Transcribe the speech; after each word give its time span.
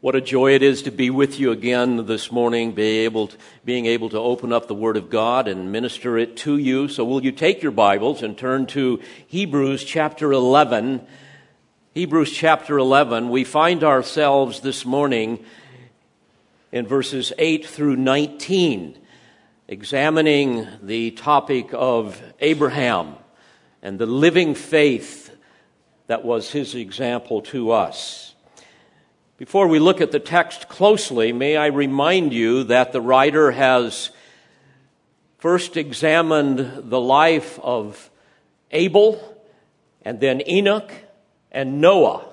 What 0.00 0.14
a 0.14 0.20
joy 0.20 0.54
it 0.54 0.62
is 0.62 0.82
to 0.82 0.92
be 0.92 1.10
with 1.10 1.40
you 1.40 1.50
again 1.50 2.06
this 2.06 2.30
morning, 2.30 2.70
be 2.70 2.98
able 2.98 3.26
to, 3.26 3.36
being 3.64 3.86
able 3.86 4.08
to 4.10 4.18
open 4.20 4.52
up 4.52 4.68
the 4.68 4.74
Word 4.74 4.96
of 4.96 5.10
God 5.10 5.48
and 5.48 5.72
minister 5.72 6.16
it 6.16 6.36
to 6.36 6.56
you. 6.56 6.86
So, 6.86 7.04
will 7.04 7.24
you 7.24 7.32
take 7.32 7.64
your 7.64 7.72
Bibles 7.72 8.22
and 8.22 8.38
turn 8.38 8.66
to 8.66 9.00
Hebrews 9.26 9.82
chapter 9.82 10.30
11? 10.30 11.04
Hebrews 11.94 12.30
chapter 12.30 12.78
11. 12.78 13.28
We 13.28 13.42
find 13.42 13.82
ourselves 13.82 14.60
this 14.60 14.86
morning 14.86 15.44
in 16.70 16.86
verses 16.86 17.32
8 17.36 17.66
through 17.66 17.96
19, 17.96 18.96
examining 19.66 20.68
the 20.80 21.10
topic 21.10 21.70
of 21.72 22.22
Abraham 22.38 23.16
and 23.82 23.98
the 23.98 24.06
living 24.06 24.54
faith 24.54 25.36
that 26.06 26.24
was 26.24 26.52
his 26.52 26.76
example 26.76 27.42
to 27.42 27.72
us. 27.72 28.27
Before 29.38 29.68
we 29.68 29.78
look 29.78 30.00
at 30.00 30.10
the 30.10 30.18
text 30.18 30.68
closely, 30.68 31.32
may 31.32 31.56
I 31.56 31.66
remind 31.66 32.32
you 32.32 32.64
that 32.64 32.90
the 32.90 33.00
writer 33.00 33.52
has 33.52 34.10
first 35.38 35.76
examined 35.76 36.90
the 36.90 37.00
life 37.00 37.56
of 37.60 38.10
Abel 38.72 39.40
and 40.02 40.18
then 40.18 40.42
Enoch 40.48 40.90
and 41.52 41.80
Noah. 41.80 42.24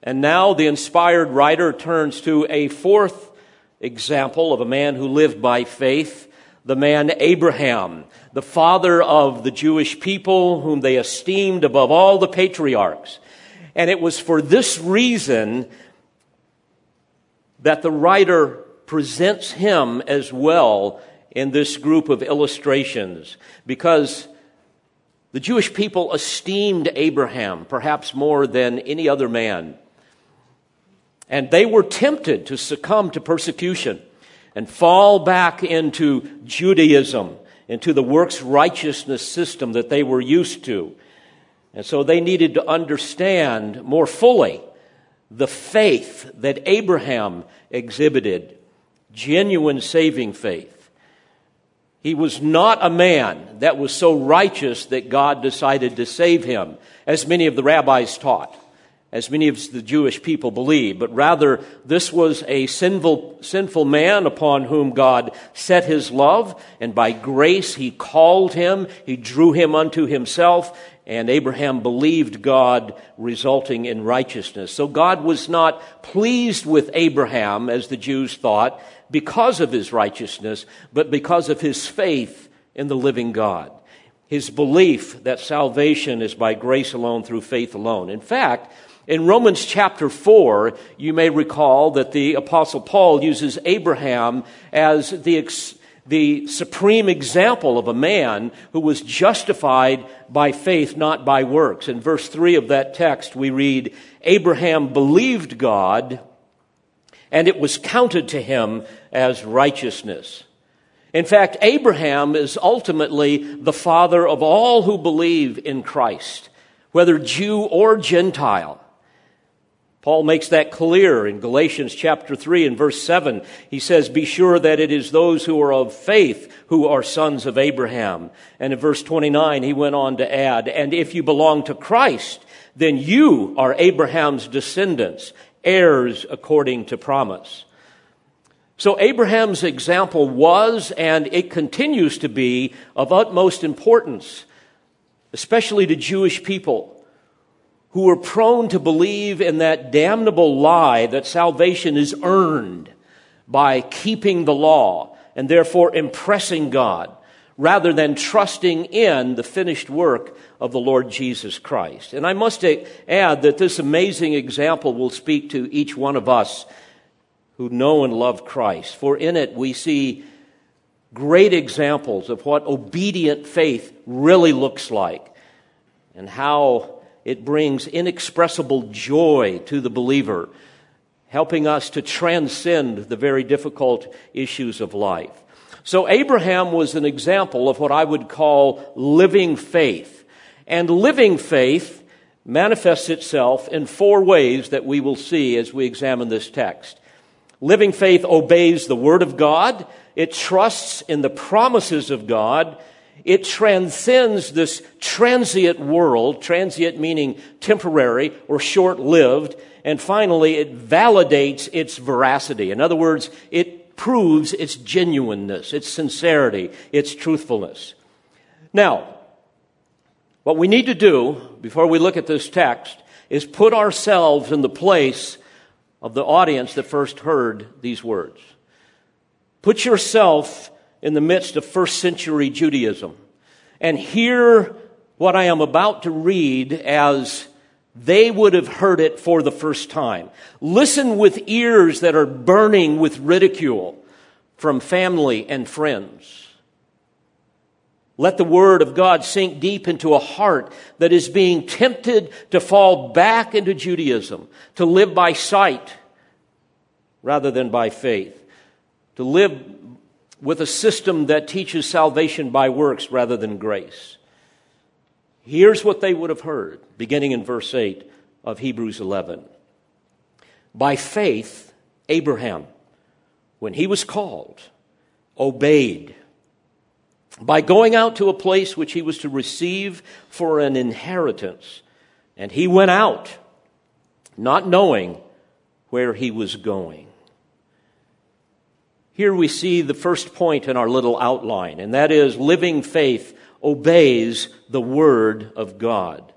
And 0.00 0.20
now 0.20 0.54
the 0.54 0.68
inspired 0.68 1.30
writer 1.30 1.72
turns 1.72 2.20
to 2.20 2.46
a 2.48 2.68
fourth 2.68 3.32
example 3.80 4.52
of 4.52 4.60
a 4.60 4.64
man 4.64 4.94
who 4.94 5.08
lived 5.08 5.42
by 5.42 5.64
faith, 5.64 6.32
the 6.64 6.76
man 6.76 7.10
Abraham, 7.16 8.04
the 8.32 8.42
father 8.42 9.02
of 9.02 9.42
the 9.42 9.50
Jewish 9.50 9.98
people 9.98 10.60
whom 10.60 10.82
they 10.82 10.98
esteemed 10.98 11.64
above 11.64 11.90
all 11.90 12.18
the 12.18 12.28
patriarchs. 12.28 13.18
And 13.74 13.90
it 13.90 14.00
was 14.00 14.20
for 14.20 14.40
this 14.40 14.78
reason 14.78 15.68
that 17.60 17.82
the 17.82 17.90
writer 17.90 18.64
presents 18.86 19.52
him 19.52 20.00
as 20.02 20.32
well 20.32 21.00
in 21.30 21.50
this 21.50 21.76
group 21.76 22.08
of 22.08 22.22
illustrations 22.22 23.36
because 23.66 24.28
the 25.32 25.40
Jewish 25.40 25.74
people 25.74 26.14
esteemed 26.14 26.90
Abraham 26.94 27.66
perhaps 27.66 28.14
more 28.14 28.46
than 28.46 28.78
any 28.78 29.08
other 29.08 29.28
man. 29.28 29.76
And 31.28 31.50
they 31.50 31.66
were 31.66 31.82
tempted 31.82 32.46
to 32.46 32.56
succumb 32.56 33.10
to 33.10 33.20
persecution 33.20 34.00
and 34.54 34.68
fall 34.68 35.18
back 35.18 35.62
into 35.62 36.40
Judaism, 36.44 37.36
into 37.68 37.92
the 37.92 38.02
works 38.02 38.40
righteousness 38.40 39.28
system 39.28 39.74
that 39.74 39.90
they 39.90 40.02
were 40.02 40.22
used 40.22 40.64
to. 40.64 40.96
And 41.74 41.84
so 41.84 42.02
they 42.02 42.20
needed 42.20 42.54
to 42.54 42.66
understand 42.66 43.82
more 43.84 44.06
fully 44.06 44.62
the 45.30 45.48
faith 45.48 46.30
that 46.34 46.62
Abraham 46.66 47.44
exhibited 47.70 48.56
genuine 49.12 49.80
saving 49.80 50.32
faith. 50.32 50.90
He 52.00 52.14
was 52.14 52.40
not 52.40 52.78
a 52.80 52.90
man 52.90 53.58
that 53.58 53.76
was 53.76 53.92
so 53.92 54.16
righteous 54.16 54.86
that 54.86 55.08
God 55.08 55.42
decided 55.42 55.96
to 55.96 56.06
save 56.06 56.44
him, 56.44 56.76
as 57.06 57.26
many 57.26 57.46
of 57.46 57.56
the 57.56 57.62
rabbis 57.62 58.16
taught, 58.16 58.56
as 59.10 59.30
many 59.30 59.48
of 59.48 59.72
the 59.72 59.82
Jewish 59.82 60.22
people 60.22 60.50
believed, 60.50 61.00
but 61.00 61.12
rather 61.12 61.64
this 61.84 62.12
was 62.12 62.44
a 62.46 62.66
sinful, 62.66 63.38
sinful 63.42 63.84
man 63.84 64.26
upon 64.26 64.64
whom 64.64 64.90
God 64.90 65.34
set 65.52 65.84
his 65.84 66.10
love, 66.10 66.62
and 66.80 66.94
by 66.94 67.12
grace 67.12 67.74
he 67.74 67.90
called 67.90 68.54
him, 68.54 68.86
he 69.04 69.16
drew 69.16 69.52
him 69.52 69.74
unto 69.74 70.06
himself, 70.06 70.78
and 71.08 71.30
Abraham 71.30 71.80
believed 71.80 72.42
God, 72.42 72.94
resulting 73.16 73.86
in 73.86 74.04
righteousness. 74.04 74.70
So 74.70 74.86
God 74.86 75.24
was 75.24 75.48
not 75.48 76.02
pleased 76.02 76.66
with 76.66 76.90
Abraham, 76.92 77.70
as 77.70 77.88
the 77.88 77.96
Jews 77.96 78.36
thought, 78.36 78.80
because 79.10 79.60
of 79.60 79.72
his 79.72 79.90
righteousness, 79.90 80.66
but 80.92 81.10
because 81.10 81.48
of 81.48 81.62
his 81.62 81.86
faith 81.86 82.50
in 82.74 82.88
the 82.88 82.96
living 82.96 83.32
God. 83.32 83.72
His 84.26 84.50
belief 84.50 85.24
that 85.24 85.40
salvation 85.40 86.20
is 86.20 86.34
by 86.34 86.52
grace 86.52 86.92
alone 86.92 87.24
through 87.24 87.40
faith 87.40 87.74
alone. 87.74 88.10
In 88.10 88.20
fact, 88.20 88.70
in 89.06 89.24
Romans 89.24 89.64
chapter 89.64 90.10
4, 90.10 90.76
you 90.98 91.14
may 91.14 91.30
recall 91.30 91.92
that 91.92 92.12
the 92.12 92.34
apostle 92.34 92.82
Paul 92.82 93.24
uses 93.24 93.58
Abraham 93.64 94.44
as 94.70 95.22
the 95.22 95.38
the 96.08 96.46
supreme 96.46 97.08
example 97.08 97.78
of 97.78 97.86
a 97.86 97.94
man 97.94 98.50
who 98.72 98.80
was 98.80 99.02
justified 99.02 100.06
by 100.28 100.52
faith, 100.52 100.96
not 100.96 101.24
by 101.24 101.44
works. 101.44 101.86
In 101.86 102.00
verse 102.00 102.28
3 102.28 102.54
of 102.56 102.68
that 102.68 102.94
text, 102.94 103.36
we 103.36 103.50
read, 103.50 103.94
Abraham 104.22 104.92
believed 104.92 105.58
God, 105.58 106.20
and 107.30 107.46
it 107.46 107.60
was 107.60 107.76
counted 107.76 108.28
to 108.28 108.40
him 108.40 108.84
as 109.12 109.44
righteousness. 109.44 110.44
In 111.12 111.26
fact, 111.26 111.58
Abraham 111.60 112.34
is 112.34 112.58
ultimately 112.60 113.54
the 113.54 113.72
father 113.72 114.26
of 114.26 114.42
all 114.42 114.82
who 114.82 114.98
believe 114.98 115.58
in 115.58 115.82
Christ, 115.82 116.48
whether 116.92 117.18
Jew 117.18 117.60
or 117.60 117.98
Gentile. 117.98 118.82
Paul 120.08 120.22
makes 120.22 120.48
that 120.48 120.70
clear 120.70 121.26
in 121.26 121.38
Galatians 121.38 121.94
chapter 121.94 122.34
3 122.34 122.66
and 122.66 122.78
verse 122.78 123.02
7. 123.02 123.42
He 123.68 123.78
says, 123.78 124.08
Be 124.08 124.24
sure 124.24 124.58
that 124.58 124.80
it 124.80 124.90
is 124.90 125.10
those 125.10 125.44
who 125.44 125.60
are 125.60 125.70
of 125.70 125.92
faith 125.92 126.50
who 126.68 126.86
are 126.86 127.02
sons 127.02 127.44
of 127.44 127.58
Abraham. 127.58 128.30
And 128.58 128.72
in 128.72 128.78
verse 128.78 129.02
29, 129.02 129.62
he 129.62 129.74
went 129.74 129.94
on 129.94 130.16
to 130.16 130.34
add, 130.34 130.66
And 130.66 130.94
if 130.94 131.14
you 131.14 131.22
belong 131.22 131.64
to 131.64 131.74
Christ, 131.74 132.42
then 132.74 132.96
you 132.96 133.54
are 133.58 133.74
Abraham's 133.74 134.48
descendants, 134.48 135.34
heirs 135.62 136.24
according 136.30 136.86
to 136.86 136.96
promise. 136.96 137.66
So 138.78 138.98
Abraham's 138.98 139.62
example 139.62 140.26
was 140.26 140.90
and 140.92 141.28
it 141.32 141.50
continues 141.50 142.16
to 142.16 142.30
be 142.30 142.72
of 142.96 143.12
utmost 143.12 143.62
importance, 143.62 144.46
especially 145.34 145.86
to 145.86 145.96
Jewish 145.96 146.42
people 146.42 146.97
who 147.90 148.02
were 148.02 148.16
prone 148.16 148.68
to 148.68 148.78
believe 148.78 149.40
in 149.40 149.58
that 149.58 149.90
damnable 149.90 150.60
lie 150.60 151.06
that 151.06 151.26
salvation 151.26 151.96
is 151.96 152.14
earned 152.22 152.90
by 153.46 153.80
keeping 153.80 154.44
the 154.44 154.54
law 154.54 155.16
and 155.34 155.48
therefore 155.48 155.94
impressing 155.94 156.70
God 156.70 157.14
rather 157.56 157.92
than 157.92 158.14
trusting 158.14 158.84
in 158.86 159.34
the 159.34 159.42
finished 159.42 159.90
work 159.90 160.36
of 160.60 160.70
the 160.70 160.78
Lord 160.78 161.10
Jesus 161.10 161.58
Christ. 161.58 162.12
And 162.12 162.26
I 162.26 162.32
must 162.32 162.64
add 162.64 163.42
that 163.42 163.58
this 163.58 163.78
amazing 163.78 164.34
example 164.34 164.94
will 164.94 165.10
speak 165.10 165.50
to 165.50 165.72
each 165.72 165.96
one 165.96 166.14
of 166.16 166.28
us 166.28 166.66
who 167.56 167.68
know 167.68 168.04
and 168.04 168.12
love 168.12 168.44
Christ, 168.44 168.94
for 168.94 169.16
in 169.16 169.36
it 169.36 169.54
we 169.54 169.72
see 169.72 170.24
great 171.12 171.52
examples 171.52 172.28
of 172.28 172.44
what 172.44 172.64
obedient 172.64 173.46
faith 173.46 173.92
really 174.06 174.52
looks 174.52 174.90
like 174.90 175.34
and 176.14 176.28
how 176.28 176.97
it 177.24 177.44
brings 177.44 177.86
inexpressible 177.86 178.88
joy 178.90 179.60
to 179.66 179.80
the 179.80 179.90
believer, 179.90 180.48
helping 181.28 181.66
us 181.66 181.90
to 181.90 182.02
transcend 182.02 183.08
the 183.08 183.16
very 183.16 183.44
difficult 183.44 184.12
issues 184.32 184.80
of 184.80 184.94
life. 184.94 185.42
So 185.84 186.08
Abraham 186.08 186.72
was 186.72 186.94
an 186.94 187.04
example 187.04 187.68
of 187.68 187.78
what 187.78 187.92
I 187.92 188.04
would 188.04 188.28
call 188.28 188.92
living 188.94 189.56
faith. 189.56 190.24
And 190.66 190.90
living 190.90 191.38
faith 191.38 192.02
manifests 192.44 193.08
itself 193.08 193.68
in 193.68 193.86
four 193.86 194.22
ways 194.22 194.70
that 194.70 194.84
we 194.84 195.00
will 195.00 195.16
see 195.16 195.56
as 195.56 195.72
we 195.72 195.86
examine 195.86 196.28
this 196.28 196.50
text. 196.50 196.98
Living 197.60 197.92
faith 197.92 198.24
obeys 198.24 198.86
the 198.86 198.96
Word 198.96 199.22
of 199.22 199.36
God. 199.36 199.86
It 200.14 200.32
trusts 200.32 201.02
in 201.02 201.22
the 201.22 201.30
promises 201.30 202.10
of 202.10 202.26
God 202.26 202.80
it 203.24 203.44
transcends 203.44 204.52
this 204.52 204.82
transient 205.00 205.80
world, 205.80 206.42
transient 206.42 206.98
meaning 206.98 207.40
temporary 207.60 208.32
or 208.46 208.58
short 208.60 208.98
lived, 208.98 209.56
and 209.84 210.00
finally 210.00 210.56
it 210.56 210.88
validates 210.88 211.68
its 211.72 211.96
veracity. 211.96 212.70
In 212.70 212.80
other 212.80 212.96
words, 212.96 213.30
it 213.50 213.96
proves 213.96 214.52
its 214.52 214.76
genuineness, 214.76 215.72
its 215.72 215.88
sincerity, 215.88 216.70
its 216.92 217.14
truthfulness. 217.14 217.94
Now, 218.72 219.16
what 220.44 220.56
we 220.56 220.68
need 220.68 220.86
to 220.86 220.94
do 220.94 221.56
before 221.60 221.86
we 221.86 221.98
look 221.98 222.16
at 222.16 222.26
this 222.26 222.48
text 222.48 222.96
is 223.28 223.44
put 223.44 223.74
ourselves 223.74 224.52
in 224.52 224.62
the 224.62 224.68
place 224.68 225.36
of 226.00 226.14
the 226.14 226.24
audience 226.24 226.74
that 226.74 226.84
first 226.84 227.20
heard 227.20 227.66
these 227.82 228.02
words. 228.02 228.40
Put 229.62 229.84
yourself 229.84 230.70
in 231.02 231.14
the 231.14 231.20
midst 231.20 231.56
of 231.56 231.64
first 231.64 231.98
century 231.98 232.50
Judaism 232.50 233.16
and 233.80 233.98
hear 233.98 234.74
what 235.16 235.36
I 235.36 235.44
am 235.44 235.60
about 235.60 236.04
to 236.04 236.10
read 236.10 236.72
as 236.72 237.46
they 237.94 238.30
would 238.30 238.54
have 238.54 238.68
heard 238.68 239.00
it 239.00 239.18
for 239.18 239.42
the 239.42 239.52
first 239.52 239.90
time. 239.90 240.30
Listen 240.60 241.18
with 241.18 241.42
ears 241.46 242.00
that 242.00 242.14
are 242.14 242.26
burning 242.26 242.98
with 242.98 243.18
ridicule 243.18 244.02
from 244.56 244.80
family 244.80 245.48
and 245.48 245.68
friends. 245.68 246.46
Let 248.16 248.36
the 248.36 248.44
word 248.44 248.82
of 248.82 248.94
God 248.94 249.24
sink 249.24 249.60
deep 249.60 249.86
into 249.86 250.14
a 250.14 250.18
heart 250.18 250.72
that 250.98 251.12
is 251.12 251.28
being 251.28 251.66
tempted 251.66 252.32
to 252.50 252.58
fall 252.60 253.12
back 253.12 253.54
into 253.54 253.74
Judaism, 253.74 254.48
to 254.74 254.84
live 254.84 255.14
by 255.14 255.32
sight 255.32 255.94
rather 257.22 257.52
than 257.52 257.70
by 257.70 257.90
faith, 257.90 258.44
to 259.16 259.24
live 259.24 259.60
with 260.40 260.60
a 260.60 260.66
system 260.66 261.26
that 261.26 261.48
teaches 261.48 261.88
salvation 261.88 262.50
by 262.50 262.68
works 262.68 263.10
rather 263.10 263.36
than 263.36 263.58
grace. 263.58 264.16
Here's 265.42 265.84
what 265.84 266.00
they 266.00 266.14
would 266.14 266.30
have 266.30 266.42
heard, 266.42 266.80
beginning 266.96 267.32
in 267.32 267.44
verse 267.44 267.74
8 267.74 268.08
of 268.44 268.58
Hebrews 268.58 269.00
11. 269.00 269.44
By 270.74 270.96
faith, 270.96 271.72
Abraham, 272.08 272.66
when 273.58 273.74
he 273.74 273.86
was 273.86 274.04
called, 274.04 274.60
obeyed 275.38 276.14
by 277.40 277.60
going 277.60 277.94
out 277.94 278.16
to 278.16 278.28
a 278.28 278.34
place 278.34 278.76
which 278.76 278.92
he 278.92 279.02
was 279.02 279.18
to 279.18 279.28
receive 279.28 280.02
for 280.28 280.60
an 280.60 280.76
inheritance. 280.76 281.82
And 282.36 282.50
he 282.50 282.66
went 282.66 282.90
out, 282.90 283.36
not 284.36 284.68
knowing 284.68 285.20
where 285.90 286.14
he 286.14 286.30
was 286.30 286.56
going. 286.56 287.07
Here 289.18 289.34
we 289.34 289.48
see 289.48 289.82
the 289.82 289.94
first 289.94 290.32
point 290.32 290.68
in 290.68 290.76
our 290.76 290.88
little 290.88 291.18
outline, 291.18 291.80
and 291.80 291.92
that 291.92 292.12
is 292.12 292.36
living 292.36 292.82
faith 292.82 293.36
obeys 293.60 294.48
the 294.68 294.80
Word 294.80 295.50
of 295.56 295.76
God. 295.76 296.32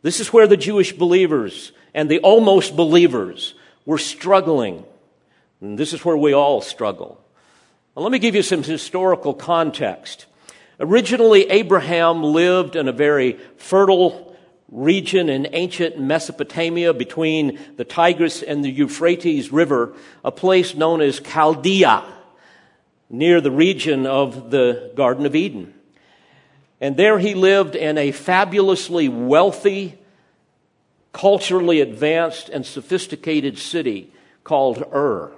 This 0.00 0.18
is 0.18 0.32
where 0.32 0.46
the 0.46 0.56
Jewish 0.56 0.94
believers 0.94 1.72
and 1.92 2.10
the 2.10 2.20
almost 2.20 2.74
believers 2.74 3.52
were 3.84 3.98
struggling. 3.98 4.82
And 5.60 5.78
this 5.78 5.92
is 5.92 6.06
where 6.06 6.16
we 6.16 6.32
all 6.32 6.62
struggle. 6.62 7.22
Let 7.94 8.10
me 8.10 8.18
give 8.18 8.34
you 8.34 8.42
some 8.42 8.62
historical 8.62 9.34
context. 9.34 10.24
Originally, 10.80 11.50
Abraham 11.50 12.22
lived 12.22 12.76
in 12.76 12.88
a 12.88 12.92
very 12.92 13.34
fertile 13.58 14.34
region 14.70 15.28
in 15.28 15.48
ancient 15.52 16.00
Mesopotamia 16.00 16.94
between 16.94 17.58
the 17.76 17.84
Tigris 17.84 18.42
and 18.42 18.64
the 18.64 18.70
Euphrates 18.70 19.52
River, 19.52 19.94
a 20.24 20.32
place 20.32 20.74
known 20.74 21.02
as 21.02 21.20
Chaldea, 21.20 22.02
near 23.12 23.40
the 23.42 23.50
region 23.50 24.06
of 24.06 24.50
the 24.50 24.90
Garden 24.96 25.26
of 25.26 25.36
Eden. 25.36 25.72
And 26.80 26.96
there 26.96 27.18
he 27.18 27.34
lived 27.34 27.76
in 27.76 27.98
a 27.98 28.10
fabulously 28.10 29.08
wealthy, 29.08 29.98
culturally 31.12 31.80
advanced, 31.80 32.48
and 32.48 32.66
sophisticated 32.66 33.58
city 33.58 34.10
called 34.42 34.82
Ur. 34.92 35.30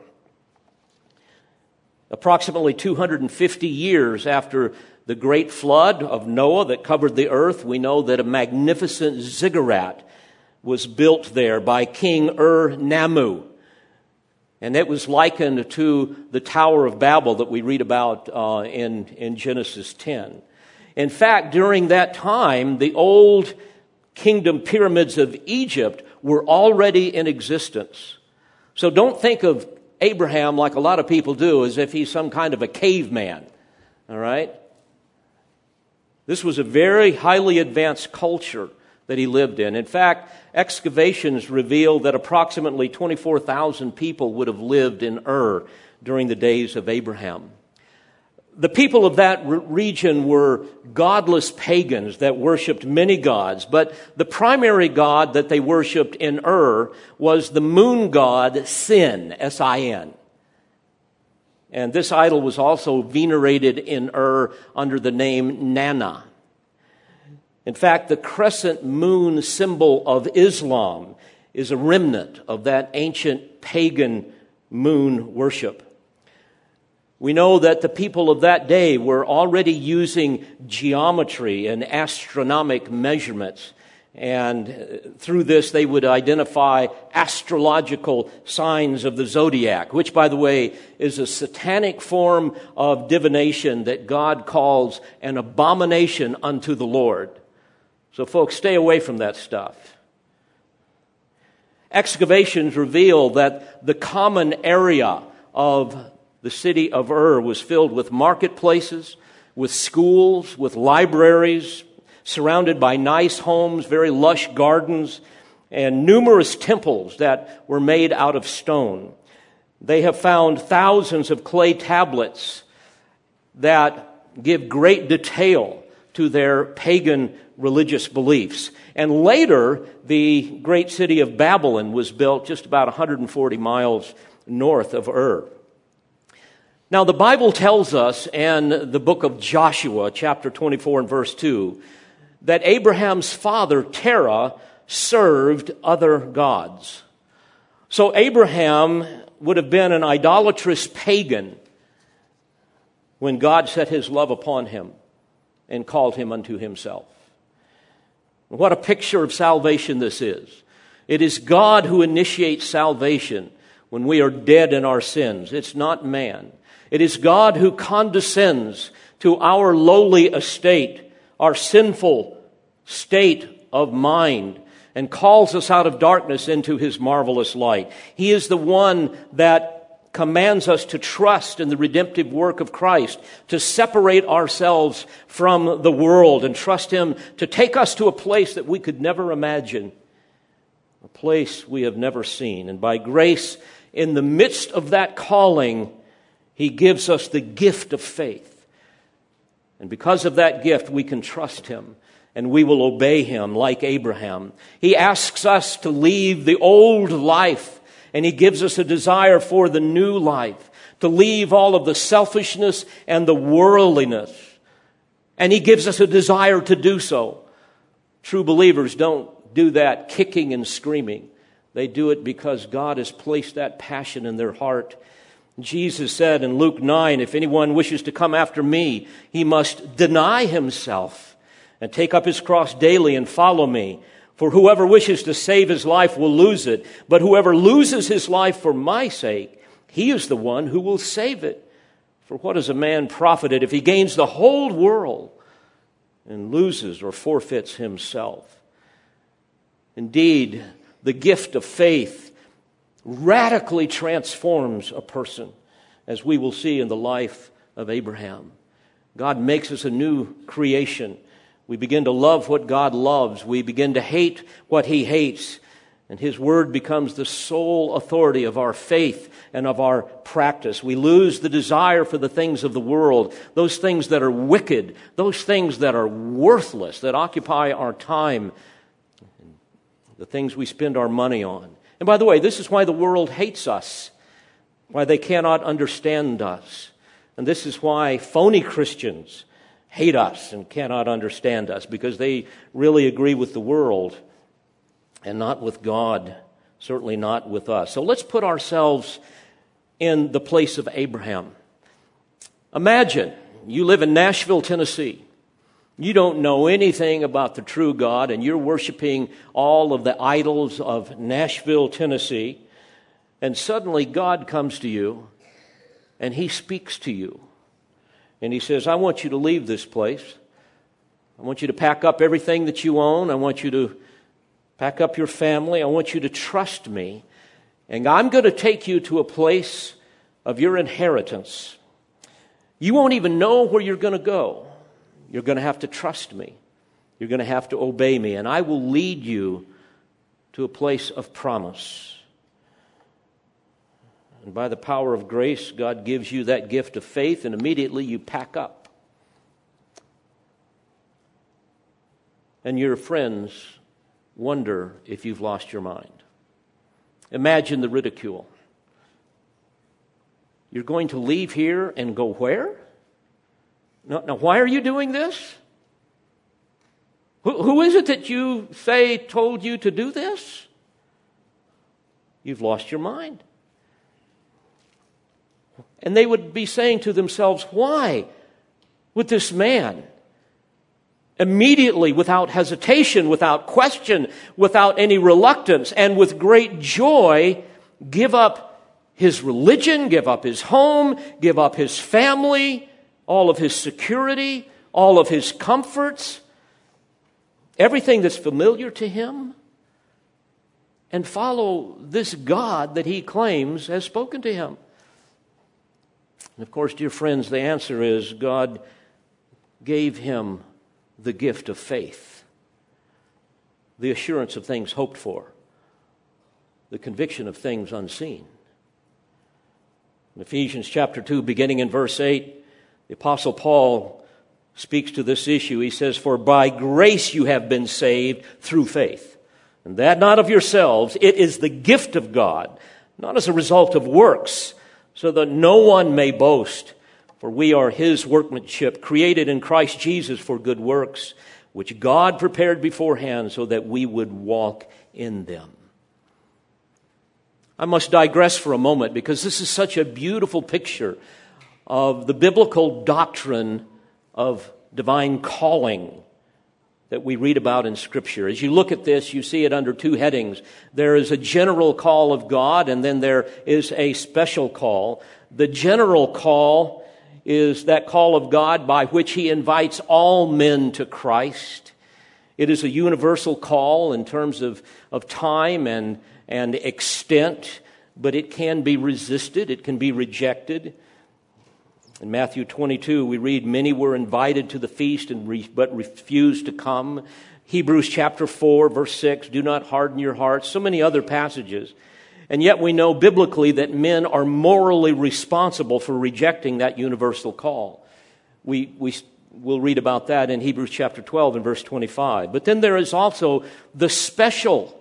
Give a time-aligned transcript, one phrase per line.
[2.11, 4.73] Approximately 250 years after
[5.07, 10.09] the great flood of Noah that covered the earth, we know that a magnificent ziggurat
[10.63, 13.45] was built there by King Ur Nammu.
[14.65, 19.09] And it was likened to the Tower of Babel that we read about uh, in,
[19.09, 20.41] in Genesis 10.
[20.97, 23.53] In fact, during that time, the old
[24.15, 28.17] kingdom pyramids of Egypt were already in existence.
[28.75, 29.69] So don't think of
[30.01, 33.45] Abraham like a lot of people do as if he's some kind of a caveman.
[34.09, 34.51] All right?
[36.25, 38.71] This was a very highly advanced culture
[39.07, 39.77] that he lived in.
[39.77, 45.67] In fact, excavations reveal that approximately 24,000 people would have lived in Ur
[46.03, 47.51] during the days of Abraham.
[48.57, 54.89] The people of that region were godless pagans that worshiped many gods, but the primary
[54.89, 60.15] god that they worshiped in Ur was the moon god Sin, S I N.
[61.73, 66.23] And this idol was also venerated in Ur under the name Nanna.
[67.67, 71.15] In fact, the crescent moon symbol of Islam
[71.53, 74.33] is a remnant of that ancient pagan
[74.71, 75.83] moon worship.
[77.19, 83.73] We know that the people of that day were already using geometry and astronomic measurements
[84.15, 90.37] and uh, through this, they would identify astrological signs of the zodiac, which, by the
[90.37, 97.41] way, is a satanic form of divination that God calls an abomination unto the Lord.
[98.15, 99.97] So, folks, stay away from that stuff.
[101.91, 105.21] Excavations reveal that the common area
[105.53, 109.17] of the city of Ur was filled with marketplaces,
[109.57, 111.83] with schools, with libraries,
[112.23, 115.21] surrounded by nice homes, very lush gardens,
[115.73, 119.13] and numerous temples that were made out of stone.
[119.81, 122.63] They have found thousands of clay tablets
[123.57, 125.84] that give great detail
[126.15, 128.71] to their pagan religious beliefs.
[128.95, 134.15] And later, the great city of Babylon was built just about 140 miles
[134.47, 135.49] north of Ur.
[136.91, 141.81] Now, the Bible tells us in the book of Joshua, chapter 24 and verse 2,
[142.43, 144.55] that Abraham's father, Terah,
[144.87, 147.03] served other gods.
[147.89, 149.07] So Abraham
[149.41, 151.57] would have been an idolatrous pagan
[153.19, 154.93] when God set his love upon him
[155.69, 157.07] and called him unto himself.
[158.49, 160.63] What a picture of salvation this is.
[161.09, 163.51] It is God who initiates salvation
[163.91, 165.53] when we are dead in our sins.
[165.53, 166.53] It's not man.
[166.91, 168.91] It is God who condescends
[169.21, 171.05] to our lowly estate
[171.41, 172.41] our sinful
[172.85, 174.61] state of mind
[174.95, 177.91] and calls us out of darkness into his marvelous light.
[178.15, 179.84] He is the one that
[180.15, 185.93] commands us to trust in the redemptive work of Christ, to separate ourselves from the
[185.93, 189.93] world and trust him to take us to a place that we could never imagine,
[191.05, 192.71] a place we have never seen.
[192.71, 193.59] And by grace,
[193.93, 195.93] in the midst of that calling,
[196.55, 198.55] he gives us the gift of faith.
[199.81, 201.97] And because of that gift, we can trust Him
[202.35, 204.53] and we will obey Him like Abraham.
[204.81, 207.81] He asks us to leave the old life
[208.15, 211.95] and He gives us a desire for the new life, to leave all of the
[211.95, 214.33] selfishness and the worldliness.
[215.37, 217.45] And He gives us a desire to do so.
[218.23, 221.29] True believers don't do that kicking and screaming.
[221.75, 224.97] They do it because God has placed that passion in their heart.
[225.59, 230.47] Jesus said in Luke 9 If anyone wishes to come after me, he must deny
[230.47, 231.37] himself
[231.81, 234.01] and take up his cross daily and follow me.
[234.37, 238.57] For whoever wishes to save his life will lose it, but whoever loses his life
[238.57, 241.71] for my sake, he is the one who will save it.
[242.27, 245.31] For what is a man profited if he gains the whole world
[246.29, 248.61] and loses or forfeits himself?
[249.95, 250.65] Indeed,
[251.03, 252.35] the gift of faith
[253.05, 255.53] radically transforms a person,
[256.07, 258.53] as we will see in the life of Abraham.
[259.17, 261.19] God makes us a new creation.
[261.67, 263.45] We begin to love what God loves.
[263.45, 265.61] We begin to hate what He hates.
[266.09, 270.83] And His Word becomes the sole authority of our faith and of our practice.
[270.83, 274.97] We lose the desire for the things of the world, those things that are wicked,
[275.17, 278.53] those things that are worthless, that occupy our time,
[280.19, 281.75] the things we spend our money on.
[281.99, 284.11] And by the way, this is why the world hates us,
[284.89, 286.91] why they cannot understand us.
[287.37, 289.45] And this is why phony Christians
[289.95, 294.19] hate us and cannot understand us, because they really agree with the world
[295.25, 296.35] and not with God,
[296.81, 297.93] certainly not with us.
[297.93, 299.21] So let's put ourselves
[300.01, 301.53] in the place of Abraham.
[302.75, 303.33] Imagine
[303.69, 305.25] you live in Nashville, Tennessee.
[305.97, 310.81] You don't know anything about the true God, and you're worshiping all of the idols
[310.81, 312.61] of Nashville, Tennessee.
[313.41, 315.29] And suddenly God comes to you
[316.19, 317.41] and He speaks to you.
[318.45, 320.35] And He says, I want you to leave this place.
[321.39, 323.31] I want you to pack up everything that you own.
[323.31, 323.97] I want you to
[324.77, 325.83] pack up your family.
[325.83, 327.25] I want you to trust me.
[327.89, 329.95] And I'm going to take you to a place
[330.45, 331.77] of your inheritance.
[332.79, 334.67] You won't even know where you're going to go.
[335.31, 336.55] You're going to have to trust me.
[337.19, 339.67] You're going to have to obey me, and I will lead you
[340.53, 342.19] to a place of promise.
[344.45, 348.05] And by the power of grace, God gives you that gift of faith, and immediately
[348.05, 348.89] you pack up.
[352.63, 353.53] And your friends
[354.37, 356.23] wonder if you've lost your mind.
[357.31, 358.47] Imagine the ridicule.
[360.71, 362.77] You're going to leave here and go where?
[364.07, 365.55] Now, now why are you doing this?
[367.45, 370.67] Who, who is it that you say told you to do this?
[372.43, 373.43] You've lost your mind.
[376.05, 378.27] And they would be saying to themselves, Why
[379.15, 380.05] would this man
[381.41, 387.65] immediately, without hesitation, without question, without any reluctance, and with great joy,
[388.09, 388.83] give up
[389.15, 392.89] his religion, give up his home, give up his family,
[393.27, 396.41] all of his security, all of his comforts,
[397.79, 399.55] everything that's familiar to him,
[401.11, 404.77] and follow this God that he claims has spoken to him?
[406.57, 408.81] And of course, dear friends, the answer is God
[409.83, 410.61] gave him
[411.19, 412.45] the gift of faith,
[413.99, 415.53] the assurance of things hoped for,
[416.91, 418.47] the conviction of things unseen.
[420.37, 422.65] In Ephesians chapter 2, beginning in verse 8,
[423.09, 424.25] the Apostle Paul
[424.75, 425.79] speaks to this issue.
[425.79, 429.37] He says, For by grace you have been saved through faith.
[429.85, 432.79] And that not of yourselves, it is the gift of God,
[433.19, 434.75] not as a result of works,
[435.15, 436.95] so that no one may boast.
[437.39, 441.35] For we are his workmanship, created in Christ Jesus for good works,
[441.73, 445.71] which God prepared beforehand so that we would walk in them.
[447.79, 451.19] I must digress for a moment because this is such a beautiful picture
[451.87, 453.87] of the biblical doctrine
[454.35, 456.23] of divine calling
[457.11, 458.49] that we read about in Scripture.
[458.49, 460.63] As you look at this, you see it under two headings.
[460.95, 465.23] There is a general call of God, and then there is a special call.
[465.51, 467.07] The general call
[467.45, 471.93] is that call of God by which He invites all men to Christ.
[472.57, 474.83] It is a universal call in terms of,
[475.13, 477.81] of time and, and extent,
[478.17, 480.95] but it can be resisted, it can be rejected.
[482.25, 486.65] In Matthew 22, we read, Many were invited to the feast and re- but refused
[486.65, 487.27] to come.
[487.65, 490.71] Hebrews chapter 4, verse 6, Do not harden your hearts.
[490.71, 491.93] So many other passages.
[492.49, 498.07] And yet we know biblically that men are morally responsible for rejecting that universal call.
[498.65, 499.15] We, we
[499.51, 502.55] will read about that in Hebrews chapter 12 and verse 25.
[502.55, 503.65] But then there is also
[503.95, 504.99] the special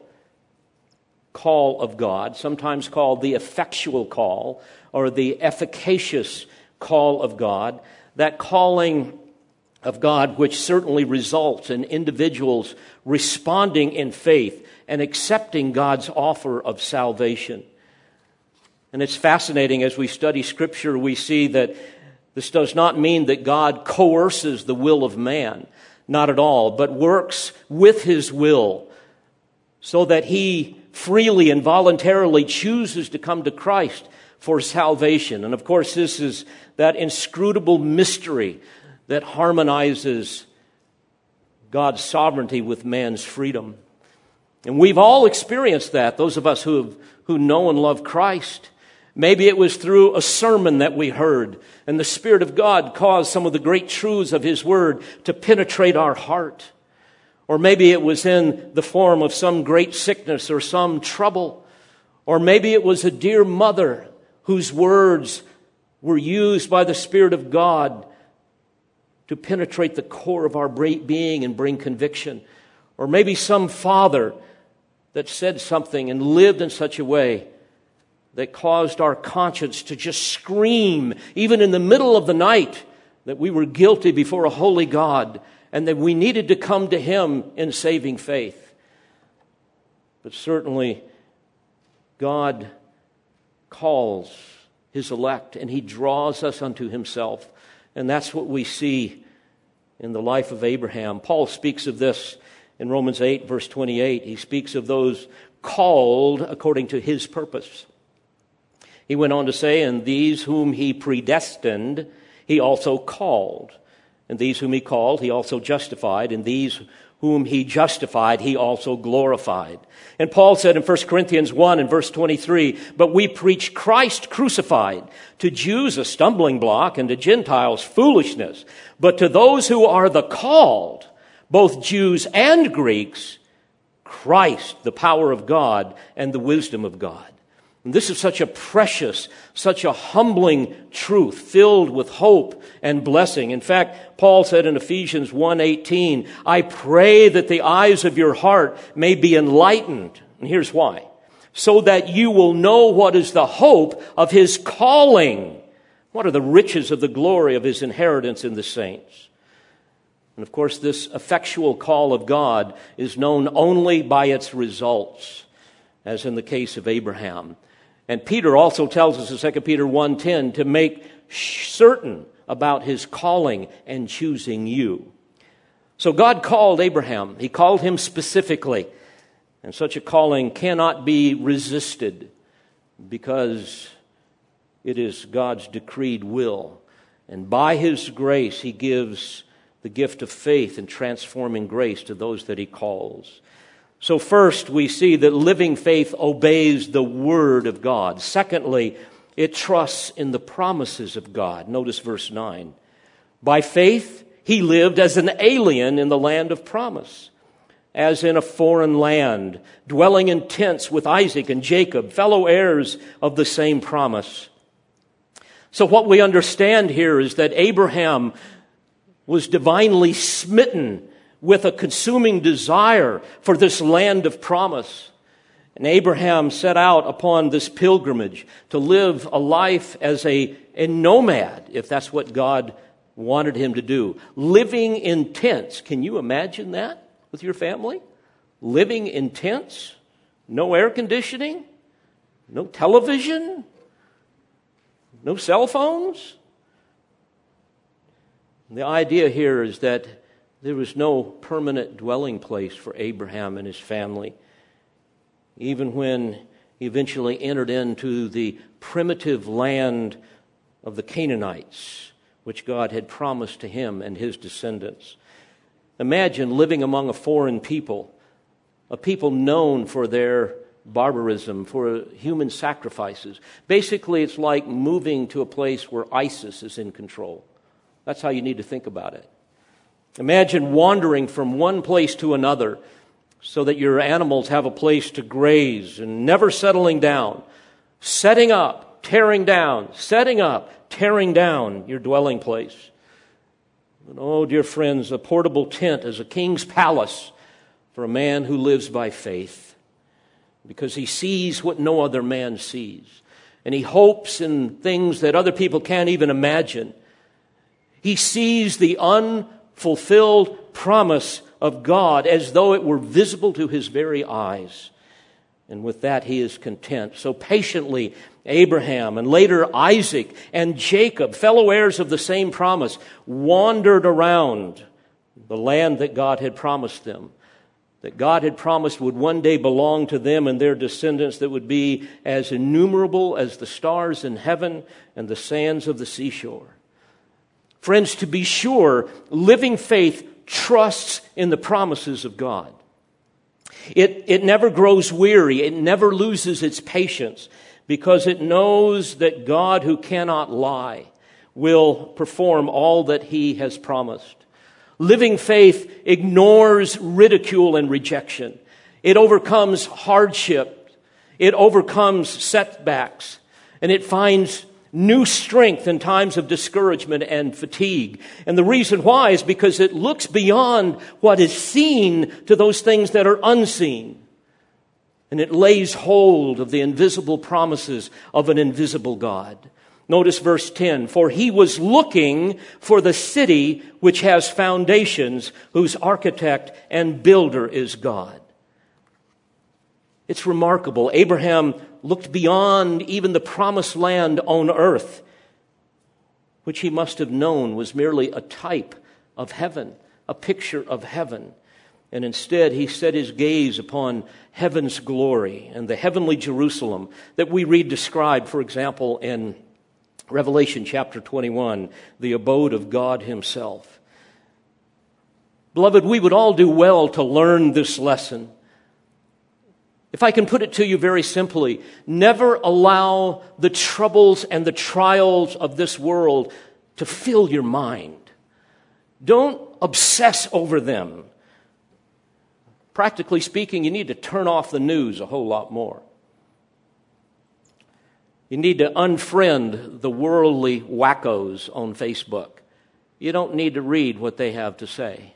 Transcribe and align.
call 1.32 1.80
of 1.80 1.96
God, 1.96 2.36
sometimes 2.36 2.90
called 2.90 3.22
the 3.22 3.36
effectual 3.36 4.06
call 4.06 4.62
or 4.92 5.10
the 5.10 5.42
efficacious 5.42 6.48
call 6.84 7.24
of 7.24 7.38
God. 7.38 7.80
That 8.16 8.38
calling 8.38 9.18
of 9.82 10.00
God, 10.00 10.38
which 10.38 10.60
certainly 10.60 11.04
results 11.04 11.70
in 11.70 11.84
individuals 11.84 12.76
responding 13.06 13.94
in 13.94 14.12
faith 14.12 14.68
and 14.88 15.02
accepting 15.02 15.72
God's 15.72 16.10
offer 16.10 16.62
of 16.62 16.82
salvation. 16.82 17.64
And 18.92 19.02
it's 19.02 19.16
fascinating 19.16 19.82
as 19.84 19.98
we 19.98 20.08
study 20.08 20.44
Scripture, 20.44 20.98
we 20.98 21.16
see 21.16 21.48
that 21.48 21.76
this 22.36 22.52
does 22.52 22.76
not 22.76 23.00
mean 23.00 23.26
that 23.26 23.44
God 23.44 23.86
coerces 23.86 24.66
the 24.66 24.76
will 24.76 25.04
of 25.04 25.18
man, 25.18 25.68
not 26.08 26.30
at 26.30 26.40
all, 26.40 26.72
but 26.72 26.94
works 26.94 27.54
with 27.70 28.04
his 28.04 28.32
will 28.32 28.88
so 29.82 30.06
that 30.06 30.26
he 30.26 30.80
freely 30.92 31.50
and 31.50 31.62
voluntarily 31.62 32.46
chooses 32.46 33.10
to 33.10 33.20
come 33.20 33.44
to 33.44 33.52
Christ 33.52 34.08
for 34.44 34.60
salvation. 34.60 35.46
And 35.46 35.54
of 35.54 35.64
course, 35.64 35.94
this 35.94 36.20
is 36.20 36.44
that 36.76 36.98
inscrutable 36.98 37.78
mystery 37.78 38.60
that 39.08 39.24
harmonizes 39.24 40.46
God's 41.72 42.04
sovereignty 42.04 42.60
with 42.60 42.84
man's 42.84 43.24
freedom. 43.24 43.78
And 44.66 44.78
we've 44.78 44.98
all 44.98 45.28
experienced 45.28 45.94
that, 45.94 46.18
those 46.18 46.36
of 46.36 46.46
us 46.46 46.62
who, 46.62 46.76
have, 46.84 46.98
who 47.24 47.38
know 47.38 47.70
and 47.70 47.80
love 47.80 48.04
Christ. 48.04 48.70
Maybe 49.16 49.48
it 49.48 49.56
was 49.56 49.78
through 49.78 50.18
a 50.18 50.22
sermon 50.22 50.80
that 50.80 50.94
we 50.94 51.08
heard, 51.08 51.62
and 51.88 51.98
the 51.98 52.04
Spirit 52.04 52.42
of 52.42 52.54
God 52.54 52.96
caused 52.96 53.32
some 53.32 53.46
of 53.46 53.54
the 53.54 53.60
great 53.60 53.88
truths 53.88 54.34
of 54.34 54.44
His 54.44 54.66
Word 54.66 55.04
to 55.24 55.34
penetrate 55.34 55.96
our 55.96 56.16
heart. 56.16 56.70
Or 57.48 57.58
maybe 57.58 57.94
it 57.94 58.02
was 58.02 58.26
in 58.26 58.72
the 58.74 58.84
form 58.84 59.22
of 59.22 59.34
some 59.34 59.64
great 59.64 59.96
sickness 59.96 60.52
or 60.52 60.60
some 60.60 61.00
trouble. 61.00 61.66
Or 62.26 62.40
maybe 62.40 62.74
it 62.74 62.84
was 62.84 63.06
a 63.06 63.12
dear 63.12 63.46
mother 63.46 64.10
whose 64.44 64.72
words 64.72 65.44
were 66.02 66.18
used 66.18 66.70
by 66.70 66.84
the 66.84 66.94
Spirit 66.94 67.34
of 67.34 67.50
God 67.50 68.06
to 69.28 69.36
penetrate 69.36 69.96
the 69.96 70.02
core 70.02 70.46
of 70.46 70.56
our 70.56 70.70
being 70.70 71.44
and 71.44 71.56
bring 71.56 71.78
conviction. 71.78 72.42
Or 72.98 73.08
maybe 73.08 73.36
some 73.36 73.68
father 73.68 74.34
that 75.14 75.30
said 75.30 75.62
something 75.62 76.10
and 76.10 76.22
lived 76.22 76.62
in 76.62 76.70
such 76.70 77.00
a 77.00 77.06
way 77.06 77.48
that 78.36 78.52
caused 78.52 79.00
our 79.00 79.16
conscience 79.16 79.84
to 79.84 79.96
just 79.96 80.28
scream, 80.28 81.14
even 81.36 81.62
in 81.62 81.72
the 81.72 81.80
middle 81.80 82.18
of 82.18 82.26
the 82.26 82.34
night, 82.34 82.84
that 83.26 83.38
we 83.38 83.50
were 83.50 83.66
guilty 83.66 84.12
before 84.12 84.46
a 84.46 84.50
holy 84.50 84.86
God 84.86 85.40
and 85.72 85.88
that 85.88 85.98
we 85.98 86.14
needed 86.14 86.50
to 86.50 86.56
come 86.56 86.90
to 86.90 87.00
Him 87.00 87.44
in 87.56 87.72
saving 87.72 88.18
faith. 88.18 88.74
But 90.22 90.34
certainly, 90.34 91.04
God 92.18 92.70
calls 93.74 94.32
His 94.92 95.12
elect 95.12 95.58
and 95.58 95.70
He 95.70 95.82
draws 95.82 96.44
us 96.44 96.62
unto 96.62 96.88
Himself. 96.88 97.50
And 97.96 98.10
that's 98.10 98.34
what 98.34 98.48
we 98.48 98.64
see 98.64 99.26
in 100.00 100.14
the 100.14 100.22
life 100.22 100.52
of 100.52 100.64
Abraham. 100.64 101.20
Paul 101.20 101.48
speaks 101.48 101.88
of 101.88 102.00
this 102.00 102.38
in 102.80 102.90
Romans 102.90 103.20
8, 103.20 103.48
verse 103.48 103.68
28. 103.68 104.24
He 104.24 104.36
speaks 104.38 104.76
of 104.76 104.88
those 104.88 105.28
called 105.62 106.42
according 106.42 106.88
to 106.88 107.02
His 107.02 107.28
purpose. 107.28 107.86
He 109.08 109.16
went 109.16 109.34
on 109.34 109.46
to 109.48 109.54
say, 109.54 109.82
And 109.82 110.06
these 110.06 110.44
whom 110.44 110.74
he 110.74 110.94
predestined, 110.94 112.08
he 112.46 112.60
also 112.60 112.98
called. 112.98 113.72
And 114.30 114.40
these 114.40 114.60
whom 114.60 114.74
he 114.74 114.82
called, 114.82 115.22
he 115.22 115.30
also 115.30 115.60
justified. 115.60 116.32
And 116.32 116.46
these 116.46 116.82
whom 117.24 117.46
he 117.46 117.64
justified, 117.64 118.42
he 118.42 118.58
also 118.58 118.98
glorified. 118.98 119.80
And 120.20 120.30
Paul 120.30 120.58
said 120.58 120.76
in 120.76 120.84
1 120.84 120.98
Corinthians 121.08 121.54
1 121.54 121.80
and 121.80 121.90
verse 121.90 122.12
23, 122.12 122.78
But 122.98 123.14
we 123.14 123.30
preach 123.30 123.74
Christ 123.74 124.30
crucified, 124.30 125.08
to 125.40 125.50
Jews 125.50 125.98
a 125.98 126.04
stumbling 126.04 126.60
block, 126.60 126.98
and 126.98 127.08
to 127.08 127.16
Gentiles 127.16 127.82
foolishness. 127.82 128.66
But 129.00 129.20
to 129.20 129.30
those 129.30 129.70
who 129.70 129.86
are 129.86 130.10
the 130.10 130.24
called, 130.24 131.08
both 131.50 131.82
Jews 131.82 132.26
and 132.34 132.74
Greeks, 132.74 133.38
Christ, 134.04 134.84
the 134.84 134.92
power 134.92 135.32
of 135.32 135.46
God 135.46 135.96
and 136.18 136.34
the 136.34 136.40
wisdom 136.40 136.84
of 136.84 137.00
God. 137.00 137.33
And 137.84 137.94
this 137.94 138.10
is 138.10 138.18
such 138.18 138.40
a 138.40 138.48
precious, 138.48 139.28
such 139.54 139.84
a 139.84 139.92
humbling 139.92 140.74
truth 140.92 141.38
filled 141.38 141.90
with 141.90 142.10
hope 142.10 142.64
and 142.82 143.04
blessing. 143.04 143.52
In 143.52 143.60
fact, 143.60 144.18
Paul 144.18 144.46
said 144.46 144.66
in 144.66 144.78
Ephesians 144.78 145.34
1:18, 145.34 146.26
"I 146.46 146.62
pray 146.62 147.28
that 147.28 147.50
the 147.50 147.62
eyes 147.62 148.06
of 148.06 148.18
your 148.18 148.36
heart 148.36 148.78
may 148.96 149.16
be 149.16 149.36
enlightened." 149.36 150.22
And 150.40 150.48
here's 150.48 150.74
why. 150.74 151.04
So 151.52 151.82
that 151.82 152.08
you 152.08 152.32
will 152.32 152.54
know 152.54 152.88
what 152.88 153.18
is 153.18 153.34
the 153.34 153.46
hope 153.46 154.02
of 154.18 154.32
his 154.32 154.58
calling. 154.58 155.62
What 156.14 156.26
are 156.26 156.32
the 156.32 156.42
riches 156.42 156.90
of 156.90 157.02
the 157.02 157.08
glory 157.08 157.54
of 157.54 157.64
his 157.64 157.82
inheritance 157.84 158.46
in 158.46 158.54
the 158.54 158.64
saints? 158.64 159.28
And 160.38 160.44
of 160.44 160.52
course, 160.52 160.78
this 160.78 161.08
effectual 161.08 161.76
call 161.76 162.14
of 162.14 162.26
God 162.26 162.74
is 162.98 163.18
known 163.18 163.50
only 163.54 164.02
by 164.02 164.28
its 164.28 164.54
results, 164.54 165.44
as 166.06 166.26
in 166.26 166.36
the 166.36 166.42
case 166.42 166.78
of 166.78 166.88
Abraham. 166.88 167.58
And 168.08 168.26
Peter 168.26 168.56
also 168.56 168.88
tells 168.88 169.18
us 169.18 169.32
in 169.32 169.38
2 169.38 169.62
Peter 169.62 169.86
1:10 169.86 170.54
to 170.54 170.66
make 170.66 171.04
certain 171.30 172.26
about 172.48 172.84
his 172.84 173.06
calling 173.06 173.68
and 173.86 174.10
choosing 174.10 174.68
you. 174.68 175.12
So 175.98 176.12
God 176.12 176.44
called 176.44 176.82
Abraham. 176.82 177.38
He 177.40 177.50
called 177.50 177.82
him 177.82 177.98
specifically. 177.98 178.88
And 179.64 179.74
such 179.74 179.96
a 179.96 180.02
calling 180.02 180.52
cannot 180.52 181.06
be 181.06 181.34
resisted 181.34 182.30
because 183.10 183.90
it 184.84 184.98
is 184.98 185.26
God's 185.26 185.68
decreed 185.68 186.24
will. 186.26 186.82
And 187.30 187.50
by 187.50 187.78
his 187.78 188.10
grace, 188.10 188.62
he 188.62 188.74
gives 188.74 189.44
the 189.82 189.90
gift 189.90 190.22
of 190.22 190.30
faith 190.30 190.78
and 190.78 190.88
transforming 190.88 191.68
grace 191.68 192.04
to 192.04 192.14
those 192.14 192.46
that 192.46 192.58
he 192.58 192.66
calls. 192.66 193.42
So, 194.04 194.20
first, 194.20 194.70
we 194.70 194.90
see 194.90 195.16
that 195.16 195.32
living 195.32 195.78
faith 195.78 196.14
obeys 196.20 196.92
the 196.92 197.02
Word 197.02 197.68
of 197.68 197.82
God. 197.82 198.22
Secondly, 198.22 198.98
it 199.38 199.54
trusts 199.54 200.10
in 200.18 200.32
the 200.32 200.42
promises 200.42 201.16
of 201.16 201.32
God. 201.32 201.70
Notice 201.70 202.00
verse 202.00 202.30
9. 202.30 202.74
By 203.42 203.62
faith, 203.62 204.30
he 204.44 204.62
lived 204.62 205.00
as 205.00 205.16
an 205.16 205.32
alien 205.40 206.00
in 206.00 206.10
the 206.10 206.18
land 206.18 206.52
of 206.52 206.66
promise, 206.66 207.30
as 207.96 208.26
in 208.26 208.36
a 208.36 208.42
foreign 208.42 208.96
land, 209.00 209.62
dwelling 209.88 210.28
in 210.28 210.50
tents 210.50 210.92
with 210.92 211.08
Isaac 211.08 211.50
and 211.50 211.64
Jacob, 211.64 212.12
fellow 212.12 212.46
heirs 212.46 212.98
of 213.22 213.38
the 213.38 213.46
same 213.46 213.80
promise. 213.80 214.50
So, 215.72 215.86
what 215.86 216.10
we 216.10 216.20
understand 216.20 216.90
here 216.90 217.22
is 217.22 217.36
that 217.36 217.54
Abraham 217.54 218.34
was 219.26 219.48
divinely 219.48 220.12
smitten 220.12 221.08
with 221.44 221.66
a 221.66 221.72
consuming 221.74 222.40
desire 222.40 223.22
for 223.42 223.58
this 223.58 223.82
land 223.82 224.26
of 224.26 224.40
promise. 224.40 225.12
And 225.76 225.86
Abraham 225.86 226.50
set 226.50 226.78
out 226.78 227.06
upon 227.06 227.50
this 227.50 227.68
pilgrimage 227.68 228.48
to 228.70 228.78
live 228.78 229.28
a 229.30 229.38
life 229.38 229.98
as 230.00 230.26
a, 230.26 230.56
a 230.74 230.88
nomad, 230.88 231.68
if 231.70 231.90
that's 231.90 232.14
what 232.14 232.32
God 232.32 232.74
wanted 233.18 233.58
him 233.58 233.74
to 233.74 233.82
do. 233.82 234.18
Living 234.38 234.96
in 234.96 235.34
tents. 235.34 235.82
Can 235.82 236.02
you 236.02 236.18
imagine 236.18 236.72
that 236.72 237.10
with 237.34 237.44
your 237.44 237.54
family? 237.54 238.00
Living 238.62 239.08
in 239.08 239.30
tents? 239.30 239.96
No 240.48 240.74
air 240.76 240.90
conditioning? 240.90 241.66
No 242.48 242.68
television? 242.68 243.66
No 245.26 245.36
cell 245.36 245.68
phones? 245.68 246.36
The 248.70 248.86
idea 248.86 249.28
here 249.28 249.62
is 249.62 249.80
that 249.80 250.23
there 250.64 250.76
was 250.76 250.96
no 250.96 251.24
permanent 251.24 251.98
dwelling 251.98 252.40
place 252.40 252.74
for 252.74 252.96
Abraham 252.96 253.58
and 253.58 253.68
his 253.68 253.78
family. 253.78 254.34
Even 255.58 255.94
when 255.94 256.40
he 256.80 256.86
eventually 256.86 257.40
entered 257.44 257.70
into 257.70 258.30
the 258.30 258.58
primitive 258.80 259.46
land 259.46 260.16
of 260.82 260.96
the 260.96 261.04
Canaanites, 261.04 262.14
which 262.46 262.66
God 262.66 262.94
had 262.94 263.10
promised 263.10 263.60
to 263.60 263.68
him 263.68 264.02
and 264.02 264.18
his 264.18 264.38
descendants. 264.38 265.18
Imagine 266.00 266.56
living 266.56 266.82
among 266.82 267.10
a 267.10 267.14
foreign 267.14 267.60
people, 267.60 268.16
a 268.90 268.96
people 268.96 269.32
known 269.32 269.86
for 269.86 270.08
their 270.08 270.56
barbarism, 270.86 271.66
for 271.66 272.06
human 272.16 272.50
sacrifices. 272.50 273.42
Basically, 273.68 274.24
it's 274.24 274.38
like 274.38 274.66
moving 274.66 275.28
to 275.28 275.42
a 275.42 275.46
place 275.46 275.92
where 275.92 276.14
ISIS 276.14 276.64
is 276.64 276.78
in 276.78 276.94
control. 276.94 277.46
That's 278.06 278.22
how 278.22 278.30
you 278.30 278.42
need 278.42 278.58
to 278.58 278.64
think 278.64 278.88
about 278.88 279.14
it. 279.14 279.30
Imagine 280.20 280.74
wandering 280.74 281.28
from 281.28 281.58
one 281.58 281.82
place 281.82 282.16
to 282.16 282.34
another 282.34 282.78
so 283.42 283.64
that 283.64 283.78
your 283.78 284.00
animals 284.00 284.50
have 284.50 284.66
a 284.66 284.72
place 284.72 285.12
to 285.12 285.22
graze 285.22 286.00
and 286.00 286.26
never 286.26 286.52
settling 286.52 287.00
down, 287.00 287.44
setting 288.00 288.52
up, 288.52 289.02
tearing 289.02 289.44
down, 289.44 289.90
setting 289.94 290.40
up, 290.40 290.90
tearing 290.90 291.34
down 291.34 291.88
your 291.88 292.00
dwelling 292.00 292.40
place. 292.40 292.92
And 294.08 294.18
oh, 294.20 294.46
dear 294.46 294.64
friends, 294.64 295.12
a 295.12 295.18
portable 295.18 295.66
tent 295.66 296.04
is 296.04 296.20
a 296.20 296.26
king's 296.26 296.64
palace 296.64 297.32
for 297.94 298.04
a 298.04 298.10
man 298.10 298.44
who 298.44 298.58
lives 298.58 298.90
by 298.90 299.10
faith 299.10 299.76
because 300.68 300.96
he 300.96 301.06
sees 301.06 301.64
what 301.64 301.80
no 301.80 302.02
other 302.02 302.24
man 302.24 302.58
sees. 302.58 303.22
And 303.66 303.74
he 303.74 303.82
hopes 303.82 304.42
in 304.42 304.78
things 304.78 305.22
that 305.22 305.36
other 305.36 305.52
people 305.52 305.80
can't 305.80 306.10
even 306.10 306.30
imagine. 306.30 306.94
He 308.02 308.16
sees 308.16 308.78
the 308.78 308.98
un 308.98 309.48
fulfilled 309.76 310.74
promise 310.74 311.42
of 311.62 311.84
God 311.84 312.28
as 312.28 312.54
though 312.54 312.74
it 312.74 312.84
were 312.84 312.98
visible 312.98 313.54
to 313.54 313.68
his 313.68 313.88
very 313.88 314.24
eyes. 314.24 314.90
And 315.70 315.84
with 315.84 316.02
that, 316.02 316.26
he 316.26 316.42
is 316.42 316.58
content. 316.58 317.14
So 317.16 317.34
patiently, 317.34 318.14
Abraham 318.46 319.18
and 319.18 319.28
later 319.28 319.74
Isaac 319.76 320.36
and 320.52 320.78
Jacob, 320.78 321.36
fellow 321.36 321.70
heirs 321.70 322.00
of 322.00 322.10
the 322.10 322.18
same 322.18 322.52
promise, 322.52 322.98
wandered 323.26 324.06
around 324.06 324.84
the 325.48 325.58
land 325.58 326.00
that 326.00 326.14
God 326.14 326.40
had 326.40 326.56
promised 326.56 327.06
them 327.06 327.32
that 328.04 328.18
God 328.18 328.44
had 328.44 328.58
promised 328.58 329.00
would 329.00 329.16
one 329.16 329.42
day 329.42 329.56
belong 329.56 330.08
to 330.08 330.20
them 330.20 330.46
and 330.46 330.60
their 330.60 330.76
descendants 330.76 331.38
that 331.38 331.50
would 331.50 331.70
be 331.70 332.08
as 332.26 332.52
innumerable 332.52 333.38
as 333.38 333.58
the 333.58 333.66
stars 333.66 334.26
in 334.26 334.36
heaven 334.36 334.84
and 335.16 335.30
the 335.30 335.38
sands 335.38 335.88
of 335.88 335.98
the 335.98 336.06
seashore. 336.06 336.73
Friends, 337.84 338.16
to 338.16 338.26
be 338.26 338.46
sure, 338.46 339.10
living 339.30 339.76
faith 339.76 340.46
trusts 340.46 341.20
in 341.36 341.50
the 341.50 341.58
promises 341.58 342.24
of 342.24 342.38
God. 342.38 342.74
It, 343.94 344.24
it 344.28 344.42
never 344.42 344.70
grows 344.70 345.12
weary, 345.12 345.64
it 345.64 345.74
never 345.74 346.16
loses 346.16 346.64
its 346.64 346.80
patience 346.80 347.50
because 347.86 348.26
it 348.26 348.42
knows 348.42 349.16
that 349.16 349.46
God, 349.46 349.84
who 349.84 349.98
cannot 349.98 350.50
lie, 350.50 351.08
will 351.56 352.06
perform 352.06 352.70
all 352.70 353.04
that 353.04 353.24
he 353.24 353.56
has 353.56 353.78
promised. 353.78 354.38
Living 354.98 355.38
faith 355.38 356.04
ignores 356.06 356.98
ridicule 357.00 357.76
and 357.76 357.90
rejection. 357.90 358.58
It 359.04 359.18
overcomes 359.18 359.88
hardship. 359.88 360.90
It 361.38 361.54
overcomes 361.54 362.30
setbacks. 362.30 363.40
And 363.82 363.92
it 363.92 364.06
finds 364.06 364.66
new 364.94 365.26
strength 365.26 365.88
in 365.88 365.98
times 365.98 366.38
of 366.38 366.48
discouragement 366.48 367.24
and 367.24 367.58
fatigue. 367.58 368.22
And 368.46 368.56
the 368.56 368.64
reason 368.64 369.04
why 369.04 369.32
is 369.32 369.42
because 369.42 369.80
it 369.80 369.94
looks 369.94 370.28
beyond 370.28 371.02
what 371.20 371.40
is 371.40 371.52
seen 371.52 372.32
to 372.46 372.56
those 372.56 372.82
things 372.82 373.12
that 373.12 373.26
are 373.26 373.40
unseen. 373.42 374.20
And 375.32 375.42
it 375.42 375.52
lays 375.52 375.96
hold 375.96 376.60
of 376.60 376.70
the 376.70 376.82
invisible 376.82 377.40
promises 377.40 378.12
of 378.36 378.50
an 378.50 378.60
invisible 378.60 379.16
God. 379.16 379.58
Notice 380.08 380.38
verse 380.38 380.70
10 380.70 381.08
For 381.08 381.32
he 381.32 381.50
was 381.50 381.80
looking 381.80 382.60
for 382.80 383.02
the 383.02 383.14
city 383.14 383.82
which 384.00 384.22
has 384.22 384.48
foundations, 384.48 385.52
whose 385.72 385.96
architect 385.96 386.72
and 386.92 387.24
builder 387.24 387.66
is 387.66 387.96
God. 387.96 388.40
It's 390.34 390.48
remarkable. 390.48 391.12
Abraham 391.14 391.76
looked 392.02 392.32
beyond 392.32 393.04
even 393.04 393.34
the 393.34 393.40
promised 393.40 393.96
land 393.96 394.40
on 394.48 394.72
earth, 394.72 395.22
which 396.64 396.80
he 396.80 396.90
must 396.90 397.20
have 397.20 397.30
known 397.30 397.76
was 397.76 397.94
merely 397.94 398.32
a 398.32 398.42
type 398.42 398.96
of 399.38 399.52
heaven, 399.52 399.94
a 400.28 400.34
picture 400.34 400.84
of 400.88 401.04
heaven. 401.04 401.54
And 402.12 402.26
instead, 402.26 402.72
he 402.72 402.88
set 402.88 403.14
his 403.14 403.32
gaze 403.32 403.78
upon 403.78 404.24
heaven's 404.54 405.00
glory 405.00 405.70
and 405.72 405.88
the 405.88 405.96
heavenly 405.96 406.36
Jerusalem 406.36 407.10
that 407.36 407.52
we 407.52 407.64
read 407.64 407.88
described, 407.88 408.50
for 408.50 408.60
example, 408.60 409.20
in 409.20 409.54
Revelation 410.32 410.84
chapter 410.84 411.22
21, 411.22 411.90
the 412.20 412.32
abode 412.32 412.74
of 412.74 412.90
God 412.90 413.22
Himself. 413.22 414.00
Beloved, 415.76 416.04
we 416.04 416.20
would 416.20 416.34
all 416.34 416.54
do 416.54 416.70
well 416.70 417.08
to 417.10 417.22
learn 417.22 417.74
this 417.74 418.00
lesson. 418.00 418.50
If 420.14 420.22
I 420.22 420.32
can 420.32 420.46
put 420.46 420.62
it 420.62 420.74
to 420.74 420.86
you 420.86 420.98
very 420.98 421.24
simply, 421.24 421.82
never 422.06 422.56
allow 422.56 423.42
the 423.58 423.72
troubles 423.72 424.44
and 424.44 424.64
the 424.64 424.72
trials 424.72 425.56
of 425.56 425.76
this 425.76 425.98
world 425.98 426.54
to 426.98 427.06
fill 427.06 427.52
your 427.52 427.64
mind. 427.64 428.30
Don't 429.24 429.60
obsess 429.82 430.48
over 430.54 430.80
them. 430.80 431.26
Practically 432.94 433.42
speaking, 433.42 433.84
you 433.84 433.90
need 433.92 434.08
to 434.08 434.14
turn 434.14 434.48
off 434.48 434.70
the 434.70 434.80
news 434.80 435.20
a 435.20 435.26
whole 435.26 435.48
lot 435.48 435.72
more. 435.72 436.04
You 438.50 438.58
need 438.58 438.78
to 438.78 438.92
unfriend 438.92 440.02
the 440.02 440.12
worldly 440.12 440.82
wackos 440.82 441.76
on 441.76 441.96
Facebook. 441.96 442.60
You 443.18 443.32
don't 443.32 443.56
need 443.56 443.74
to 443.74 443.82
read 443.82 444.20
what 444.20 444.38
they 444.38 444.52
have 444.52 444.78
to 444.78 444.86
say. 444.86 445.34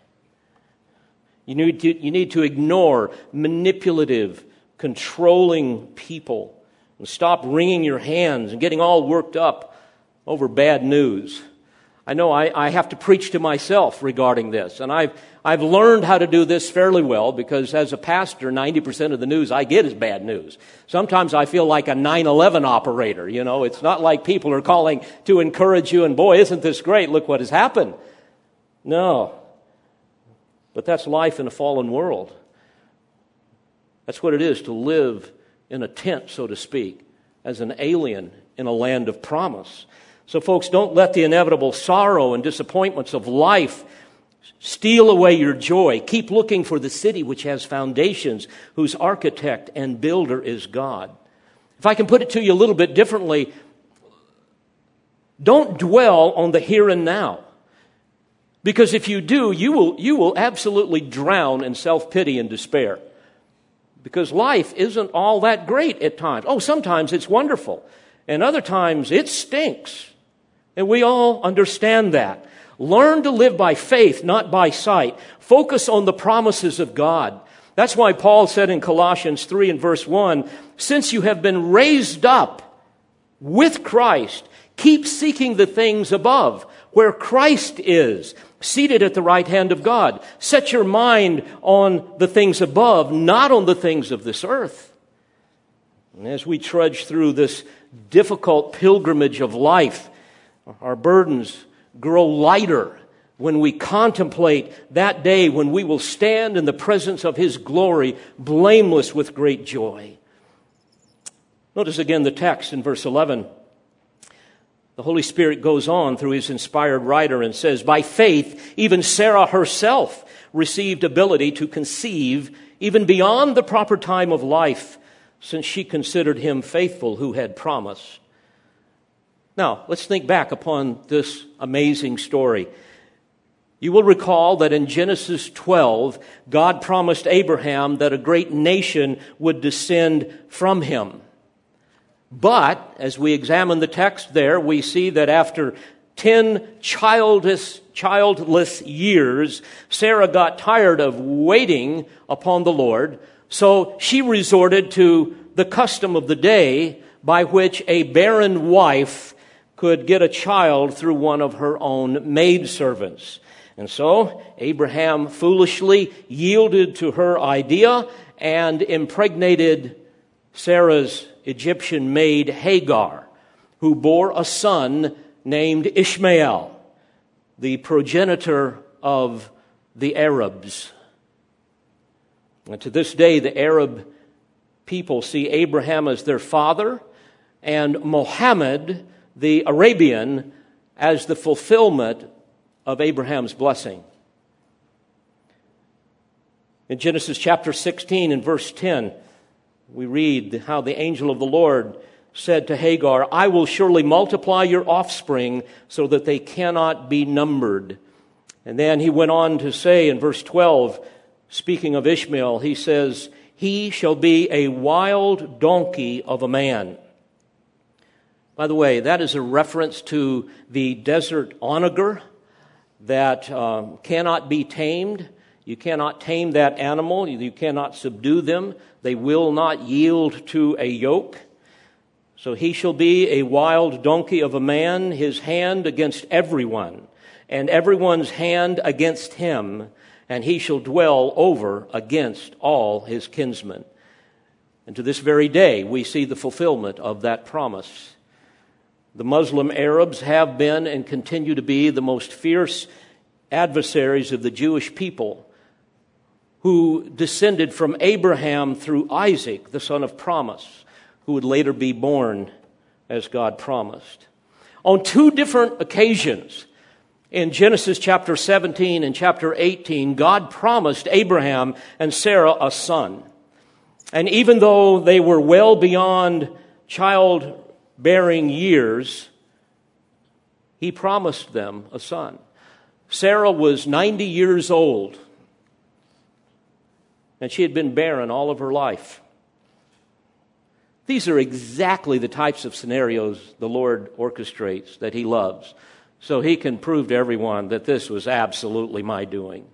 You 1.48 1.56
need 1.56 1.80
to, 1.80 1.98
you 1.98 2.12
need 2.12 2.30
to 2.32 2.44
ignore 2.44 3.10
manipulative, 3.32 4.44
controlling 4.78 5.88
people 5.88 6.54
and 7.00 7.08
stop 7.08 7.42
wringing 7.44 7.84
your 7.84 8.00
hands 8.00 8.52
and 8.52 8.62
getting 8.62 8.82
all 8.82 9.08
worked 9.08 9.36
up 9.36 9.76
over 10.26 10.48
bad 10.48 10.84
news. 10.84 11.42
I 12.06 12.14
know 12.14 12.32
I, 12.32 12.68
I 12.68 12.70
have 12.70 12.90
to 12.90 12.96
preach 12.96 13.32
to 13.32 13.40
myself 13.40 14.02
regarding 14.02 14.52
this, 14.52 14.80
and 14.80 14.94
I've, 14.94 15.12
I've 15.44 15.62
learned 15.62 16.06
how 16.06 16.18
to 16.18 16.26
do 16.26 16.46
this 16.46 16.70
fairly 16.70 17.02
well 17.02 17.34
because 17.34 17.74
as 17.74 17.92
a 17.92 17.98
pastor, 17.98 18.50
90% 18.50 19.12
of 19.12 19.20
the 19.20 19.26
news 19.26 19.52
I 19.52 19.66
get 19.66 19.86
is 19.86 19.94
bad 19.94 20.24
news. 20.24 20.58
Sometimes 20.88 21.34
I 21.34 21.46
feel 21.46 21.66
like 21.66 21.90
a 21.90 21.94
9-11 21.94 22.66
operator, 22.66 23.28
you 23.28 23.44
know. 23.44 23.66
It's 23.66 23.82
not 23.82 24.02
like 24.02 24.24
people 24.24 24.54
are 24.54 24.62
calling 24.62 25.06
to 25.26 25.42
encourage 25.42 25.92
you 25.92 26.06
and 26.06 26.16
boy, 26.16 26.40
isn't 26.40 26.62
this 26.62 26.82
great? 26.82 27.10
Look 27.10 27.28
what 27.28 27.42
has 27.42 27.50
happened. 27.50 27.94
No. 28.86 29.38
But 30.74 30.86
that's 30.86 31.08
life 31.08 31.42
in 31.42 31.48
a 31.48 31.52
fallen 31.52 31.92
world. 31.92 32.34
That's 34.08 34.24
what 34.24 34.34
it 34.34 34.42
is 34.42 34.64
to 34.64 34.74
live 34.74 35.32
in 35.70 35.84
a 35.84 35.88
tent, 35.88 36.32
so 36.32 36.48
to 36.48 36.56
speak, 36.56 37.08
as 37.46 37.62
an 37.62 37.76
alien 37.78 38.32
in 38.58 38.66
a 38.66 38.72
land 38.72 39.08
of 39.08 39.22
promise. 39.22 39.86
So, 40.26 40.42
folks, 40.42 40.70
don't 40.70 40.96
let 40.96 41.14
the 41.14 41.24
inevitable 41.24 41.72
sorrow 41.72 42.34
and 42.34 42.44
disappointments 42.44 43.14
of 43.14 43.28
life 43.28 43.86
Steal 44.60 45.10
away 45.10 45.34
your 45.34 45.54
joy. 45.54 46.00
Keep 46.00 46.32
looking 46.32 46.64
for 46.64 46.80
the 46.80 46.90
city 46.90 47.22
which 47.22 47.44
has 47.44 47.64
foundations, 47.64 48.48
whose 48.76 48.96
architect 48.96 49.70
and 49.76 50.02
builder 50.02 50.42
is 50.42 50.68
God. 50.68 51.12
If 51.80 51.86
I 51.86 51.94
can 51.94 52.08
put 52.08 52.22
it 52.22 52.32
to 52.32 52.42
you 52.42 52.54
a 52.54 52.56
little 52.56 52.76
bit 52.76 52.96
differently, 52.96 53.54
don't 55.42 55.78
dwell 55.78 56.32
on 56.32 56.52
the 56.52 56.60
here 56.60 56.90
and 56.90 57.06
now. 57.06 57.42
Because 58.64 58.94
if 58.94 59.08
you 59.08 59.22
do, 59.22 59.52
you 59.52 59.72
will, 59.72 60.00
you 60.00 60.16
will 60.16 60.34
absolutely 60.36 61.02
drown 61.02 61.64
in 61.64 61.76
self 61.76 62.10
pity 62.10 62.40
and 62.40 62.50
despair. 62.50 63.00
Because 64.08 64.32
life 64.32 64.74
isn't 64.76 65.12
all 65.12 65.42
that 65.42 65.68
great 65.68 66.02
at 66.02 66.18
times. 66.18 66.46
Oh, 66.48 66.60
sometimes 66.60 67.12
it's 67.12 67.28
wonderful, 67.28 67.86
and 68.26 68.42
other 68.42 68.62
times 68.62 69.12
it 69.12 69.28
stinks. 69.28 70.12
And 70.78 70.88
we 70.88 71.04
all 71.04 71.44
understand 71.44 72.14
that. 72.14 72.46
Learn 72.80 73.24
to 73.24 73.32
live 73.32 73.58
by 73.58 73.76
faith, 73.76 74.24
not 74.24 74.50
by 74.50 74.70
sight. 74.70 75.20
Focus 75.40 75.90
on 75.90 76.06
the 76.06 76.14
promises 76.14 76.80
of 76.80 76.96
God. 76.96 77.38
That's 77.76 77.98
why 77.98 78.14
Paul 78.14 78.48
said 78.48 78.70
in 78.70 78.80
Colossians 78.80 79.44
3 79.44 79.72
and 79.72 79.80
verse 79.82 80.08
1, 80.08 80.50
since 80.78 81.12
you 81.12 81.20
have 81.24 81.42
been 81.42 81.72
raised 81.72 82.26
up 82.26 82.82
with 83.42 83.84
Christ, 83.84 84.48
keep 84.78 85.06
seeking 85.06 85.58
the 85.58 85.68
things 85.68 86.14
above, 86.14 86.66
where 86.92 87.12
Christ 87.12 87.82
is, 87.82 88.36
seated 88.60 89.04
at 89.04 89.14
the 89.14 89.22
right 89.22 89.48
hand 89.48 89.72
of 89.72 89.84
God. 89.84 90.24
Set 90.40 90.72
your 90.72 90.84
mind 90.84 91.44
on 91.62 92.14
the 92.18 92.28
things 92.28 92.62
above, 92.62 93.12
not 93.12 93.52
on 93.52 93.66
the 93.66 93.76
things 93.76 94.12
of 94.12 94.24
this 94.24 94.44
earth. 94.44 94.94
And 96.18 96.28
as 96.28 96.46
we 96.46 96.58
trudge 96.58 97.06
through 97.06 97.34
this 97.34 97.64
difficult 98.10 98.74
pilgrimage 98.74 99.40
of 99.40 99.54
life, 99.54 100.10
our 100.82 100.96
burdens 100.96 101.66
grow 102.00 102.26
lighter 102.26 103.00
when 103.38 103.60
we 103.60 103.72
contemplate 103.72 104.74
that 104.94 105.24
day 105.24 105.48
when 105.48 105.72
we 105.72 105.84
will 105.84 106.00
stand 106.00 106.58
in 106.58 106.66
the 106.66 106.74
presence 106.74 107.24
of 107.24 107.38
His 107.38 107.58
glory, 107.58 108.18
blameless 108.40 109.14
with 109.14 109.36
great 109.36 109.66
joy. 109.66 110.18
Notice 111.76 112.00
again 112.00 112.24
the 112.24 112.32
text 112.32 112.74
in 112.74 112.82
verse 112.82 113.06
11. 113.06 113.46
The 114.98 115.04
Holy 115.04 115.22
Spirit 115.22 115.62
goes 115.62 115.88
on 115.88 116.18
through 116.18 116.32
His 116.32 116.50
inspired 116.50 117.00
writer 117.00 117.44
and 117.44 117.56
says, 117.56 117.84
By 117.84 118.02
faith, 118.02 118.74
even 118.78 119.04
Sarah 119.04 119.46
herself 119.46 120.26
received 120.54 121.04
ability 121.04 121.52
to 121.54 121.68
conceive 121.68 122.58
even 122.80 123.06
beyond 123.06 123.56
the 123.56 123.64
proper 123.64 123.96
time 123.96 124.32
of 124.32 124.42
life, 124.42 124.98
since 125.40 125.66
she 125.66 125.84
considered 125.84 126.40
him 126.40 126.64
faithful 126.64 127.16
who 127.16 127.34
had 127.34 127.56
promised. 127.56 128.20
Now, 129.56 129.86
let's 129.88 130.06
think 130.06 130.26
back 130.26 130.52
upon 130.52 131.00
this 131.08 131.46
amazing 131.60 132.18
story. 132.18 132.68
You 133.80 133.92
will 133.92 134.04
recall 134.04 134.58
that 134.58 134.74
in 134.74 134.88
Genesis 134.88 135.50
12, 135.52 136.18
God 136.50 136.82
promised 136.82 137.28
Abraham 137.28 137.98
that 137.98 138.14
a 138.14 138.18
great 138.18 138.52
nation 138.52 139.20
would 139.38 139.62
descend 139.62 140.34
from 140.50 140.82
him. 140.82 141.22
But, 142.32 142.96
as 143.00 143.18
we 143.18 143.34
examine 143.34 143.80
the 143.80 143.88
text 143.88 144.34
there, 144.34 144.60
we 144.60 144.82
see 144.82 145.12
that 145.12 145.30
after 145.30 145.76
10 146.18 146.68
childless, 146.82 147.80
childless 147.94 148.82
years, 148.82 149.62
Sarah 149.90 150.28
got 150.28 150.58
tired 150.58 151.00
of 151.00 151.20
waiting 151.20 152.06
upon 152.28 152.64
the 152.64 152.72
Lord, 152.72 153.20
so 153.50 153.96
she 154.00 154.22
resorted 154.22 154.92
to 154.92 155.38
the 155.56 155.66
custom 155.66 156.16
of 156.16 156.28
the 156.28 156.36
day 156.36 157.02
by 157.24 157.46
which 157.46 157.84
a 157.88 158.04
barren 158.04 158.70
wife 158.70 159.34
could 159.76 160.08
get 160.08 160.22
a 160.22 160.28
child 160.28 160.94
through 160.96 161.14
one 161.14 161.42
of 161.42 161.56
her 161.56 161.82
own 161.82 162.34
maidservants. 162.34 163.40
And 163.78 163.90
so 163.90 164.42
Abraham 164.58 165.28
foolishly 165.28 166.12
yielded 166.28 166.96
to 166.98 167.12
her 167.12 167.40
idea 167.40 168.08
and 168.40 168.82
impregnated 168.82 169.96
Sarah's 170.54 171.28
Egyptian 171.48 172.14
maid 172.14 172.50
Hagar, 172.50 173.28
who 173.80 173.96
bore 173.96 174.34
a 174.36 174.44
son 174.44 175.16
named 175.46 175.90
Ishmael, 175.96 176.78
the 177.58 177.78
progenitor 177.78 178.80
of 179.02 179.50
the 179.96 180.16
Arabs. 180.16 180.92
And 182.70 182.82
to 182.82 182.90
this 182.90 183.14
day, 183.14 183.40
the 183.40 183.58
Arab 183.58 184.06
people 184.86 185.22
see 185.22 185.48
Abraham 185.48 186.08
as 186.08 186.24
their 186.24 186.40
father 186.40 187.02
and 187.64 188.04
Mohammed, 188.04 189.06
the 189.36 189.64
Arabian, 189.66 190.52
as 190.98 191.26
the 191.26 191.36
fulfillment 191.36 192.26
of 192.86 193.00
Abraham's 193.00 193.54
blessing. 193.54 194.04
In 196.90 197.00
Genesis 197.00 197.38
chapter 197.38 197.74
16 197.74 198.32
and 198.32 198.44
verse 198.44 198.72
10, 198.72 199.14
we 199.90 200.06
read 200.06 200.64
how 200.68 200.82
the 200.82 201.00
angel 201.00 201.30
of 201.30 201.40
the 201.40 201.46
Lord 201.46 201.98
said 202.34 202.68
to 202.68 202.76
Hagar, 202.76 203.28
I 203.32 203.48
will 203.48 203.66
surely 203.66 204.04
multiply 204.04 204.64
your 204.64 204.88
offspring 204.88 205.64
so 205.88 206.08
that 206.08 206.26
they 206.26 206.40
cannot 206.40 207.10
be 207.10 207.26
numbered. 207.26 207.98
And 208.66 208.78
then 208.78 209.00
he 209.00 209.10
went 209.10 209.32
on 209.32 209.60
to 209.60 209.72
say 209.72 210.10
in 210.10 210.20
verse 210.20 210.44
12, 210.44 211.00
speaking 211.50 211.96
of 211.96 212.06
Ishmael, 212.06 212.60
he 212.60 212.76
says, 212.76 213.30
He 213.56 213.90
shall 213.90 214.16
be 214.16 214.52
a 214.52 214.68
wild 214.68 215.60
donkey 215.60 216.22
of 216.24 216.44
a 216.44 216.48
man. 216.48 216.98
By 218.56 218.68
the 218.68 218.76
way, 218.76 219.00
that 219.00 219.22
is 219.22 219.36
a 219.36 219.42
reference 219.42 220.02
to 220.04 220.50
the 220.70 220.96
desert 220.96 221.54
onager 221.62 222.22
that 223.02 223.50
um, 223.52 224.00
cannot 224.04 224.50
be 224.50 224.64
tamed. 224.64 225.30
You 225.68 225.76
cannot 225.76 226.22
tame 226.22 226.52
that 226.52 226.80
animal. 226.80 227.28
You 227.28 227.52
cannot 227.52 227.94
subdue 227.94 228.40
them. 228.40 228.74
They 229.02 229.16
will 229.16 229.52
not 229.52 229.82
yield 229.82 230.48
to 230.48 230.78
a 230.80 230.86
yoke. 230.86 231.40
So 232.38 232.54
he 232.54 232.72
shall 232.72 232.94
be 232.94 233.30
a 233.32 233.44
wild 233.44 234.02
donkey 234.02 234.40
of 234.40 234.54
a 234.54 234.62
man, 234.62 235.12
his 235.12 235.40
hand 235.40 235.86
against 235.86 236.26
everyone, 236.32 237.06
and 237.50 237.70
everyone's 237.70 238.30
hand 238.30 238.80
against 238.86 239.34
him, 239.34 239.90
and 240.30 240.46
he 240.46 240.58
shall 240.58 240.80
dwell 240.80 241.34
over 241.36 241.90
against 241.94 242.56
all 242.62 243.02
his 243.02 243.28
kinsmen. 243.28 243.84
And 244.86 244.96
to 244.96 245.04
this 245.04 245.20
very 245.20 245.50
day, 245.50 245.84
we 245.84 246.06
see 246.06 246.24
the 246.24 246.38
fulfillment 246.38 246.98
of 247.00 247.24
that 247.24 247.46
promise. 247.46 248.16
The 249.14 249.26
Muslim 249.26 249.70
Arabs 249.72 250.22
have 250.22 250.58
been 250.58 250.88
and 250.88 251.06
continue 251.06 251.56
to 251.56 251.62
be 251.62 251.90
the 251.90 252.02
most 252.02 252.32
fierce 252.32 252.88
adversaries 253.52 254.32
of 254.32 254.44
the 254.44 254.52
Jewish 254.52 254.96
people 254.96 255.44
who 256.68 257.10
descended 257.16 257.74
from 257.74 257.96
Abraham 258.02 258.76
through 258.76 259.10
Isaac, 259.10 259.72
the 259.72 259.80
son 259.80 260.04
of 260.04 260.18
promise, 260.18 260.84
who 261.26 261.32
would 261.32 261.46
later 261.46 261.72
be 261.72 261.94
born 261.94 262.52
as 263.08 263.30
God 263.30 263.58
promised. 263.58 264.28
On 264.84 265.02
two 265.02 265.32
different 265.32 265.82
occasions, 265.82 266.66
in 267.32 267.52
Genesis 267.52 267.98
chapter 267.98 268.36
17 268.36 269.06
and 269.06 269.16
chapter 269.16 269.56
18, 269.58 270.16
God 270.16 270.52
promised 270.52 271.08
Abraham 271.10 271.74
and 272.00 272.14
Sarah 272.14 272.58
a 272.60 272.70
son. 272.70 273.24
And 274.12 274.28
even 274.28 274.60
though 274.60 275.00
they 275.00 275.22
were 275.22 275.40
well 275.40 275.78
beyond 275.78 276.50
child 276.86 277.64
bearing 277.98 278.50
years, 278.50 279.30
he 280.82 280.92
promised 280.92 281.54
them 281.54 281.86
a 281.94 282.00
son. 282.00 282.40
Sarah 283.08 283.54
was 283.54 283.88
90 283.88 284.26
years 284.26 284.70
old, 284.70 285.18
and 287.40 287.52
she 287.52 287.62
had 287.62 287.74
been 287.74 287.94
barren 287.94 288.32
all 288.32 288.50
of 288.50 288.60
her 288.60 288.72
life. 288.72 289.22
These 291.06 291.28
are 291.28 291.40
exactly 291.40 292.18
the 292.18 292.28
types 292.28 292.66
of 292.66 292.76
scenarios 292.76 293.40
the 293.60 293.70
Lord 293.70 294.16
orchestrates 294.18 295.00
that 295.00 295.14
He 295.14 295.24
loves, 295.24 295.74
so 296.20 296.42
He 296.42 296.58
can 296.58 296.78
prove 296.78 297.08
to 297.08 297.16
everyone 297.16 297.70
that 297.70 297.86
this 297.86 298.10
was 298.10 298.28
absolutely 298.28 299.04
my 299.04 299.26
doing. 299.26 299.68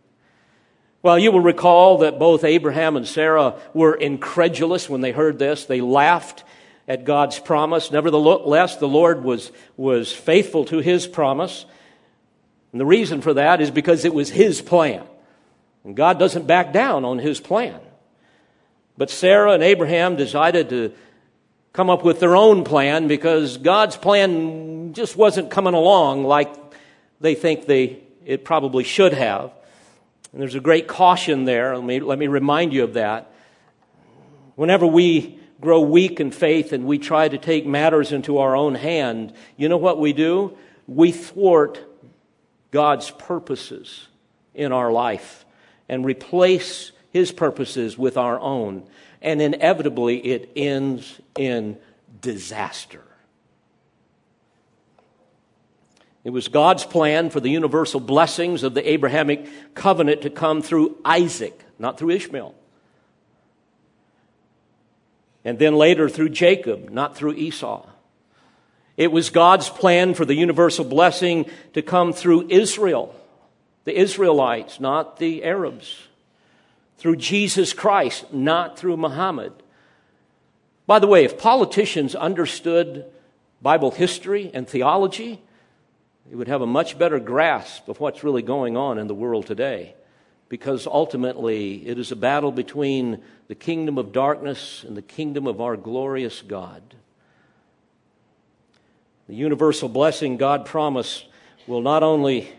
Well, 1.02 1.20
you 1.20 1.32
will 1.32 1.42
recall 1.42 1.98
that 2.00 2.18
both 2.18 2.46
Abraham 2.46 2.96
and 2.96 3.06
Sarah 3.06 3.56
were 3.74 3.94
incredulous 3.94 4.90
when 4.90 5.02
they 5.02 5.12
heard 5.12 5.38
this. 5.38 5.66
They 5.66 5.82
laughed 5.82 6.46
at 6.88 7.04
God's 7.04 7.40
promise. 7.40 7.92
Nevertheless, 7.92 8.78
the 8.78 8.88
Lord 8.88 9.24
was, 9.24 9.52
was 9.76 10.14
faithful 10.14 10.64
to 10.66 10.80
his 10.80 11.06
promise. 11.06 11.66
And 12.72 12.80
the 12.80 12.86
reason 12.86 13.22
for 13.22 13.34
that 13.34 13.60
is 13.60 13.70
because 13.70 14.06
it 14.06 14.14
was 14.14 14.30
his 14.30 14.62
plan. 14.62 15.04
And 15.84 15.96
God 15.96 16.18
doesn't 16.18 16.48
back 16.48 16.72
down 16.72 17.04
on 17.06 17.20
his 17.20 17.40
plan. 17.40 17.80
But 18.98 19.10
Sarah 19.10 19.54
and 19.54 19.64
Abraham 19.64 20.16
decided 20.16 20.70
to 20.70 20.94
come 21.74 21.90
up 21.90 22.04
with 22.04 22.20
their 22.20 22.36
own 22.36 22.64
plan 22.64 23.08
because 23.08 23.58
God's 23.58 23.98
plan 23.98 24.94
just 24.94 25.18
wasn't 25.18 25.50
coming 25.50 25.74
along 25.74 26.24
like 26.24 26.54
they 27.20 27.36
think 27.36 27.66
they, 27.66 28.04
it 28.26 28.46
probably 28.46 28.84
should 28.84 29.14
have. 29.14 29.52
And 30.32 30.42
there's 30.42 30.56
a 30.56 30.60
great 30.60 30.88
caution 30.88 31.46
there. 31.46 31.76
Let 31.76 31.84
me, 31.84 32.00
let 32.00 32.20
me 32.20 32.28
remind 32.28 32.74
you 32.74 32.84
of 32.84 32.94
that. 32.94 33.32
Whenever 34.56 34.86
we 34.86 35.40
grow 35.60 35.82
weak 35.82 36.20
in 36.20 36.32
faith 36.32 36.74
and 36.74 36.86
we 36.86 37.00
try 37.00 37.28
to 37.28 37.38
take 37.38 37.66
matters 37.66 38.12
into 38.12 38.38
our 38.38 38.56
own 38.56 38.76
hand, 38.76 39.34
you 39.58 39.68
know 39.70 39.78
what 39.78 40.00
we 40.00 40.14
do? 40.14 40.56
We 40.88 41.12
thwart 41.12 41.80
God's 42.70 43.10
purposes 43.10 44.08
in 44.54 44.72
our 44.72 44.92
life 44.92 45.43
and 45.94 46.06
replace 46.06 46.92
His 47.12 47.32
purposes 47.32 47.98
with 47.98 48.18
our 48.18 48.40
own. 48.40 48.84
And 49.22 49.42
inevitably, 49.42 50.18
it 50.18 50.52
ends 50.56 51.20
in 51.38 51.78
disaster. 52.22 53.04
It 56.24 56.32
was 56.32 56.48
God's 56.48 56.86
plan 56.86 57.30
for 57.30 57.40
the 57.40 57.50
universal 57.50 58.00
blessings 58.00 58.64
of 58.64 58.74
the 58.74 58.90
Abrahamic 58.90 59.76
covenant 59.76 60.22
to 60.22 60.30
come 60.30 60.62
through 60.62 60.98
Isaac, 61.04 61.60
not 61.78 61.98
through 61.98 62.12
Ishmael 62.12 62.56
and 65.46 65.60
then 65.60 65.76
later 65.76 66.10
through 66.10 66.30
Jacob, 66.30 66.90
not 66.90 67.16
through 67.16 67.34
Esau. 67.34 67.86
It 68.96 69.12
was 69.12 69.30
God's 69.30 69.70
plan 69.70 70.14
for 70.14 70.26
the 70.26 70.36
universal 70.36 70.86
blessing 70.86 71.50
to 71.74 71.82
come 71.82 72.14
through 72.14 72.48
Israel, 72.50 73.16
the 73.86 73.98
Israelites, 73.98 74.80
not 74.80 75.18
the 75.18 75.44
Arabs, 75.44 76.08
through 76.98 77.18
Jesus 77.18 77.74
Christ, 77.74 78.34
not 78.34 78.78
through 78.78 78.98
Muhammad. 78.98 79.54
By 80.86 81.00
the 81.00 81.08
way, 81.08 81.26
if 81.26 81.38
politicians 81.38 82.16
understood 82.16 83.06
Bible 83.62 83.92
history 83.92 84.52
and 84.54 84.68
theology, 84.68 85.42
they 86.30 86.36
would 86.36 86.48
have 86.48 86.62
a 86.62 86.68
much 86.68 86.98
better 86.98 87.20
grasp 87.20 87.88
of 87.88 88.00
what's 88.00 88.24
really 88.24 88.42
going 88.42 88.78
on 88.78 88.98
in 88.98 89.08
the 89.08 89.14
world 89.14 89.46
today 89.48 89.96
because 90.54 90.86
ultimately 90.86 91.88
it 91.88 91.98
is 91.98 92.12
a 92.12 92.16
battle 92.16 92.52
between 92.52 93.20
the 93.48 93.56
kingdom 93.56 93.98
of 93.98 94.12
darkness 94.12 94.84
and 94.84 94.96
the 94.96 95.02
kingdom 95.02 95.48
of 95.48 95.60
our 95.60 95.76
glorious 95.76 96.44
God. 96.44 96.84
The 99.28 99.34
universal 99.34 99.90
blessing 99.90 100.38
God 100.38 100.66
promised 100.66 101.26
will 101.66 101.82
not 101.82 102.04
only 102.04 102.52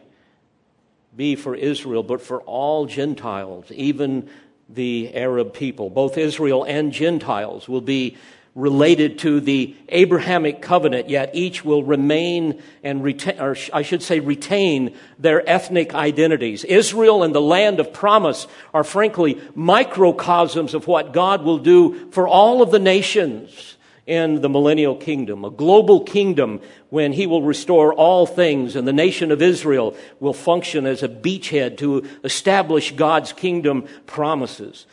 be 1.16 1.36
for 1.36 1.54
Israel, 1.54 2.02
but 2.02 2.20
for 2.20 2.40
all 2.42 2.86
Gentiles, 2.86 3.70
even 3.70 4.28
the 4.68 5.14
Arab 5.14 5.52
people. 5.54 5.90
Both 5.90 6.18
Israel 6.18 6.64
and 6.64 6.92
Gentiles 6.92 7.68
will 7.68 7.80
be 7.80 8.16
related 8.54 9.18
to 9.18 9.40
the 9.40 9.74
Abrahamic 9.88 10.62
covenant, 10.62 11.10
yet 11.10 11.30
each 11.34 11.64
will 11.64 11.82
remain 11.82 12.62
and 12.84 13.02
retain, 13.02 13.40
or 13.40 13.56
I 13.72 13.82
should 13.82 14.02
say 14.02 14.20
retain 14.20 14.94
their 15.18 15.48
ethnic 15.48 15.92
identities. 15.94 16.64
Israel 16.64 17.24
and 17.24 17.34
the 17.34 17.40
land 17.40 17.80
of 17.80 17.92
promise 17.92 18.46
are 18.72 18.84
frankly 18.84 19.40
microcosms 19.56 20.72
of 20.72 20.86
what 20.86 21.12
God 21.12 21.42
will 21.42 21.58
do 21.58 22.10
for 22.12 22.28
all 22.28 22.62
of 22.62 22.70
the 22.70 22.78
nations 22.78 23.76
in 24.06 24.42
the 24.42 24.48
millennial 24.48 24.94
kingdom, 24.94 25.44
a 25.44 25.50
global 25.50 26.00
kingdom 26.00 26.60
when 26.90 27.12
he 27.12 27.26
will 27.26 27.42
restore 27.42 27.94
all 27.94 28.26
things 28.26 28.76
and 28.76 28.86
the 28.86 28.92
nation 28.92 29.32
of 29.32 29.40
Israel 29.40 29.96
will 30.20 30.34
function 30.34 30.84
as 30.84 31.02
a 31.02 31.08
beachhead 31.08 31.78
to 31.78 32.06
establish 32.22 32.92
God's 32.92 33.32
kingdom 33.32 33.86
promises. 34.06 34.86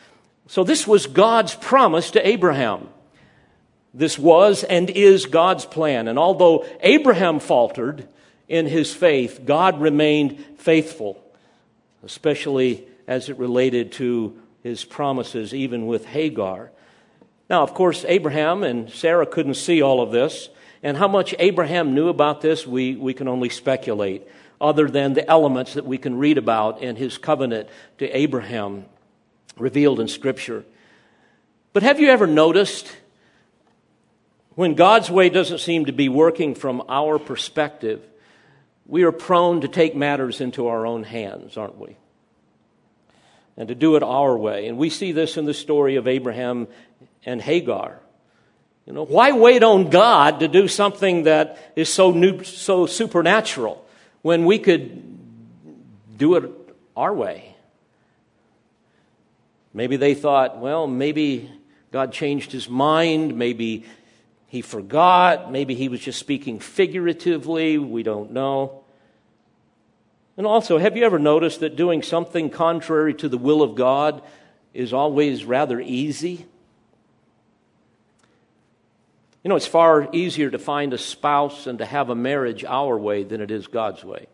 So 0.46 0.64
this 0.64 0.86
was 0.86 1.06
God's 1.06 1.54
promise 1.54 2.10
to 2.12 2.26
Abraham. 2.26 2.88
This 3.94 4.18
was 4.18 4.64
and 4.64 4.88
is 4.88 5.26
God's 5.26 5.66
plan. 5.66 6.08
And 6.08 6.18
although 6.18 6.66
Abraham 6.80 7.38
faltered 7.38 8.08
in 8.48 8.66
his 8.66 8.94
faith, 8.94 9.42
God 9.44 9.80
remained 9.80 10.42
faithful, 10.56 11.22
especially 12.02 12.86
as 13.06 13.28
it 13.28 13.36
related 13.38 13.92
to 13.92 14.40
his 14.62 14.84
promises, 14.84 15.52
even 15.52 15.86
with 15.86 16.06
Hagar. 16.06 16.70
Now, 17.50 17.62
of 17.62 17.74
course, 17.74 18.04
Abraham 18.08 18.62
and 18.62 18.90
Sarah 18.90 19.26
couldn't 19.26 19.54
see 19.54 19.82
all 19.82 20.00
of 20.00 20.10
this. 20.10 20.48
And 20.82 20.96
how 20.96 21.08
much 21.08 21.34
Abraham 21.38 21.94
knew 21.94 22.08
about 22.08 22.40
this, 22.40 22.66
we, 22.66 22.96
we 22.96 23.14
can 23.14 23.28
only 23.28 23.48
speculate, 23.48 24.26
other 24.60 24.88
than 24.88 25.14
the 25.14 25.28
elements 25.30 25.74
that 25.74 25.86
we 25.86 25.98
can 25.98 26.18
read 26.18 26.38
about 26.38 26.82
in 26.82 26.96
his 26.96 27.18
covenant 27.18 27.68
to 27.98 28.16
Abraham 28.16 28.86
revealed 29.56 30.00
in 30.00 30.08
Scripture. 30.08 30.64
But 31.72 31.82
have 31.82 32.00
you 32.00 32.08
ever 32.08 32.26
noticed 32.26 32.90
when 34.54 34.74
God's 34.74 35.10
way 35.10 35.30
doesn't 35.30 35.58
seem 35.58 35.86
to 35.86 35.92
be 35.92 36.08
working 36.08 36.54
from 36.54 36.82
our 36.88 37.18
perspective, 37.18 38.02
we 38.86 39.04
are 39.04 39.12
prone 39.12 39.62
to 39.62 39.68
take 39.68 39.96
matters 39.96 40.40
into 40.40 40.66
our 40.66 40.84
own 40.84 41.04
hands, 41.04 41.56
aren't 41.56 41.78
we? 41.78 41.96
And 43.56 43.68
to 43.68 43.74
do 43.74 43.96
it 43.96 44.02
our 44.02 44.36
way. 44.36 44.66
And 44.66 44.76
we 44.76 44.90
see 44.90 45.12
this 45.12 45.36
in 45.36 45.44
the 45.44 45.54
story 45.54 45.96
of 45.96 46.08
Abraham 46.08 46.68
and 47.24 47.40
Hagar. 47.40 47.98
You 48.86 48.92
know, 48.92 49.04
why 49.04 49.32
wait 49.32 49.62
on 49.62 49.90
God 49.90 50.40
to 50.40 50.48
do 50.48 50.66
something 50.66 51.24
that 51.24 51.58
is 51.76 51.92
so 51.92 52.10
new, 52.10 52.42
so 52.42 52.86
supernatural 52.86 53.84
when 54.22 54.44
we 54.44 54.58
could 54.58 56.18
do 56.18 56.34
it 56.34 56.50
our 56.96 57.14
way? 57.14 57.54
Maybe 59.72 59.96
they 59.96 60.14
thought, 60.14 60.58
well, 60.58 60.86
maybe 60.86 61.50
God 61.92 62.12
changed 62.12 62.52
his 62.52 62.68
mind, 62.68 63.36
maybe 63.36 63.84
he 64.52 64.60
forgot. 64.60 65.50
Maybe 65.50 65.74
he 65.74 65.88
was 65.88 66.00
just 66.00 66.18
speaking 66.18 66.58
figuratively. 66.60 67.78
We 67.78 68.02
don't 68.02 68.32
know. 68.32 68.82
And 70.36 70.46
also, 70.46 70.76
have 70.76 70.94
you 70.94 71.06
ever 71.06 71.18
noticed 71.18 71.60
that 71.60 71.74
doing 71.74 72.02
something 72.02 72.50
contrary 72.50 73.14
to 73.14 73.30
the 73.30 73.38
will 73.38 73.62
of 73.62 73.74
God 73.74 74.22
is 74.74 74.92
always 74.92 75.46
rather 75.46 75.80
easy? 75.80 76.44
You 79.42 79.48
know, 79.48 79.56
it's 79.56 79.66
far 79.66 80.08
easier 80.12 80.50
to 80.50 80.58
find 80.58 80.92
a 80.92 80.98
spouse 80.98 81.66
and 81.66 81.78
to 81.78 81.84
have 81.84 82.10
a 82.10 82.14
marriage 82.14 82.64
our 82.64 82.96
way 82.96 83.24
than 83.24 83.40
it 83.40 83.50
is 83.50 83.66
God's 83.66 84.04
way. 84.04 84.26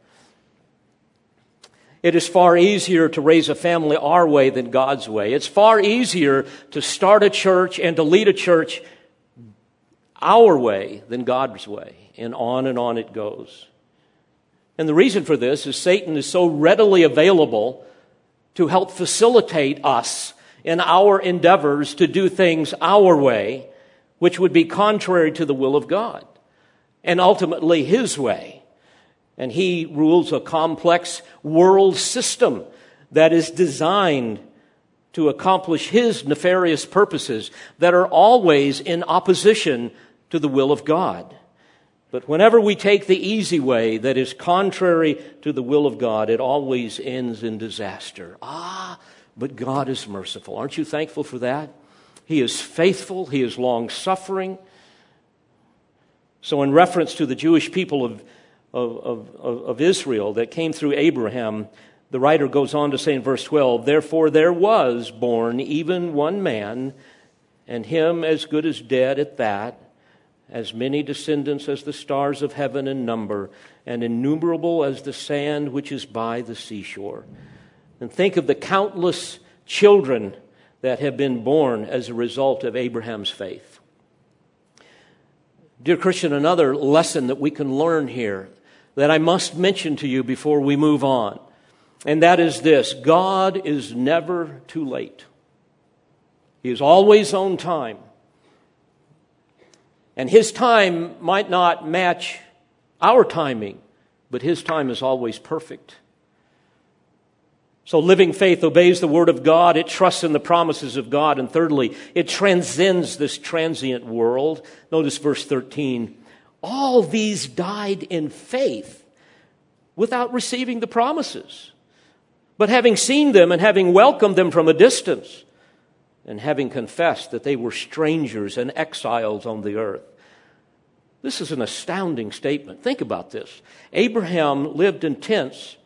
It 2.02 2.14
is 2.14 2.28
far 2.28 2.56
easier 2.56 3.08
to 3.08 3.20
raise 3.20 3.48
a 3.48 3.54
family 3.54 3.96
our 3.96 4.26
way 4.26 4.50
than 4.50 4.70
God's 4.70 5.08
way. 5.08 5.32
It's 5.32 5.46
far 5.46 5.80
easier 5.80 6.46
to 6.70 6.82
start 6.82 7.22
a 7.22 7.30
church 7.30 7.80
and 7.80 7.96
to 7.96 8.02
lead 8.02 8.28
a 8.28 8.32
church 8.32 8.82
our 10.20 10.56
way 10.56 11.02
than 11.08 11.24
God's 11.24 11.66
way. 11.66 11.94
And 12.16 12.34
on 12.34 12.66
and 12.66 12.78
on 12.78 12.98
it 12.98 13.12
goes. 13.12 13.66
And 14.76 14.88
the 14.88 14.94
reason 14.94 15.24
for 15.24 15.36
this 15.36 15.66
is 15.66 15.76
Satan 15.76 16.16
is 16.16 16.28
so 16.28 16.46
readily 16.46 17.02
available 17.02 17.84
to 18.54 18.68
help 18.68 18.90
facilitate 18.90 19.84
us 19.84 20.34
in 20.64 20.80
our 20.80 21.20
endeavors 21.20 21.94
to 21.94 22.06
do 22.06 22.28
things 22.28 22.74
our 22.80 23.16
way, 23.16 23.66
which 24.18 24.38
would 24.38 24.52
be 24.52 24.64
contrary 24.64 25.32
to 25.32 25.44
the 25.44 25.54
will 25.54 25.76
of 25.76 25.88
God 25.88 26.26
and 27.04 27.20
ultimately 27.20 27.84
his 27.84 28.18
way. 28.18 28.62
And 29.36 29.52
he 29.52 29.86
rules 29.86 30.32
a 30.32 30.40
complex 30.40 31.22
world 31.42 31.96
system 31.96 32.64
that 33.12 33.32
is 33.32 33.50
designed 33.50 34.40
to 35.12 35.28
accomplish 35.28 35.88
his 35.88 36.26
nefarious 36.26 36.84
purposes 36.84 37.50
that 37.78 37.94
are 37.94 38.06
always 38.06 38.80
in 38.80 39.02
opposition 39.04 39.90
to 40.30 40.38
the 40.38 40.48
will 40.48 40.70
of 40.70 40.84
God. 40.84 41.34
But 42.10 42.28
whenever 42.28 42.60
we 42.60 42.74
take 42.74 43.06
the 43.06 43.28
easy 43.28 43.60
way 43.60 43.98
that 43.98 44.16
is 44.16 44.32
contrary 44.32 45.22
to 45.42 45.52
the 45.52 45.62
will 45.62 45.86
of 45.86 45.98
God, 45.98 46.30
it 46.30 46.40
always 46.40 46.98
ends 47.00 47.42
in 47.42 47.58
disaster. 47.58 48.38
Ah, 48.40 48.98
but 49.36 49.56
God 49.56 49.88
is 49.88 50.08
merciful. 50.08 50.56
Aren't 50.56 50.78
you 50.78 50.84
thankful 50.84 51.24
for 51.24 51.38
that? 51.40 51.70
He 52.28 52.42
is 52.42 52.60
faithful, 52.60 53.24
He 53.24 53.40
is 53.40 53.56
long 53.56 53.88
suffering. 53.88 54.58
So, 56.42 56.62
in 56.62 56.72
reference 56.72 57.14
to 57.14 57.24
the 57.24 57.34
Jewish 57.34 57.72
people 57.72 58.04
of, 58.04 58.22
of, 58.74 58.98
of, 58.98 59.64
of, 59.64 59.80
Israel 59.80 60.34
that 60.34 60.50
came 60.50 60.74
through 60.74 60.92
Abraham, 60.92 61.68
the 62.10 62.20
writer 62.20 62.46
goes 62.46 62.74
on 62.74 62.90
to 62.90 62.98
say 62.98 63.14
in 63.14 63.22
verse 63.22 63.44
12, 63.44 63.86
Therefore 63.86 64.28
there 64.28 64.52
was 64.52 65.10
born 65.10 65.58
even 65.58 66.12
one 66.12 66.42
man, 66.42 66.92
and 67.66 67.86
him 67.86 68.24
as 68.24 68.44
good 68.44 68.66
as 68.66 68.82
dead 68.82 69.18
at 69.18 69.38
that 69.38 69.80
as 70.50 70.74
many 70.74 71.02
descendants 71.02 71.66
as 71.66 71.82
the 71.82 71.94
stars 71.94 72.42
of 72.42 72.52
heaven 72.52 72.86
in 72.88 73.06
number, 73.06 73.50
and 73.86 74.04
innumerable 74.04 74.84
as 74.84 75.02
the 75.02 75.14
sand 75.14 75.70
which 75.70 75.90
is 75.90 76.04
by 76.04 76.42
the 76.42 76.54
seashore. 76.54 77.24
And 78.00 78.12
think 78.12 78.36
of 78.36 78.46
the 78.46 78.54
countless 78.54 79.38
children 79.64 80.36
that 80.80 81.00
have 81.00 81.16
been 81.16 81.42
born 81.42 81.84
as 81.84 82.08
a 82.08 82.14
result 82.14 82.64
of 82.64 82.76
Abraham's 82.76 83.30
faith. 83.30 83.80
Dear 85.82 85.96
Christian, 85.96 86.32
another 86.32 86.74
lesson 86.74 87.28
that 87.28 87.38
we 87.38 87.50
can 87.50 87.76
learn 87.76 88.08
here 88.08 88.48
that 88.94 89.10
I 89.10 89.18
must 89.18 89.56
mention 89.56 89.96
to 89.96 90.08
you 90.08 90.24
before 90.24 90.60
we 90.60 90.76
move 90.76 91.04
on, 91.04 91.38
and 92.04 92.22
that 92.22 92.40
is 92.40 92.62
this 92.62 92.94
God 92.94 93.66
is 93.66 93.94
never 93.94 94.60
too 94.66 94.84
late, 94.84 95.24
He 96.62 96.70
is 96.70 96.80
always 96.80 97.32
on 97.32 97.56
time. 97.56 97.98
And 100.18 100.28
his 100.28 100.50
time 100.50 101.14
might 101.20 101.48
not 101.48 101.88
match 101.88 102.40
our 103.00 103.24
timing, 103.24 103.78
but 104.32 104.42
his 104.42 104.64
time 104.64 104.90
is 104.90 105.00
always 105.00 105.38
perfect. 105.38 105.94
So 107.88 108.00
living 108.00 108.34
faith 108.34 108.62
obeys 108.62 109.00
the 109.00 109.08
word 109.08 109.30
of 109.30 109.42
God. 109.42 109.78
It 109.78 109.86
trusts 109.86 110.22
in 110.22 110.34
the 110.34 110.38
promises 110.38 110.98
of 110.98 111.08
God. 111.08 111.38
And 111.38 111.50
thirdly, 111.50 111.96
it 112.14 112.28
transcends 112.28 113.16
this 113.16 113.38
transient 113.38 114.04
world. 114.04 114.60
Notice 114.92 115.16
verse 115.16 115.46
13. 115.46 116.14
All 116.62 117.02
these 117.02 117.46
died 117.46 118.02
in 118.02 118.28
faith 118.28 119.06
without 119.96 120.34
receiving 120.34 120.80
the 120.80 120.86
promises, 120.86 121.72
but 122.58 122.68
having 122.68 122.94
seen 122.94 123.32
them 123.32 123.50
and 123.50 123.62
having 123.62 123.94
welcomed 123.94 124.36
them 124.36 124.50
from 124.50 124.68
a 124.68 124.74
distance 124.74 125.44
and 126.26 126.40
having 126.40 126.68
confessed 126.68 127.30
that 127.30 127.42
they 127.42 127.56
were 127.56 127.72
strangers 127.72 128.58
and 128.58 128.70
exiles 128.76 129.46
on 129.46 129.62
the 129.62 129.76
earth. 129.76 130.04
This 131.22 131.40
is 131.40 131.52
an 131.52 131.62
astounding 131.62 132.32
statement. 132.32 132.82
Think 132.82 133.00
about 133.00 133.30
this. 133.30 133.62
Abraham 133.94 134.76
lived 134.76 135.04
in 135.04 135.16
tents 135.16 135.78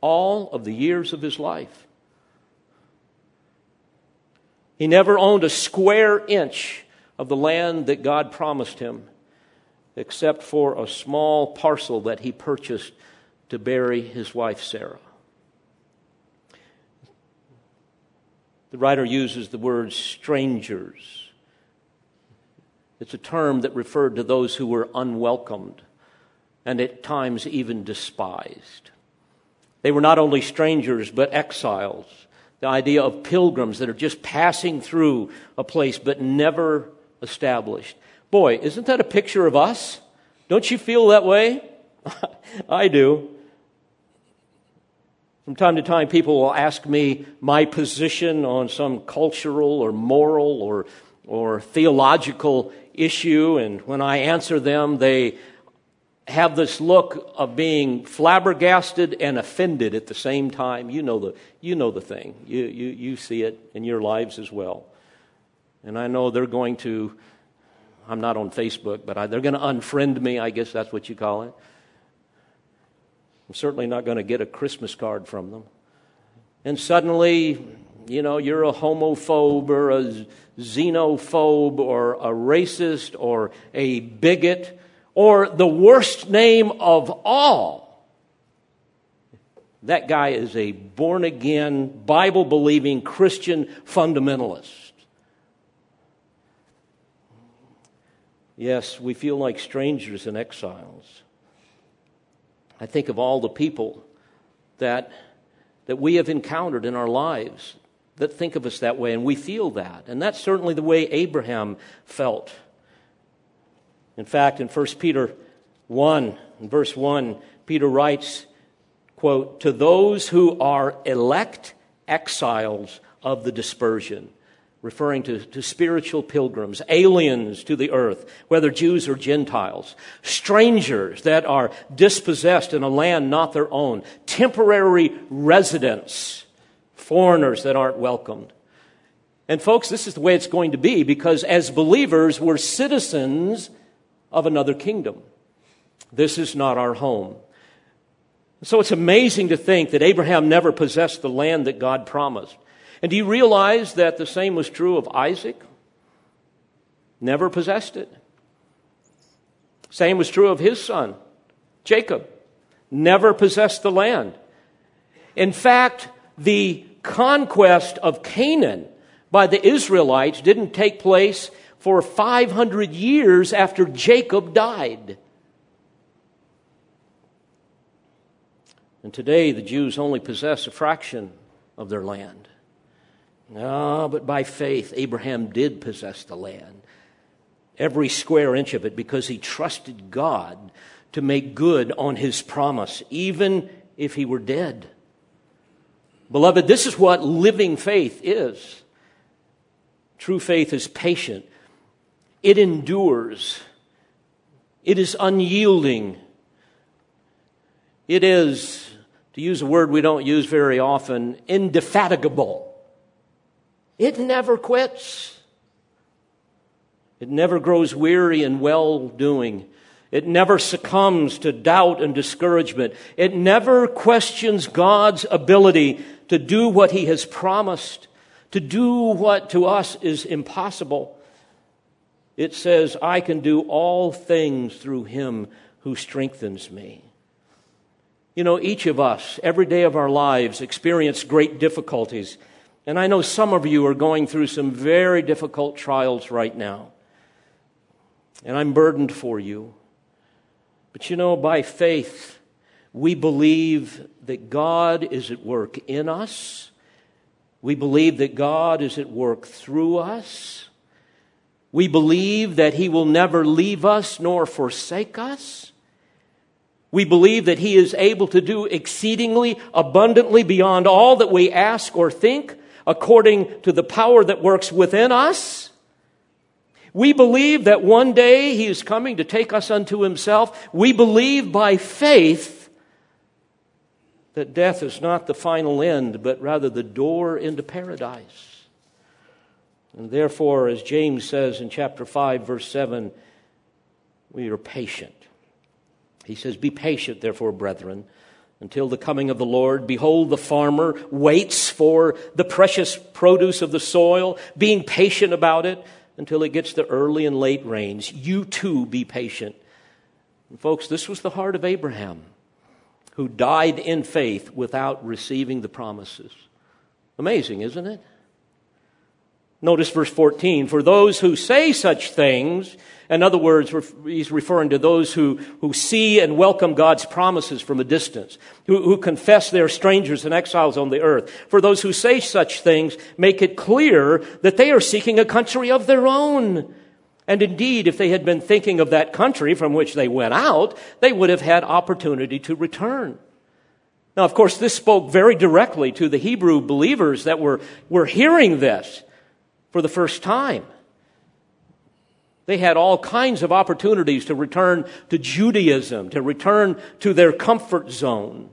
all 0.00 0.50
of 0.52 0.64
the 0.64 0.72
years 0.72 1.12
of 1.12 1.22
his 1.22 1.38
life. 1.38 1.86
He 4.78 4.86
never 4.86 5.18
owned 5.18 5.44
a 5.44 5.50
square 5.50 6.24
inch 6.26 6.84
of 7.18 7.28
the 7.28 7.36
land 7.36 7.86
that 7.86 8.02
God 8.02 8.32
promised 8.32 8.78
him, 8.78 9.04
except 9.94 10.42
for 10.42 10.82
a 10.82 10.88
small 10.88 11.48
parcel 11.48 12.00
that 12.02 12.20
he 12.20 12.32
purchased 12.32 12.92
to 13.50 13.58
bury 13.58 14.00
his 14.00 14.34
wife 14.34 14.62
Sarah. 14.62 14.98
The 18.70 18.78
writer 18.78 19.04
uses 19.04 19.48
the 19.48 19.58
word 19.58 19.92
strangers. 19.92 21.30
It's 23.00 23.14
a 23.14 23.18
term 23.18 23.62
that 23.62 23.74
referred 23.74 24.16
to 24.16 24.22
those 24.22 24.54
who 24.56 24.66
were 24.66 24.88
unwelcomed 24.94 25.82
and 26.64 26.80
at 26.80 27.02
times 27.02 27.46
even 27.46 27.84
despised. 27.84 28.90
They 29.82 29.92
were 29.92 30.00
not 30.00 30.18
only 30.18 30.40
strangers, 30.40 31.10
but 31.10 31.32
exiles. 31.32 32.06
The 32.60 32.66
idea 32.66 33.02
of 33.02 33.22
pilgrims 33.22 33.78
that 33.78 33.88
are 33.88 33.94
just 33.94 34.22
passing 34.22 34.80
through 34.80 35.30
a 35.56 35.64
place 35.64 35.98
but 35.98 36.20
never 36.20 36.90
established. 37.22 37.96
Boy, 38.30 38.58
isn't 38.62 38.86
that 38.86 39.00
a 39.00 39.04
picture 39.04 39.46
of 39.46 39.56
us? 39.56 40.00
Don't 40.48 40.70
you 40.70 40.78
feel 40.78 41.08
that 41.08 41.24
way? 41.24 41.62
I 42.68 42.88
do. 42.88 43.30
From 45.44 45.56
time 45.56 45.76
to 45.76 45.82
time, 45.82 46.08
people 46.08 46.40
will 46.40 46.54
ask 46.54 46.86
me 46.86 47.26
my 47.40 47.64
position 47.64 48.44
on 48.44 48.68
some 48.68 49.00
cultural 49.00 49.80
or 49.80 49.90
moral 49.90 50.62
or, 50.62 50.86
or 51.26 51.60
theological 51.60 52.72
issue, 52.94 53.56
and 53.58 53.80
when 53.82 54.00
I 54.00 54.18
answer 54.18 54.60
them, 54.60 54.98
they 54.98 55.38
have 56.30 56.56
this 56.56 56.80
look 56.80 57.32
of 57.36 57.56
being 57.56 58.04
flabbergasted 58.04 59.20
and 59.20 59.38
offended 59.38 59.94
at 59.94 60.06
the 60.06 60.14
same 60.14 60.50
time. 60.50 60.88
You 60.88 61.02
know 61.02 61.18
the, 61.18 61.34
you 61.60 61.74
know 61.74 61.90
the 61.90 62.00
thing. 62.00 62.34
You, 62.46 62.64
you, 62.64 62.88
you 62.88 63.16
see 63.16 63.42
it 63.42 63.58
in 63.74 63.84
your 63.84 64.00
lives 64.00 64.38
as 64.38 64.50
well. 64.50 64.86
And 65.84 65.98
I 65.98 66.06
know 66.06 66.30
they're 66.30 66.46
going 66.46 66.76
to, 66.78 67.16
I'm 68.08 68.20
not 68.20 68.36
on 68.36 68.50
Facebook, 68.50 69.04
but 69.04 69.18
I, 69.18 69.26
they're 69.26 69.40
going 69.40 69.54
to 69.54 69.60
unfriend 69.60 70.20
me. 70.20 70.38
I 70.38 70.50
guess 70.50 70.72
that's 70.72 70.92
what 70.92 71.08
you 71.08 71.14
call 71.14 71.42
it. 71.42 71.54
I'm 73.48 73.54
certainly 73.54 73.86
not 73.86 74.04
going 74.04 74.16
to 74.16 74.22
get 74.22 74.40
a 74.40 74.46
Christmas 74.46 74.94
card 74.94 75.26
from 75.26 75.50
them. 75.50 75.64
And 76.64 76.78
suddenly, 76.78 77.66
you 78.06 78.22
know, 78.22 78.38
you're 78.38 78.64
a 78.64 78.72
homophobe 78.72 79.68
or 79.70 79.90
a 79.90 80.26
xenophobe 80.58 81.78
or 81.78 82.14
a 82.14 82.28
racist 82.28 83.16
or 83.18 83.50
a 83.74 84.00
bigot 84.00 84.78
or 85.20 85.50
the 85.50 85.66
worst 85.66 86.30
name 86.30 86.72
of 86.80 87.10
all. 87.26 88.06
That 89.82 90.08
guy 90.08 90.28
is 90.28 90.56
a 90.56 90.72
born 90.72 91.24
again, 91.24 92.06
Bible 92.06 92.46
believing 92.46 93.02
Christian 93.02 93.66
fundamentalist. 93.84 94.92
Yes, 98.56 98.98
we 98.98 99.12
feel 99.12 99.36
like 99.36 99.58
strangers 99.58 100.26
and 100.26 100.38
exiles. 100.38 101.22
I 102.80 102.86
think 102.86 103.10
of 103.10 103.18
all 103.18 103.42
the 103.42 103.50
people 103.50 104.02
that, 104.78 105.12
that 105.84 105.96
we 105.96 106.14
have 106.14 106.30
encountered 106.30 106.86
in 106.86 106.94
our 106.94 107.08
lives 107.08 107.74
that 108.16 108.32
think 108.32 108.56
of 108.56 108.64
us 108.64 108.78
that 108.78 108.96
way, 108.96 109.12
and 109.12 109.22
we 109.22 109.34
feel 109.34 109.70
that. 109.72 110.04
And 110.06 110.22
that's 110.22 110.40
certainly 110.40 110.72
the 110.72 110.82
way 110.82 111.02
Abraham 111.10 111.76
felt. 112.06 112.50
In 114.20 114.26
fact, 114.26 114.60
in 114.60 114.68
1 114.68 114.86
Peter 114.98 115.34
1, 115.88 116.38
in 116.60 116.68
verse 116.68 116.94
1, 116.94 117.38
Peter 117.64 117.88
writes, 117.88 118.44
quote, 119.16 119.60
to 119.60 119.72
those 119.72 120.28
who 120.28 120.60
are 120.60 120.94
elect 121.06 121.72
exiles 122.06 123.00
of 123.22 123.44
the 123.44 123.50
dispersion 123.50 124.28
referring 124.82 125.22
to, 125.22 125.40
to 125.46 125.62
spiritual 125.62 126.22
pilgrims, 126.22 126.82
aliens 126.88 127.64
to 127.64 127.76
the 127.76 127.90
earth, 127.90 128.30
whether 128.48 128.70
Jews 128.70 129.08
or 129.08 129.14
Gentiles, 129.14 129.96
strangers 130.22 131.22
that 131.22 131.46
are 131.46 131.70
dispossessed 131.94 132.74
in 132.74 132.82
a 132.82 132.88
land 132.88 133.30
not 133.30 133.54
their 133.54 133.72
own, 133.72 134.02
temporary 134.26 135.12
residents, 135.30 136.44
foreigners 136.94 137.62
that 137.62 137.76
aren't 137.76 137.98
welcomed. 137.98 138.52
And 139.48 139.60
folks, 139.60 139.88
this 139.88 140.06
is 140.06 140.14
the 140.14 140.20
way 140.20 140.34
it's 140.34 140.46
going 140.46 140.72
to 140.72 140.78
be 140.78 141.04
because 141.04 141.42
as 141.42 141.70
believers, 141.70 142.38
we're 142.38 142.58
citizens 142.58 143.70
of 144.30 144.46
another 144.46 144.74
kingdom. 144.74 145.22
This 146.12 146.38
is 146.38 146.54
not 146.54 146.78
our 146.78 146.94
home. 146.94 147.36
So 148.62 148.80
it's 148.80 148.92
amazing 148.92 149.48
to 149.48 149.56
think 149.56 149.90
that 149.90 150.02
Abraham 150.02 150.48
never 150.48 150.72
possessed 150.72 151.22
the 151.22 151.30
land 151.30 151.66
that 151.66 151.78
God 151.78 152.06
promised. 152.06 152.56
And 153.02 153.10
do 153.10 153.16
you 153.16 153.24
realize 153.24 153.94
that 153.94 154.18
the 154.18 154.26
same 154.26 154.54
was 154.54 154.68
true 154.68 154.96
of 154.96 155.08
Isaac? 155.08 155.60
Never 157.20 157.48
possessed 157.48 157.96
it. 157.96 158.12
Same 159.90 160.18
was 160.18 160.28
true 160.28 160.48
of 160.48 160.60
his 160.60 160.82
son, 160.82 161.14
Jacob. 161.84 162.28
Never 162.90 163.34
possessed 163.34 163.82
the 163.82 163.90
land. 163.90 164.34
In 165.36 165.52
fact, 165.52 166.08
the 166.36 166.84
conquest 167.02 167.98
of 167.98 168.22
Canaan 168.22 168.86
by 169.30 169.46
the 169.46 169.64
Israelites 169.66 170.40
didn't 170.40 170.72
take 170.72 170.98
place 170.98 171.50
for 171.80 172.00
500 172.02 172.92
years 172.92 173.52
after 173.52 173.86
Jacob 173.86 174.54
died. 174.54 175.18
And 179.02 179.12
today, 179.12 179.50
the 179.52 179.62
Jews 179.62 179.98
only 179.98 180.20
possess 180.20 180.66
a 180.66 180.70
fraction 180.70 181.32
of 181.78 181.88
their 181.88 182.04
land. 182.04 182.48
No, 183.48 184.08
but 184.08 184.26
by 184.26 184.44
faith, 184.44 184.92
Abraham 184.94 185.50
did 185.50 185.80
possess 185.80 186.22
the 186.22 186.36
land, 186.36 186.82
every 187.78 188.10
square 188.10 188.54
inch 188.54 188.74
of 188.74 188.84
it, 188.84 188.94
because 188.94 189.26
he 189.26 189.38
trusted 189.38 190.10
God 190.10 190.70
to 191.12 191.22
make 191.22 191.54
good 191.54 191.92
on 191.96 192.16
his 192.16 192.42
promise, 192.42 193.02
even 193.10 193.70
if 193.96 194.14
he 194.14 194.26
were 194.26 194.38
dead. 194.38 194.86
Beloved, 196.30 196.68
this 196.68 196.86
is 196.86 196.98
what 196.98 197.24
living 197.24 197.76
faith 197.76 198.20
is. 198.22 198.82
True 200.18 200.38
faith 200.38 200.74
is 200.74 200.86
patient, 200.86 201.46
it 202.42 202.58
endures, 202.58 203.60
it 204.84 204.98
is 204.98 205.16
unyielding, 205.18 206.16
it 208.08 208.24
is, 208.24 208.90
to 209.34 209.40
use 209.40 209.62
a 209.62 209.66
word 209.66 209.90
we 209.90 210.00
don't 210.00 210.26
use 210.26 210.46
very 210.46 210.78
often, 210.78 211.38
indefatigable. 211.46 212.74
It 213.98 214.18
never 214.18 214.56
quits. 214.56 215.38
It 217.20 217.28
never 217.28 217.60
grows 217.60 217.94
weary 217.94 218.42
in 218.42 218.60
well 218.60 219.08
doing. 219.08 219.66
It 220.10 220.26
never 220.26 220.58
succumbs 220.58 221.38
to 221.40 221.52
doubt 221.52 222.02
and 222.02 222.14
discouragement. 222.14 222.94
It 223.16 223.34
never 223.34 223.86
questions 223.86 224.66
God's 224.66 225.24
ability 225.30 226.04
to 226.28 226.38
do 226.38 226.68
what 226.68 226.90
He 226.90 227.06
has 227.06 227.24
promised, 227.24 228.08
to 228.50 228.58
do 228.58 228.94
what 228.94 229.50
to 229.50 229.66
us 229.66 229.96
is 230.02 230.24
impossible. 230.24 231.16
It 232.40 232.54
says, 232.54 232.96
I 233.02 233.20
can 233.20 233.40
do 233.40 233.62
all 233.62 234.12
things 234.12 234.76
through 234.76 235.04
Him 235.04 235.48
who 235.80 235.94
strengthens 235.94 236.70
me. 236.70 237.04
You 238.34 238.44
know, 238.44 238.60
each 238.60 238.86
of 238.86 238.98
us, 238.98 239.38
every 239.42 239.66
day 239.66 239.82
of 239.82 239.96
our 239.96 240.08
lives, 240.08 240.60
experience 240.60 241.24
great 241.24 241.58
difficulties 241.58 242.38
and 242.86 242.98
I 242.98 243.06
know 243.06 243.22
some 243.22 243.52
of 243.52 243.66
you 243.66 243.86
are 243.86 243.94
going 243.94 244.26
through 244.26 244.46
some 244.46 244.70
very 244.70 245.22
difficult 245.22 245.76
trials 245.76 246.30
right 246.30 246.56
now. 246.56 246.92
And 248.44 248.56
I'm 248.56 248.72
burdened 248.72 249.12
for 249.12 249.38
you. 249.38 249.74
But 250.92 251.10
you 251.10 251.16
know, 251.16 251.36
by 251.36 251.62
faith, 251.62 252.38
we 252.92 253.14
believe 253.14 254.08
that 254.24 254.48
God 254.48 255.12
is 255.12 255.30
at 255.30 255.44
work 255.44 255.78
in 255.88 256.08
us. 256.08 256.70
We 257.62 257.74
believe 257.74 258.16
that 258.16 258.34
God 258.34 258.80
is 258.80 258.96
at 258.98 259.10
work 259.10 259.46
through 259.46 259.98
us. 259.98 260.69
We 261.72 261.88
believe 261.88 262.56
that 262.56 262.74
He 262.74 262.88
will 262.88 263.04
never 263.04 263.44
leave 263.44 263.84
us 263.84 264.18
nor 264.18 264.46
forsake 264.46 265.18
us. 265.18 265.72
We 266.90 267.04
believe 267.04 267.44
that 267.44 267.60
He 267.60 267.76
is 267.76 267.94
able 267.94 268.26
to 268.28 268.40
do 268.40 268.64
exceedingly 268.66 269.58
abundantly 269.72 270.42
beyond 270.42 270.86
all 270.86 271.16
that 271.16 271.30
we 271.30 271.52
ask 271.52 271.96
or 271.96 272.10
think 272.10 272.56
according 272.86 273.60
to 273.62 273.72
the 273.72 273.84
power 273.84 274.24
that 274.24 274.42
works 274.42 274.72
within 274.72 275.12
us. 275.12 275.70
We 276.92 277.12
believe 277.12 277.64
that 277.64 277.84
one 277.84 278.14
day 278.14 278.56
He 278.56 278.66
is 278.66 278.82
coming 278.82 279.18
to 279.18 279.24
take 279.24 279.52
us 279.52 279.70
unto 279.70 280.00
Himself. 280.00 280.68
We 280.72 280.92
believe 280.92 281.52
by 281.52 281.76
faith 281.76 282.68
that 284.34 284.54
death 284.54 284.82
is 284.82 285.00
not 285.00 285.28
the 285.28 285.34
final 285.34 285.82
end, 285.82 286.22
but 286.22 286.40
rather 286.40 286.68
the 286.68 286.82
door 286.82 287.36
into 287.36 287.62
paradise. 287.62 288.49
And 289.96 290.10
therefore, 290.10 290.68
as 290.68 290.82
James 290.82 291.24
says 291.24 291.60
in 291.60 291.70
chapter 291.70 292.04
5, 292.04 292.46
verse 292.46 292.68
7, 292.68 293.10
we 294.32 294.48
are 294.48 294.56
patient. 294.56 295.14
He 296.24 296.34
says, 296.34 296.56
Be 296.56 296.70
patient, 296.70 297.20
therefore, 297.20 297.52
brethren 297.52 298.04
until 298.60 298.88
the 298.88 298.98
coming 298.98 299.30
of 299.30 299.38
the 299.38 299.46
Lord. 299.46 299.86
Behold, 299.86 300.30
the 300.30 300.36
farmer 300.36 301.00
waits 301.10 301.70
for 301.70 302.16
the 302.34 302.44
precious 302.44 302.96
produce 302.96 303.62
of 303.62 303.72
the 303.72 303.80
soil, 303.80 304.38
being 304.56 304.84
patient 304.84 305.32
about 305.32 305.66
it 305.66 305.82
until 306.16 306.42
it 306.42 306.52
gets 306.52 306.74
the 306.74 306.86
early 306.86 307.24
and 307.24 307.40
late 307.40 307.64
rains. 307.64 308.12
You 308.12 308.44
too 308.44 308.86
be 308.86 309.04
patient. 309.04 309.56
And 310.50 310.60
folks, 310.60 310.88
this 310.88 311.08
was 311.08 311.22
the 311.22 311.30
heart 311.30 311.56
of 311.56 311.64
Abraham, 311.64 312.22
who 313.14 313.28
died 313.28 313.78
in 313.78 314.02
faith 314.02 314.50
without 314.50 315.04
receiving 315.04 315.62
the 315.62 315.68
promises. 315.68 316.32
Amazing, 317.18 317.62
isn't 317.62 317.86
it? 317.86 318.02
Notice 319.62 319.90
verse 319.90 320.10
14. 320.10 320.68
For 320.68 320.82
those 320.82 321.20
who 321.20 321.36
say 321.36 321.72
such 321.72 322.12
things, 322.12 322.76
in 323.10 323.22
other 323.22 323.36
words, 323.36 323.74
he's 324.04 324.30
referring 324.30 324.70
to 324.70 324.78
those 324.78 325.12
who, 325.12 325.36
who 325.60 325.74
see 325.74 326.20
and 326.20 326.38
welcome 326.38 326.74
God's 326.74 327.04
promises 327.04 327.60
from 327.60 327.78
a 327.78 327.84
distance, 327.84 328.38
who, 328.66 328.82
who 328.82 328.96
confess 328.96 329.50
they're 329.50 329.68
strangers 329.68 330.24
and 330.24 330.32
exiles 330.32 330.78
on 330.78 330.88
the 330.88 331.02
earth. 331.02 331.30
For 331.48 331.60
those 331.60 331.82
who 331.82 331.92
say 331.92 332.20
such 332.20 332.60
things, 332.60 332.96
make 333.18 333.42
it 333.42 333.56
clear 333.56 334.24
that 334.42 334.56
they 334.56 334.70
are 334.70 334.80
seeking 334.80 335.18
a 335.18 335.24
country 335.26 335.70
of 335.70 335.86
their 335.86 336.06
own. 336.06 336.74
And 337.26 337.42
indeed, 337.42 337.86
if 337.86 337.98
they 337.98 338.08
had 338.08 338.24
been 338.24 338.40
thinking 338.40 338.80
of 338.80 338.90
that 338.90 339.12
country 339.12 339.54
from 339.54 339.74
which 339.74 339.92
they 339.92 340.08
went 340.08 340.32
out, 340.32 340.78
they 341.00 341.12
would 341.12 341.28
have 341.28 341.42
had 341.42 341.64
opportunity 341.64 342.38
to 342.40 342.54
return. 342.54 343.18
Now, 344.16 344.24
of 344.24 344.34
course, 344.34 344.56
this 344.56 344.74
spoke 344.74 345.12
very 345.12 345.34
directly 345.34 345.92
to 345.92 346.08
the 346.08 346.16
Hebrew 346.16 346.60
believers 346.60 347.24
that 347.24 347.38
were, 347.38 347.60
were 347.88 348.06
hearing 348.06 348.60
this 348.60 349.02
for 349.70 349.82
the 349.82 349.88
first 349.88 350.22
time. 350.22 350.64
They 352.46 352.58
had 352.58 352.76
all 352.76 352.98
kinds 352.98 353.42
of 353.42 353.52
opportunities 353.52 354.24
to 354.24 354.34
return 354.34 354.84
to 355.10 355.18
Judaism, 355.18 356.10
to 356.10 356.20
return 356.20 356.80
to 357.00 357.12
their 357.12 357.32
comfort 357.32 357.90
zone. 357.90 358.50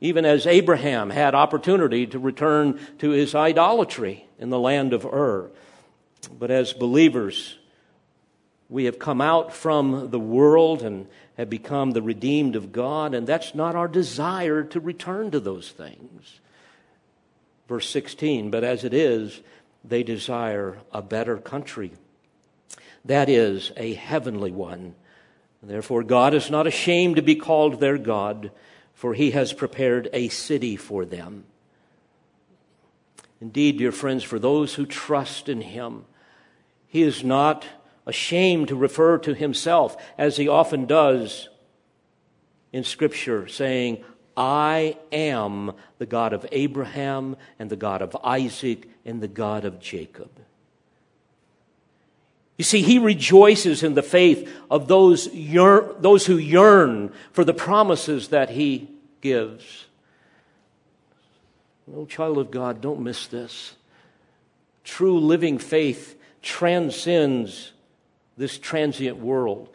Even 0.00 0.24
as 0.24 0.46
Abraham 0.46 1.10
had 1.10 1.34
opportunity 1.34 2.06
to 2.06 2.18
return 2.18 2.78
to 2.98 3.10
his 3.10 3.34
idolatry 3.34 4.26
in 4.38 4.50
the 4.50 4.58
land 4.58 4.92
of 4.92 5.04
Ur. 5.04 5.50
But 6.38 6.50
as 6.50 6.72
believers, 6.72 7.58
we 8.68 8.84
have 8.84 8.98
come 8.98 9.20
out 9.20 9.52
from 9.52 10.10
the 10.10 10.20
world 10.20 10.82
and 10.82 11.06
have 11.36 11.50
become 11.50 11.92
the 11.92 12.02
redeemed 12.02 12.56
of 12.56 12.72
God, 12.72 13.14
and 13.14 13.26
that's 13.26 13.54
not 13.54 13.74
our 13.74 13.88
desire 13.88 14.62
to 14.64 14.80
return 14.80 15.30
to 15.30 15.40
those 15.40 15.70
things. 15.70 16.39
Verse 17.70 17.88
16, 17.88 18.50
but 18.50 18.64
as 18.64 18.82
it 18.82 18.92
is, 18.92 19.42
they 19.84 20.02
desire 20.02 20.78
a 20.90 21.00
better 21.00 21.36
country. 21.36 21.92
That 23.04 23.28
is, 23.28 23.70
a 23.76 23.94
heavenly 23.94 24.50
one. 24.50 24.96
Therefore, 25.62 26.02
God 26.02 26.34
is 26.34 26.50
not 26.50 26.66
ashamed 26.66 27.14
to 27.14 27.22
be 27.22 27.36
called 27.36 27.78
their 27.78 27.96
God, 27.96 28.50
for 28.92 29.14
he 29.14 29.30
has 29.30 29.52
prepared 29.52 30.08
a 30.12 30.30
city 30.30 30.74
for 30.74 31.04
them. 31.04 31.44
Indeed, 33.40 33.78
dear 33.78 33.92
friends, 33.92 34.24
for 34.24 34.40
those 34.40 34.74
who 34.74 34.84
trust 34.84 35.48
in 35.48 35.60
him, 35.60 36.06
he 36.88 37.02
is 37.02 37.22
not 37.22 37.64
ashamed 38.04 38.66
to 38.66 38.74
refer 38.74 39.16
to 39.18 39.32
himself, 39.32 39.96
as 40.18 40.38
he 40.38 40.48
often 40.48 40.86
does 40.86 41.48
in 42.72 42.82
Scripture, 42.82 43.46
saying, 43.46 44.04
I 44.36 44.96
am 45.12 45.72
the 45.98 46.06
God 46.06 46.32
of 46.32 46.46
Abraham 46.52 47.36
and 47.58 47.70
the 47.70 47.76
God 47.76 48.02
of 48.02 48.16
Isaac 48.22 48.88
and 49.04 49.20
the 49.20 49.28
God 49.28 49.64
of 49.64 49.80
Jacob. 49.80 50.30
You 52.60 52.64
see, 52.64 52.82
he 52.82 52.98
rejoices 52.98 53.82
in 53.82 53.94
the 53.94 54.02
faith 54.02 54.46
of 54.70 54.86
those, 54.86 55.32
yearn, 55.32 55.94
those 56.00 56.26
who 56.26 56.36
yearn 56.36 57.10
for 57.32 57.42
the 57.42 57.54
promises 57.54 58.28
that 58.28 58.50
he 58.50 58.90
gives. 59.22 59.86
Oh, 61.96 62.04
child 62.04 62.36
of 62.36 62.50
God, 62.50 62.80
don't 62.80 63.00
miss 63.00 63.26
this. 63.26 63.76
True 64.84 65.18
living 65.18 65.58
faith 65.58 66.20
transcends 66.42 67.72
this 68.36 68.58
transient 68.58 69.18
world, 69.18 69.68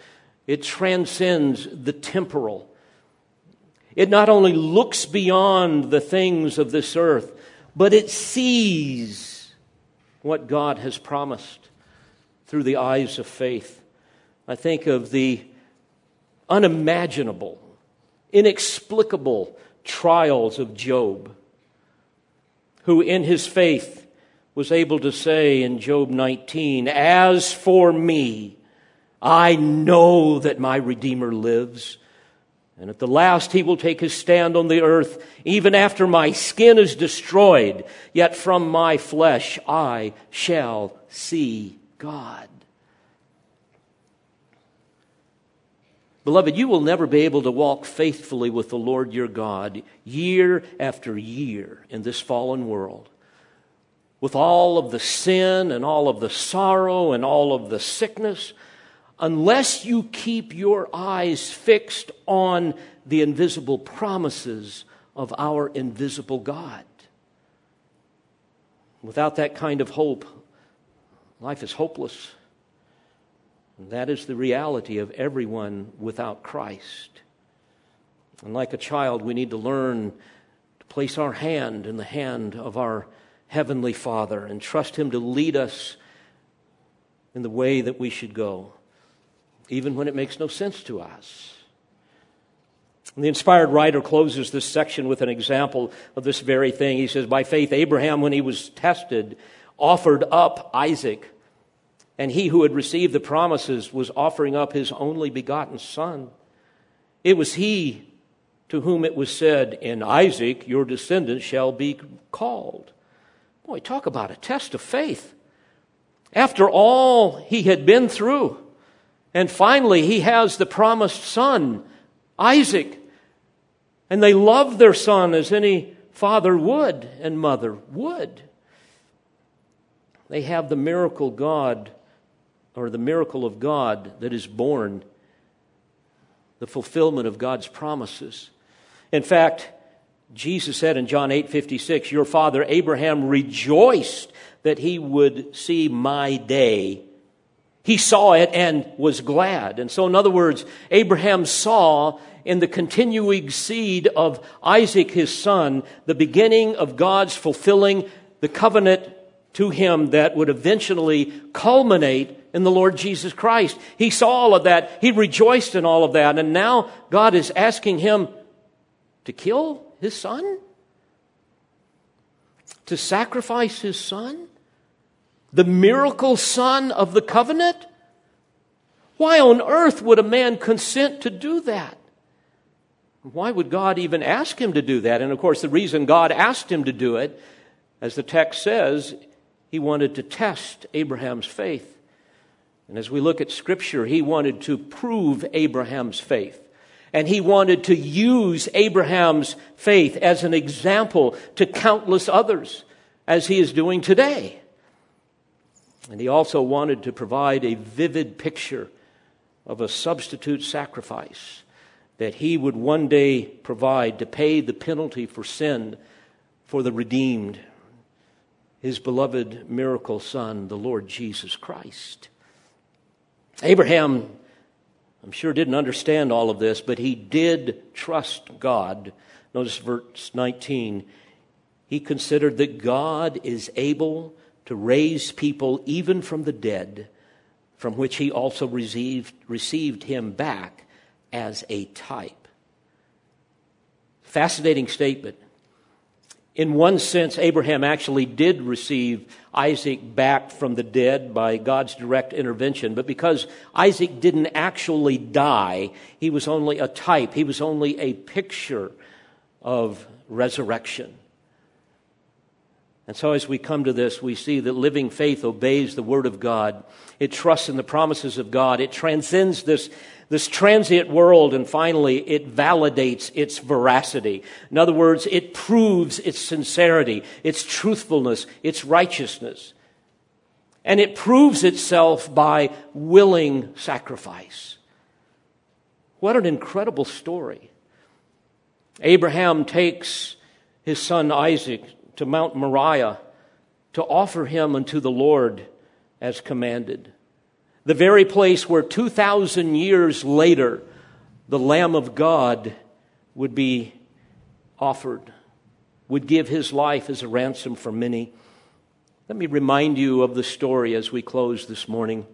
it 0.48 0.62
transcends 0.62 1.68
the 1.72 1.94
temporal. 1.94 2.70
It 3.96 4.10
not 4.10 4.30
only 4.30 4.54
looks 4.54 5.06
beyond 5.06 5.90
the 5.92 6.02
things 6.02 6.58
of 6.58 6.72
this 6.72 6.96
earth, 6.96 7.32
but 7.76 7.94
it 7.94 8.10
sees 8.10 9.54
what 10.22 10.48
God 10.48 10.80
has 10.80 10.98
promised 10.98 11.70
through 12.48 12.64
the 12.64 12.78
eyes 12.78 13.20
of 13.20 13.28
faith. 13.28 13.82
I 14.48 14.56
think 14.56 14.86
of 14.88 15.12
the 15.12 15.44
unimaginable, 16.50 17.60
inexplicable 18.32 19.58
trials 19.84 20.60
of 20.60 20.76
Job, 20.76 21.36
who 22.84 23.02
in 23.02 23.24
his 23.24 23.48
faith 23.48 24.08
was 24.56 24.72
able 24.72 25.00
to 25.00 25.12
say 25.12 25.64
in 25.64 25.80
Job 25.80 26.10
19, 26.10 26.88
As 26.88 27.54
for 27.54 27.92
me, 27.92 28.58
I 29.22 29.56
know 29.56 30.40
that 30.40 30.60
my 30.60 30.78
Redeemer 30.78 31.34
lives. 31.34 31.98
And 32.78 32.90
at 32.90 33.00
the 33.00 33.08
last, 33.08 33.54
he 33.54 33.64
will 33.64 33.78
take 33.78 34.02
his 34.02 34.14
stand 34.14 34.58
on 34.58 34.68
the 34.68 34.82
earth, 34.82 35.24
even 35.46 35.74
after 35.74 36.06
my 36.06 36.34
skin 36.34 36.78
is 36.78 36.96
destroyed. 36.96 37.86
Yet 38.12 38.36
from 38.36 38.70
my 38.70 38.98
flesh 38.98 39.58
I 39.68 40.14
shall 40.30 40.98
see 41.08 41.80
God. 41.98 42.50
Beloved, 46.26 46.58
you 46.58 46.68
will 46.68 46.82
never 46.82 47.08
be 47.08 47.22
able 47.22 47.44
to 47.44 47.52
walk 47.52 47.86
faithfully 47.86 48.50
with 48.50 48.70
the 48.70 48.78
Lord 48.78 49.14
your 49.14 49.28
God 49.28 49.84
year 50.04 50.64
after 50.80 51.18
year 51.18 51.86
in 51.90 52.02
this 52.02 52.20
fallen 52.20 52.68
world 52.68 53.10
with 54.26 54.36
all 54.36 54.80
of 54.80 54.90
the 54.90 55.00
sin 55.00 55.72
and 55.72 55.86
all 55.86 56.08
of 56.08 56.20
the 56.20 56.32
sorrow 56.32 57.12
and 57.12 57.24
all 57.24 57.54
of 57.54 57.70
the 57.70 57.80
sickness, 57.80 58.54
unless 59.20 59.86
you 59.86 60.04
keep 60.04 60.54
your 60.54 60.90
eyes 60.94 61.50
fixed 61.50 62.12
on 62.26 62.74
the 63.06 63.22
invisible 63.22 63.78
promises 63.78 64.86
of 65.16 65.34
our 65.38 65.68
invisible 65.70 66.40
God. 66.40 66.84
Without 69.02 69.36
that 69.36 69.56
kind 69.56 69.82
of 69.82 69.92
hope, 69.92 70.26
life 71.40 71.64
is 71.64 71.72
hopeless. 71.72 72.32
And 73.78 73.92
that 73.92 74.10
is 74.10 74.26
the 74.26 74.36
reality 74.36 74.98
of 74.98 75.12
everyone 75.12 75.92
without 76.00 76.44
Christ. 76.44 77.22
And 78.44 78.54
like 78.54 78.74
a 78.74 78.78
child, 78.78 79.22
we 79.22 79.34
need 79.34 79.52
to 79.52 79.58
learn 79.58 80.12
to 80.80 80.86
place 80.88 81.18
our 81.18 81.34
hand 81.34 81.86
in 81.86 81.98
the 81.98 82.04
hand 82.04 82.56
of 82.56 82.78
our 82.78 83.08
Heavenly 83.48 83.94
Father 83.94 84.46
and 84.46 84.62
trust 84.62 84.96
Him 84.96 85.12
to 85.12 85.20
lead 85.20 85.56
us 85.56 85.98
in 87.34 87.42
the 87.42 87.50
way 87.50 87.82
that 87.82 88.00
we 88.00 88.10
should 88.10 88.34
go, 88.34 88.74
even 89.70 89.96
when 89.96 90.08
it 90.08 90.16
makes 90.16 90.40
no 90.40 90.48
sense 90.48 90.84
to 90.84 91.02
us. 91.02 91.56
And 93.16 93.24
the 93.24 93.30
inspired 93.30 93.70
writer 93.70 94.02
closes 94.02 94.52
this 94.52 94.66
section 94.66 95.08
with 95.08 95.22
an 95.22 95.30
example 95.30 95.92
of 96.16 96.24
this 96.24 96.42
very 96.42 96.72
thing. 96.72 96.98
He 96.98 97.08
says, 97.08 97.26
By 97.26 97.44
faith, 97.44 97.72
Abraham, 97.72 98.22
when 98.22 98.34
he 98.34 98.42
was 98.42 98.70
tested, 98.70 99.38
offered 99.78 100.26
up 100.32 100.70
Isaac. 100.74 101.30
And 102.18 102.32
he 102.32 102.48
who 102.48 102.64
had 102.64 102.74
received 102.74 103.14
the 103.14 103.20
promises 103.20 103.94
was 103.94 104.12
offering 104.16 104.56
up 104.56 104.74
his 104.74 104.92
only 104.92 105.30
begotten 105.30 105.80
son. 105.80 106.30
It 107.24 107.38
was 107.38 107.56
he 107.56 108.08
to 108.70 108.82
whom 108.82 109.06
it 109.06 109.16
was 109.16 109.36
said, 109.36 109.78
In 109.82 110.04
Isaac 110.04 110.68
your 110.68 110.86
descendants 110.86 111.46
shall 111.46 111.72
be 111.72 112.00
called. 112.32 112.92
Boy, 113.66 113.80
talk 113.80 114.06
about 114.06 114.32
a 114.32 114.36
test 114.36 114.74
of 114.76 114.82
faith. 114.82 115.34
After 116.34 116.70
all 116.70 117.38
he 117.38 117.64
had 117.64 117.86
been 117.86 118.10
through, 118.10 118.65
and 119.36 119.52
finally 119.52 120.08
he 120.08 120.22
has 120.22 120.56
the 120.56 120.66
promised 120.66 121.22
son, 121.22 121.84
Isaac. 122.40 122.98
And 124.10 124.24
they 124.24 124.34
love 124.34 124.78
their 124.78 124.94
son 124.94 125.34
as 125.34 125.52
any 125.52 125.94
father 126.12 126.56
would 126.56 127.10
and 127.20 127.38
mother 127.38 127.74
would. 127.92 128.44
They 130.30 130.44
have 130.44 130.70
the 130.70 130.78
miracle 130.78 131.32
God, 131.32 131.92
or 132.76 132.90
the 132.90 132.98
miracle 132.98 133.46
of 133.46 133.60
God 133.60 134.22
that 134.22 134.32
is 134.32 134.48
born, 134.48 135.04
the 136.60 136.68
fulfillment 136.68 137.28
of 137.28 137.38
God's 137.38 137.68
promises. 137.68 138.50
In 139.12 139.22
fact, 139.22 139.70
Jesus 140.34 140.78
said 140.78 140.96
in 140.96 141.08
John 141.08 141.32
8 141.32 141.50
56, 141.50 142.10
Your 142.10 142.26
father 142.26 142.64
Abraham 142.68 143.28
rejoiced 143.28 144.32
that 144.64 144.80
he 144.80 144.98
would 144.98 145.54
see 145.54 145.90
my 145.90 146.38
day. 146.38 147.04
He 147.86 147.98
saw 147.98 148.34
it 148.34 148.50
and 148.52 148.84
was 148.98 149.22
glad. 149.22 149.78
And 149.78 149.92
so, 149.92 150.08
in 150.08 150.16
other 150.16 150.32
words, 150.32 150.66
Abraham 150.90 151.46
saw 151.46 152.20
in 152.44 152.58
the 152.58 152.68
continuing 152.68 153.52
seed 153.52 154.08
of 154.08 154.44
Isaac, 154.64 155.12
his 155.12 155.32
son, 155.32 155.84
the 156.08 156.16
beginning 156.16 156.76
of 156.76 156.96
God's 156.96 157.36
fulfilling 157.36 158.10
the 158.42 158.48
covenant 158.48 159.08
to 159.54 159.70
him 159.70 160.10
that 160.10 160.36
would 160.36 160.50
eventually 160.50 161.32
culminate 161.54 162.36
in 162.56 162.64
the 162.64 162.72
Lord 162.72 162.98
Jesus 162.98 163.34
Christ. 163.34 163.78
He 163.98 164.10
saw 164.10 164.30
all 164.30 164.56
of 164.56 164.64
that. 164.64 164.98
He 165.00 165.12
rejoiced 165.12 165.76
in 165.76 165.86
all 165.86 166.04
of 166.04 166.14
that. 166.14 166.40
And 166.40 166.54
now 166.54 166.90
God 167.12 167.36
is 167.36 167.52
asking 167.56 168.00
him 168.00 168.30
to 169.26 169.32
kill 169.32 169.84
his 170.02 170.16
son? 170.16 170.58
To 172.88 172.98
sacrifice 172.98 173.82
his 173.82 174.00
son? 174.00 174.48
The 175.56 175.64
miracle 175.64 176.36
son 176.36 176.92
of 176.92 177.14
the 177.14 177.22
covenant? 177.22 177.86
Why 179.16 179.40
on 179.40 179.62
earth 179.62 180.02
would 180.02 180.20
a 180.20 180.24
man 180.24 180.58
consent 180.58 181.22
to 181.22 181.30
do 181.30 181.62
that? 181.62 181.98
Why 183.24 183.52
would 183.52 183.70
God 183.70 183.98
even 183.98 184.22
ask 184.22 184.60
him 184.60 184.74
to 184.74 184.82
do 184.82 185.00
that? 185.00 185.22
And 185.22 185.32
of 185.32 185.40
course, 185.40 185.62
the 185.62 185.70
reason 185.70 186.06
God 186.06 186.34
asked 186.34 186.70
him 186.70 186.84
to 186.84 186.92
do 186.92 187.16
it, 187.16 187.42
as 188.02 188.16
the 188.16 188.22
text 188.22 188.64
says, 188.64 189.16
he 189.72 189.80
wanted 189.80 190.16
to 190.16 190.24
test 190.24 190.88
Abraham's 190.94 191.46
faith. 191.46 191.98
And 192.90 192.98
as 192.98 193.10
we 193.10 193.22
look 193.22 193.40
at 193.40 193.50
Scripture, 193.50 194.06
he 194.06 194.22
wanted 194.22 194.60
to 194.64 194.78
prove 194.78 195.46
Abraham's 195.54 196.20
faith. 196.20 196.60
And 197.14 197.30
he 197.30 197.40
wanted 197.40 197.86
to 197.86 197.96
use 197.96 198.68
Abraham's 198.74 199.56
faith 199.78 200.18
as 200.18 200.44
an 200.44 200.54
example 200.54 201.38
to 201.56 201.66
countless 201.66 202.28
others, 202.28 202.84
as 203.26 203.48
he 203.48 203.60
is 203.60 203.72
doing 203.72 204.02
today. 204.02 204.60
And 206.10 206.22
he 206.22 206.28
also 206.28 206.62
wanted 206.62 207.04
to 207.04 207.14
provide 207.14 207.66
a 207.66 207.76
vivid 207.76 208.38
picture 208.38 208.90
of 209.66 209.82
a 209.82 209.90
substitute 209.90 210.64
sacrifice 210.64 211.64
that 212.18 212.36
he 212.36 212.58
would 212.58 212.76
one 212.76 213.08
day 213.08 213.44
provide 213.44 214.20
to 214.20 214.26
pay 214.26 214.62
the 214.62 214.74
penalty 214.74 215.26
for 215.26 215.44
sin 215.44 215.98
for 216.66 216.84
the 216.84 216.92
redeemed, 216.92 217.60
his 218.82 219.00
beloved 219.00 219.70
miracle 219.70 220.20
son, 220.20 220.68
the 220.68 220.78
Lord 220.78 221.08
Jesus 221.08 221.56
Christ. 221.56 222.30
Abraham 223.64 224.30
I'm 225.26 225.32
sure 225.32 225.54
didn't 225.54 225.74
understand 225.74 226.32
all 226.32 226.52
of 226.52 226.60
this, 226.60 226.82
but 226.82 227.00
he 227.00 227.16
did 227.16 227.96
trust 227.96 228.60
God. 228.60 229.12
Notice 229.56 229.80
verse 229.80 230.30
19. 230.36 231.04
He 231.88 232.00
considered 232.00 232.58
that 232.58 232.78
God 232.78 233.40
is 233.44 233.72
able 233.76 234.36
to 234.66 234.76
raise 234.76 235.32
people 235.32 235.82
even 235.86 236.22
from 236.22 236.44
the 236.44 236.54
dead, 236.54 237.08
from 237.78 237.96
which 237.96 238.18
he 238.18 238.32
also 238.32 238.68
received, 238.68 239.34
received 239.48 240.04
him 240.04 240.32
back 240.32 240.86
as 241.32 241.64
a 241.70 241.86
type. 241.86 242.48
Fascinating 244.24 244.88
statement 244.88 245.38
in 246.56 246.74
one 246.74 247.00
sense, 247.00 247.38
Abraham 247.38 247.84
actually 247.84 248.26
did 248.26 248.62
receive 248.62 249.26
Isaac 249.54 250.16
back 250.16 250.52
from 250.52 250.76
the 250.76 250.84
dead 250.84 251.34
by 251.34 251.58
God's 251.58 251.96
direct 251.96 252.32
intervention. 252.32 252.96
But 252.96 253.06
because 253.06 253.46
Isaac 253.76 254.22
didn't 254.22 254.48
actually 254.48 255.18
die, 255.18 255.92
he 256.18 256.30
was 256.30 256.48
only 256.48 256.80
a 256.80 256.88
type, 256.88 257.34
he 257.34 257.44
was 257.44 257.60
only 257.60 258.00
a 258.00 258.14
picture 258.14 258.94
of 259.62 260.08
resurrection. 260.30 261.16
And 263.08 263.16
so, 263.16 263.34
as 263.34 263.48
we 263.48 263.60
come 263.60 263.84
to 263.84 263.94
this, 263.94 264.22
we 264.22 264.34
see 264.34 264.60
that 264.62 264.74
living 264.74 265.12
faith 265.12 265.44
obeys 265.44 265.96
the 265.96 266.02
Word 266.02 266.26
of 266.26 266.40
God. 266.40 266.84
It 267.20 267.32
trusts 267.32 267.70
in 267.70 267.78
the 267.78 267.84
promises 267.84 268.40
of 268.40 268.50
God. 268.50 268.80
It 268.80 268.92
transcends 268.92 269.64
this, 269.64 269.92
this 270.30 270.48
transient 270.48 271.10
world, 271.10 271.54
and 271.54 271.70
finally, 271.70 272.28
it 272.28 272.56
validates 272.56 273.32
its 273.36 273.60
veracity. 273.60 274.42
In 274.72 274.80
other 274.80 274.92
words, 274.92 275.28
it 275.30 275.54
proves 275.54 276.18
its 276.20 276.40
sincerity, 276.40 277.24
its 277.44 277.64
truthfulness, 277.64 278.48
its 278.64 278.84
righteousness. 278.84 279.74
And 280.84 281.00
it 281.00 281.16
proves 281.16 281.64
itself 281.64 282.34
by 282.34 282.72
willing 282.94 283.76
sacrifice. 283.76 284.78
What 286.20 286.36
an 286.36 286.48
incredible 286.48 287.06
story. 287.06 287.70
Abraham 289.02 289.64
takes 289.66 290.38
his 290.84 291.00
son 291.00 291.32
Isaac 291.32 291.84
to 292.18 292.26
Mount 292.26 292.56
Moriah 292.56 293.20
to 293.94 294.04
offer 294.04 294.46
him 294.46 294.76
unto 294.76 295.00
the 295.00 295.12
Lord 295.12 295.68
as 296.20 296.42
commanded. 296.42 297.12
The 297.86 297.94
very 297.94 298.26
place 298.26 298.68
where 298.68 298.82
2,000 298.82 299.76
years 299.76 300.24
later 300.24 300.82
the 301.48 301.60
Lamb 301.60 301.96
of 301.96 302.16
God 302.16 302.74
would 303.36 303.54
be 303.54 303.94
offered, 304.80 305.32
would 306.08 306.28
give 306.28 306.50
his 306.50 306.74
life 306.74 307.10
as 307.10 307.22
a 307.22 307.28
ransom 307.28 307.76
for 307.76 307.92
many. 307.92 308.34
Let 309.30 309.38
me 309.38 309.46
remind 309.46 309.98
you 309.98 310.24
of 310.24 310.36
the 310.36 310.44
story 310.44 310.96
as 310.96 311.12
we 311.12 311.22
close 311.22 311.68
this 311.68 311.88
morning. 311.88 312.26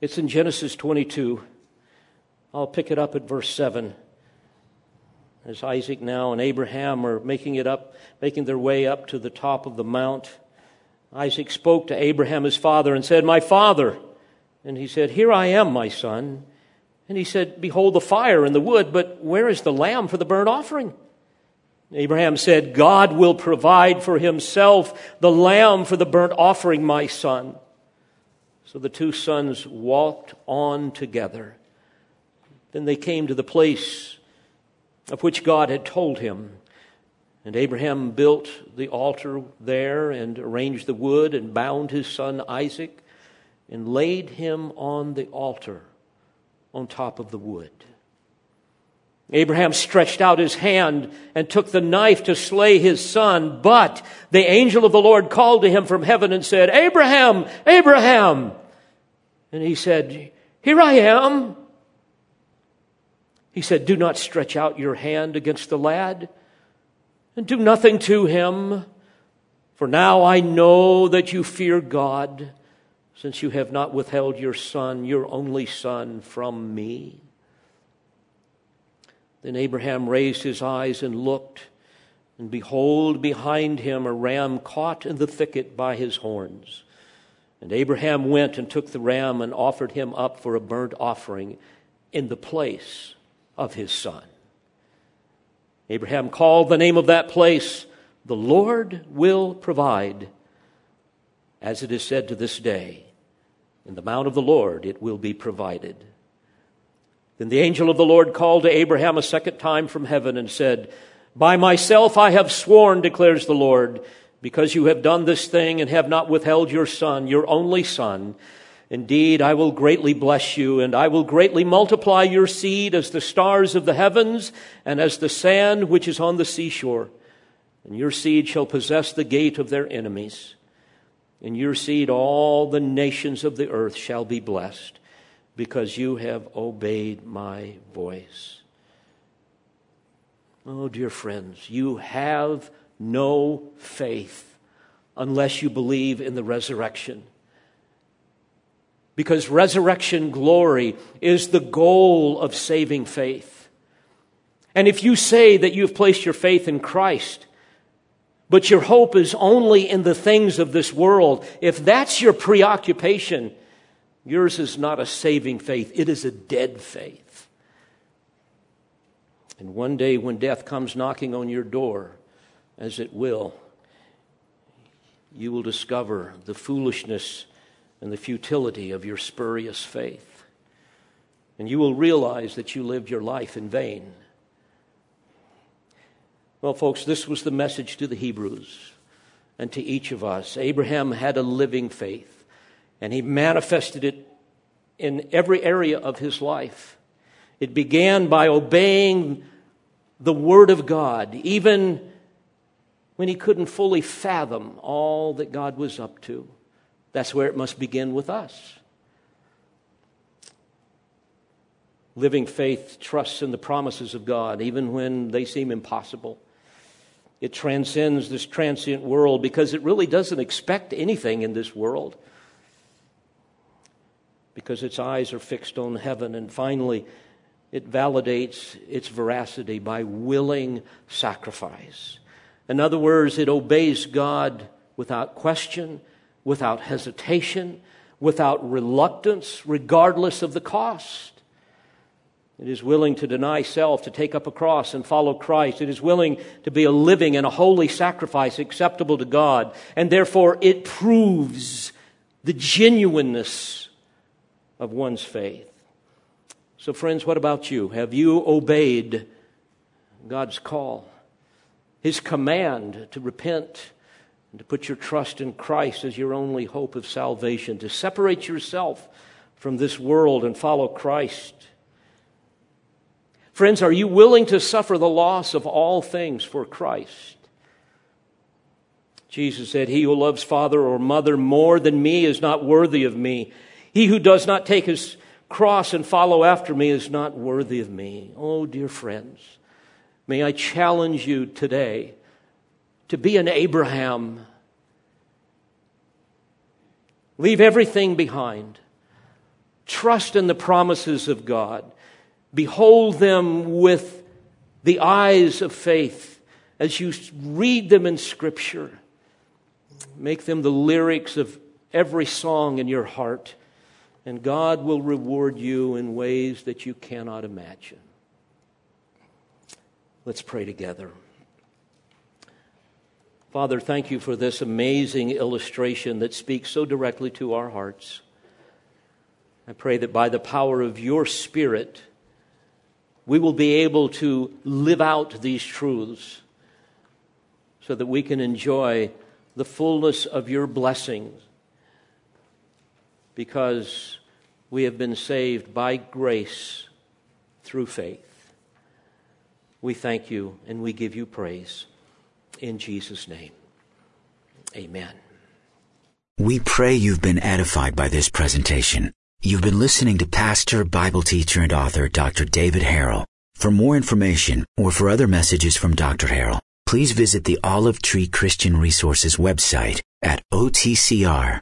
It's 0.00 0.18
in 0.18 0.28
Genesis 0.28 0.76
22. 0.76 1.42
I'll 2.54 2.66
pick 2.66 2.90
it 2.90 2.98
up 2.98 3.14
at 3.14 3.28
verse 3.28 3.48
7 3.50 3.94
as 5.44 5.62
Isaac 5.62 6.00
now 6.00 6.32
and 6.32 6.40
Abraham 6.40 7.06
are 7.06 7.20
making 7.20 7.54
it 7.54 7.66
up, 7.66 7.94
making 8.20 8.44
their 8.44 8.58
way 8.58 8.86
up 8.86 9.06
to 9.08 9.18
the 9.18 9.30
top 9.30 9.66
of 9.66 9.76
the 9.76 9.84
mount, 9.84 10.38
Isaac 11.12 11.50
spoke 11.50 11.88
to 11.88 12.00
Abraham 12.00 12.44
his 12.44 12.56
father 12.56 12.94
and 12.94 13.04
said, 13.04 13.24
My 13.24 13.40
father. 13.40 13.98
And 14.64 14.76
he 14.76 14.86
said, 14.86 15.10
Here 15.10 15.32
I 15.32 15.46
am, 15.46 15.72
my 15.72 15.88
son. 15.88 16.44
And 17.08 17.18
he 17.18 17.24
said, 17.24 17.60
Behold 17.60 17.94
the 17.94 18.00
fire 18.00 18.44
and 18.44 18.54
the 18.54 18.60
wood, 18.60 18.92
but 18.92 19.24
where 19.24 19.48
is 19.48 19.62
the 19.62 19.72
lamb 19.72 20.06
for 20.06 20.16
the 20.16 20.24
burnt 20.24 20.48
offering? 20.48 20.94
Abraham 21.92 22.36
said, 22.36 22.74
God 22.74 23.12
will 23.12 23.34
provide 23.34 24.02
for 24.02 24.18
himself 24.18 25.16
the 25.18 25.30
lamb 25.30 25.84
for 25.84 25.96
the 25.96 26.06
burnt 26.06 26.32
offering, 26.36 26.84
my 26.84 27.08
son. 27.08 27.56
So 28.64 28.78
the 28.78 28.88
two 28.88 29.10
sons 29.10 29.66
walked 29.66 30.34
on 30.46 30.92
together. 30.92 31.56
Then 32.70 32.84
they 32.84 32.94
came 32.94 33.26
to 33.26 33.34
the 33.34 33.42
place 33.42 34.18
of 35.10 35.22
which 35.22 35.44
God 35.44 35.68
had 35.68 35.84
told 35.84 36.18
him. 36.18 36.52
And 37.44 37.56
Abraham 37.56 38.10
built 38.10 38.48
the 38.76 38.88
altar 38.88 39.42
there 39.58 40.10
and 40.10 40.38
arranged 40.38 40.86
the 40.86 40.94
wood 40.94 41.34
and 41.34 41.54
bound 41.54 41.90
his 41.90 42.06
son 42.06 42.42
Isaac 42.48 43.02
and 43.70 43.88
laid 43.88 44.30
him 44.30 44.72
on 44.72 45.14
the 45.14 45.26
altar 45.26 45.82
on 46.74 46.86
top 46.86 47.18
of 47.18 47.30
the 47.30 47.38
wood. 47.38 47.70
Abraham 49.32 49.72
stretched 49.72 50.20
out 50.20 50.40
his 50.40 50.56
hand 50.56 51.12
and 51.34 51.48
took 51.48 51.70
the 51.70 51.80
knife 51.80 52.24
to 52.24 52.34
slay 52.34 52.78
his 52.78 53.04
son, 53.04 53.60
but 53.62 54.04
the 54.32 54.50
angel 54.50 54.84
of 54.84 54.92
the 54.92 55.00
Lord 55.00 55.30
called 55.30 55.62
to 55.62 55.70
him 55.70 55.86
from 55.86 56.02
heaven 56.02 56.32
and 56.32 56.44
said, 56.44 56.68
Abraham, 56.68 57.46
Abraham! 57.66 58.52
And 59.52 59.62
he 59.62 59.76
said, 59.76 60.32
Here 60.62 60.80
I 60.80 60.94
am. 60.94 61.56
He 63.52 63.62
said, 63.62 63.84
Do 63.84 63.96
not 63.96 64.16
stretch 64.16 64.56
out 64.56 64.78
your 64.78 64.94
hand 64.94 65.36
against 65.36 65.70
the 65.70 65.78
lad, 65.78 66.28
and 67.36 67.46
do 67.46 67.56
nothing 67.56 67.98
to 68.00 68.26
him, 68.26 68.84
for 69.74 69.88
now 69.88 70.22
I 70.22 70.40
know 70.40 71.08
that 71.08 71.32
you 71.32 71.42
fear 71.42 71.80
God, 71.80 72.52
since 73.14 73.42
you 73.42 73.50
have 73.50 73.72
not 73.72 73.92
withheld 73.92 74.38
your 74.38 74.54
son, 74.54 75.04
your 75.04 75.30
only 75.30 75.66
son, 75.66 76.20
from 76.20 76.74
me. 76.74 77.20
Then 79.42 79.56
Abraham 79.56 80.08
raised 80.08 80.42
his 80.42 80.62
eyes 80.62 81.02
and 81.02 81.14
looked, 81.14 81.68
and 82.38 82.50
behold, 82.50 83.20
behind 83.20 83.80
him 83.80 84.06
a 84.06 84.12
ram 84.12 84.58
caught 84.58 85.06
in 85.06 85.16
the 85.16 85.26
thicket 85.26 85.76
by 85.76 85.96
his 85.96 86.16
horns. 86.16 86.84
And 87.60 87.72
Abraham 87.72 88.30
went 88.30 88.58
and 88.58 88.70
took 88.70 88.90
the 88.92 89.00
ram 89.00 89.40
and 89.40 89.52
offered 89.52 89.92
him 89.92 90.14
up 90.14 90.40
for 90.40 90.54
a 90.54 90.60
burnt 90.60 90.94
offering 90.98 91.58
in 92.12 92.28
the 92.28 92.36
place 92.36 93.14
of 93.60 93.74
his 93.74 93.92
son. 93.92 94.24
Abraham 95.90 96.30
called 96.30 96.70
the 96.70 96.78
name 96.78 96.96
of 96.96 97.06
that 97.06 97.28
place, 97.28 97.84
The 98.24 98.34
Lord 98.34 99.04
will 99.10 99.54
provide, 99.54 100.28
as 101.60 101.82
it 101.82 101.92
is 101.92 102.02
said 102.02 102.28
to 102.28 102.34
this 102.34 102.58
day, 102.58 103.04
In 103.84 103.96
the 103.96 104.02
mount 104.02 104.26
of 104.26 104.34
the 104.34 104.40
Lord 104.40 104.86
it 104.86 105.02
will 105.02 105.18
be 105.18 105.34
provided. 105.34 106.06
Then 107.36 107.50
the 107.50 107.60
angel 107.60 107.90
of 107.90 107.98
the 107.98 108.04
Lord 108.04 108.32
called 108.32 108.62
to 108.62 108.74
Abraham 108.74 109.18
a 109.18 109.22
second 109.22 109.58
time 109.58 109.88
from 109.88 110.06
heaven 110.06 110.38
and 110.38 110.50
said, 110.50 110.90
By 111.36 111.58
myself 111.58 112.16
I 112.16 112.30
have 112.30 112.50
sworn, 112.50 113.02
declares 113.02 113.44
the 113.44 113.52
Lord, 113.52 114.00
because 114.40 114.74
you 114.74 114.86
have 114.86 115.02
done 115.02 115.26
this 115.26 115.48
thing 115.48 115.82
and 115.82 115.90
have 115.90 116.08
not 116.08 116.30
withheld 116.30 116.70
your 116.70 116.86
son, 116.86 117.26
your 117.26 117.46
only 117.46 117.84
son. 117.84 118.36
Indeed, 118.90 119.40
I 119.40 119.54
will 119.54 119.70
greatly 119.70 120.14
bless 120.14 120.56
you, 120.56 120.80
and 120.80 120.96
I 120.96 121.06
will 121.06 121.22
greatly 121.22 121.62
multiply 121.62 122.24
your 122.24 122.48
seed 122.48 122.92
as 122.92 123.10
the 123.10 123.20
stars 123.20 123.76
of 123.76 123.86
the 123.86 123.94
heavens 123.94 124.52
and 124.84 125.00
as 125.00 125.18
the 125.18 125.28
sand 125.28 125.88
which 125.88 126.08
is 126.08 126.18
on 126.18 126.36
the 126.36 126.44
seashore. 126.44 127.08
And 127.84 127.96
your 127.96 128.10
seed 128.10 128.48
shall 128.48 128.66
possess 128.66 129.12
the 129.12 129.22
gate 129.22 129.58
of 129.58 129.70
their 129.70 129.90
enemies. 129.90 130.56
In 131.40 131.54
your 131.54 131.76
seed, 131.76 132.10
all 132.10 132.68
the 132.68 132.80
nations 132.80 133.44
of 133.44 133.56
the 133.56 133.70
earth 133.70 133.94
shall 133.94 134.24
be 134.24 134.40
blessed, 134.40 134.98
because 135.54 135.96
you 135.96 136.16
have 136.16 136.48
obeyed 136.56 137.24
my 137.24 137.74
voice. 137.94 138.60
Oh, 140.66 140.88
dear 140.88 141.10
friends, 141.10 141.70
you 141.70 141.98
have 141.98 142.70
no 142.98 143.70
faith 143.76 144.56
unless 145.16 145.62
you 145.62 145.70
believe 145.70 146.20
in 146.20 146.34
the 146.34 146.44
resurrection 146.44 147.22
because 149.20 149.50
resurrection 149.50 150.30
glory 150.30 150.96
is 151.20 151.48
the 151.48 151.60
goal 151.60 152.40
of 152.40 152.54
saving 152.54 153.04
faith. 153.04 153.68
And 154.74 154.88
if 154.88 155.04
you 155.04 155.14
say 155.14 155.58
that 155.58 155.74
you've 155.74 155.94
placed 155.94 156.24
your 156.24 156.32
faith 156.32 156.66
in 156.66 156.80
Christ, 156.80 157.44
but 158.48 158.70
your 158.70 158.80
hope 158.80 159.14
is 159.14 159.34
only 159.34 159.86
in 159.86 160.04
the 160.04 160.14
things 160.14 160.58
of 160.58 160.72
this 160.72 160.90
world, 160.90 161.44
if 161.60 161.84
that's 161.84 162.22
your 162.22 162.32
preoccupation, 162.32 163.52
yours 164.24 164.58
is 164.58 164.78
not 164.78 164.98
a 164.98 165.04
saving 165.04 165.58
faith, 165.58 165.92
it 165.94 166.08
is 166.08 166.24
a 166.24 166.30
dead 166.30 166.80
faith. 166.80 167.46
And 169.58 169.74
one 169.74 169.98
day 169.98 170.16
when 170.16 170.38
death 170.38 170.64
comes 170.64 170.96
knocking 170.96 171.34
on 171.34 171.50
your 171.50 171.62
door, 171.62 172.12
as 172.78 172.98
it 172.98 173.12
will, 173.12 173.52
you 175.30 175.52
will 175.52 175.62
discover 175.62 176.32
the 176.46 176.54
foolishness 176.54 177.44
and 178.00 178.12
the 178.12 178.16
futility 178.16 178.90
of 178.90 179.04
your 179.04 179.16
spurious 179.16 179.84
faith. 179.84 180.44
And 181.58 181.68
you 181.68 181.78
will 181.78 181.94
realize 181.94 182.54
that 182.54 182.74
you 182.74 182.82
lived 182.82 183.10
your 183.10 183.20
life 183.20 183.56
in 183.56 183.68
vain. 183.68 184.12
Well, 186.62 186.74
folks, 186.74 187.04
this 187.04 187.28
was 187.28 187.42
the 187.42 187.50
message 187.50 187.96
to 187.98 188.06
the 188.06 188.16
Hebrews 188.16 188.92
and 189.58 189.70
to 189.72 189.82
each 189.82 190.12
of 190.12 190.24
us. 190.24 190.56
Abraham 190.56 191.12
had 191.12 191.36
a 191.36 191.42
living 191.42 191.88
faith, 191.88 192.44
and 193.00 193.12
he 193.12 193.22
manifested 193.22 194.04
it 194.04 194.26
in 194.98 195.28
every 195.32 195.62
area 195.62 195.98
of 195.98 196.18
his 196.18 196.40
life. 196.40 196.96
It 197.60 197.74
began 197.74 198.28
by 198.28 198.48
obeying 198.48 199.44
the 200.18 200.32
Word 200.32 200.70
of 200.70 200.86
God, 200.86 201.34
even 201.34 202.10
when 203.16 203.28
he 203.28 203.34
couldn't 203.34 203.66
fully 203.66 204.00
fathom 204.00 204.78
all 204.80 205.34
that 205.34 205.52
God 205.52 205.76
was 205.76 206.00
up 206.00 206.20
to. 206.22 206.48
That's 207.12 207.34
where 207.34 207.46
it 207.46 207.56
must 207.56 207.78
begin 207.78 208.14
with 208.14 208.30
us. 208.30 208.74
Living 212.16 212.46
faith 212.46 212.98
trusts 213.00 213.42
in 213.42 213.50
the 213.50 213.58
promises 213.58 214.14
of 214.14 214.24
God, 214.24 214.60
even 214.60 214.92
when 214.92 215.28
they 215.30 215.44
seem 215.44 215.70
impossible. 215.70 216.38
It 217.40 217.52
transcends 217.52 218.28
this 218.28 218.44
transient 218.44 219.02
world 219.02 219.42
because 219.42 219.72
it 219.74 219.82
really 219.82 220.06
doesn't 220.06 220.38
expect 220.38 220.92
anything 220.92 221.42
in 221.42 221.54
this 221.54 221.74
world. 221.74 222.16
Because 224.54 224.82
its 224.82 224.98
eyes 224.98 225.32
are 225.32 225.38
fixed 225.38 225.78
on 225.78 225.96
heaven. 225.96 226.34
And 226.34 226.52
finally, 226.52 227.06
it 227.72 227.90
validates 227.90 228.76
its 228.88 229.08
veracity 229.08 229.78
by 229.78 230.02
willing 230.02 230.82
sacrifice. 231.08 232.18
In 232.68 232.78
other 232.78 232.98
words, 232.98 233.38
it 233.38 233.48
obeys 233.48 234.06
God 234.06 234.68
without 234.96 235.34
question 235.34 236.00
without 236.44 236.80
hesitation, 236.80 237.80
without 238.18 238.68
reluctance, 238.70 239.66
regardless 239.66 240.42
of 240.42 240.52
the 240.52 240.60
cost. 240.60 241.32
It 242.60 242.68
is 242.68 242.82
willing 242.82 243.14
to 243.16 243.26
deny 243.26 243.62
self, 243.62 244.02
to 244.02 244.10
take 244.10 244.34
up 244.34 244.46
a 244.46 244.50
cross 244.50 244.92
and 244.92 245.06
follow 245.06 245.32
Christ. 245.32 245.80
It 245.80 245.88
is 245.88 246.02
willing 246.02 246.38
to 246.64 246.70
be 246.70 246.84
a 246.84 246.90
living 246.90 247.34
and 247.36 247.46
a 247.46 247.50
holy 247.50 247.88
sacrifice 247.88 248.58
acceptable 248.58 249.16
to 249.16 249.24
God. 249.24 249.74
And 249.96 250.10
therefore, 250.10 250.58
it 250.60 250.84
proves 250.84 251.92
the 252.44 252.52
genuineness 252.52 253.88
of 254.78 254.92
one's 254.92 255.22
faith. 255.22 255.66
So, 256.76 256.92
friends, 256.92 257.24
what 257.24 257.38
about 257.38 257.70
you? 257.70 257.88
Have 257.90 258.12
you 258.12 258.42
obeyed 258.46 259.26
God's 260.28 260.58
call, 260.58 261.08
His 262.00 262.20
command 262.20 263.08
to 263.12 263.20
repent 263.20 263.92
and 264.52 264.58
to 264.58 264.64
put 264.64 264.88
your 264.88 264.96
trust 264.96 265.40
in 265.40 265.52
Christ 265.52 266.04
as 266.04 266.18
your 266.18 266.34
only 266.34 266.64
hope 266.64 266.96
of 266.96 267.06
salvation, 267.06 267.78
to 267.78 267.88
separate 267.88 268.48
yourself 268.48 269.08
from 269.56 269.76
this 269.76 269.98
world 269.98 270.44
and 270.44 270.56
follow 270.56 270.88
Christ? 270.88 271.54
Friends, 273.52 273.82
are 273.82 273.92
you 273.92 274.08
willing 274.08 274.46
to 274.46 274.58
suffer 274.58 274.96
the 274.96 275.08
loss 275.08 275.54
of 275.54 275.66
all 275.66 276.02
things 276.02 276.42
for 276.42 276.64
Christ? 276.64 277.36
Jesus 279.28 279.70
said, 279.70 279.88
He 279.88 280.02
who 280.02 280.14
loves 280.14 280.42
father 280.42 280.80
or 280.80 280.98
mother 280.98 281.36
more 281.36 281.78
than 281.78 282.02
me 282.02 282.24
is 282.24 282.40
not 282.40 282.64
worthy 282.64 283.04
of 283.04 283.16
me. 283.16 283.52
He 283.92 284.06
who 284.06 284.18
does 284.18 284.46
not 284.46 284.66
take 284.66 284.86
his 284.86 285.16
cross 285.48 285.94
and 285.94 286.04
follow 286.06 286.42
after 286.42 286.74
me 286.74 286.90
is 286.90 287.10
not 287.10 287.36
worthy 287.36 287.80
of 287.80 287.90
me. 287.90 288.32
Oh, 288.36 288.66
dear 288.66 288.88
friends, 288.88 289.40
may 290.26 290.42
I 290.42 290.52
challenge 290.52 291.26
you 291.26 291.46
today 291.46 292.14
to 293.10 293.18
be 293.18 293.36
an 293.36 293.48
Abraham. 293.48 294.46
Leave 297.38 297.60
everything 297.60 298.14
behind. 298.14 298.78
Trust 299.84 300.36
in 300.36 300.46
the 300.46 300.54
promises 300.54 301.26
of 301.26 301.44
God. 301.44 301.90
Behold 302.54 303.18
them 303.18 303.80
with 303.80 304.22
the 304.84 305.00
eyes 305.00 305.60
of 305.60 305.72
faith 305.72 306.40
as 306.78 307.00
you 307.00 307.12
read 307.42 307.90
them 307.90 308.06
in 308.06 308.16
Scripture. 308.16 308.96
Make 310.16 310.44
them 310.44 310.62
the 310.62 310.70
lyrics 310.70 311.36
of 311.36 311.58
every 311.92 312.26
song 312.26 312.78
in 312.78 312.86
your 312.86 313.04
heart, 313.04 313.56
and 314.24 314.40
God 314.40 314.84
will 314.84 315.02
reward 315.02 315.58
you 315.58 315.96
in 315.96 316.14
ways 316.14 316.62
that 316.62 316.86
you 316.86 316.94
cannot 316.94 317.44
imagine. 317.44 317.98
Let's 320.24 320.42
pray 320.42 320.64
together. 320.64 321.10
Father, 323.52 323.80
thank 323.80 324.12
you 324.12 324.20
for 324.20 324.36
this 324.36 324.62
amazing 324.62 325.32
illustration 325.32 326.20
that 326.20 326.32
speaks 326.32 326.70
so 326.70 326.84
directly 326.84 327.30
to 327.30 327.54
our 327.54 327.68
hearts. 327.70 328.20
I 329.66 329.72
pray 329.72 329.96
that 329.96 330.12
by 330.12 330.28
the 330.28 330.38
power 330.38 330.80
of 330.80 331.00
your 331.00 331.26
Spirit, 331.26 332.00
we 333.26 333.40
will 333.40 333.52
be 333.52 333.72
able 333.82 334.08
to 334.10 334.56
live 334.62 335.00
out 335.00 335.42
these 335.42 335.64
truths 335.64 336.42
so 337.80 337.96
that 337.96 338.06
we 338.06 338.22
can 338.22 338.38
enjoy 338.38 339.10
the 339.56 339.64
fullness 339.64 340.26
of 340.26 340.48
your 340.48 340.68
blessings 340.68 341.42
because 343.34 344.20
we 344.70 344.84
have 344.84 344.96
been 344.96 345.16
saved 345.16 345.74
by 345.74 345.96
grace 345.96 346.86
through 347.64 347.86
faith. 347.86 348.54
We 349.82 349.92
thank 349.92 350.30
you 350.30 350.56
and 350.68 350.82
we 350.82 350.92
give 350.92 351.16
you 351.16 351.26
praise. 351.26 351.86
In 352.60 352.78
Jesus' 352.78 353.26
name, 353.26 353.52
amen. 354.76 355.14
We 356.38 356.60
pray 356.60 356.94
you've 356.94 357.22
been 357.22 357.42
edified 357.42 357.96
by 357.96 358.08
this 358.08 358.28
presentation. 358.28 359.12
You've 359.42 359.62
been 359.62 359.78
listening 359.78 360.18
to 360.18 360.26
pastor, 360.26 360.84
Bible 360.84 361.22
teacher, 361.22 361.62
and 361.62 361.72
author 361.72 362.08
Dr. 362.08 362.44
David 362.44 362.82
Harrell. 362.82 363.24
For 363.54 363.70
more 363.70 363.96
information 363.96 364.66
or 364.76 364.90
for 364.90 365.08
other 365.08 365.26
messages 365.26 365.76
from 365.76 365.94
Dr. 365.94 366.26
Harrell, 366.26 366.60
please 366.86 367.12
visit 367.12 367.44
the 367.44 367.58
Olive 367.64 368.02
Tree 368.02 368.26
Christian 368.26 368.76
Resources 368.76 369.36
website 369.36 370.00
at 370.22 370.42
otcr.org. 370.52 371.60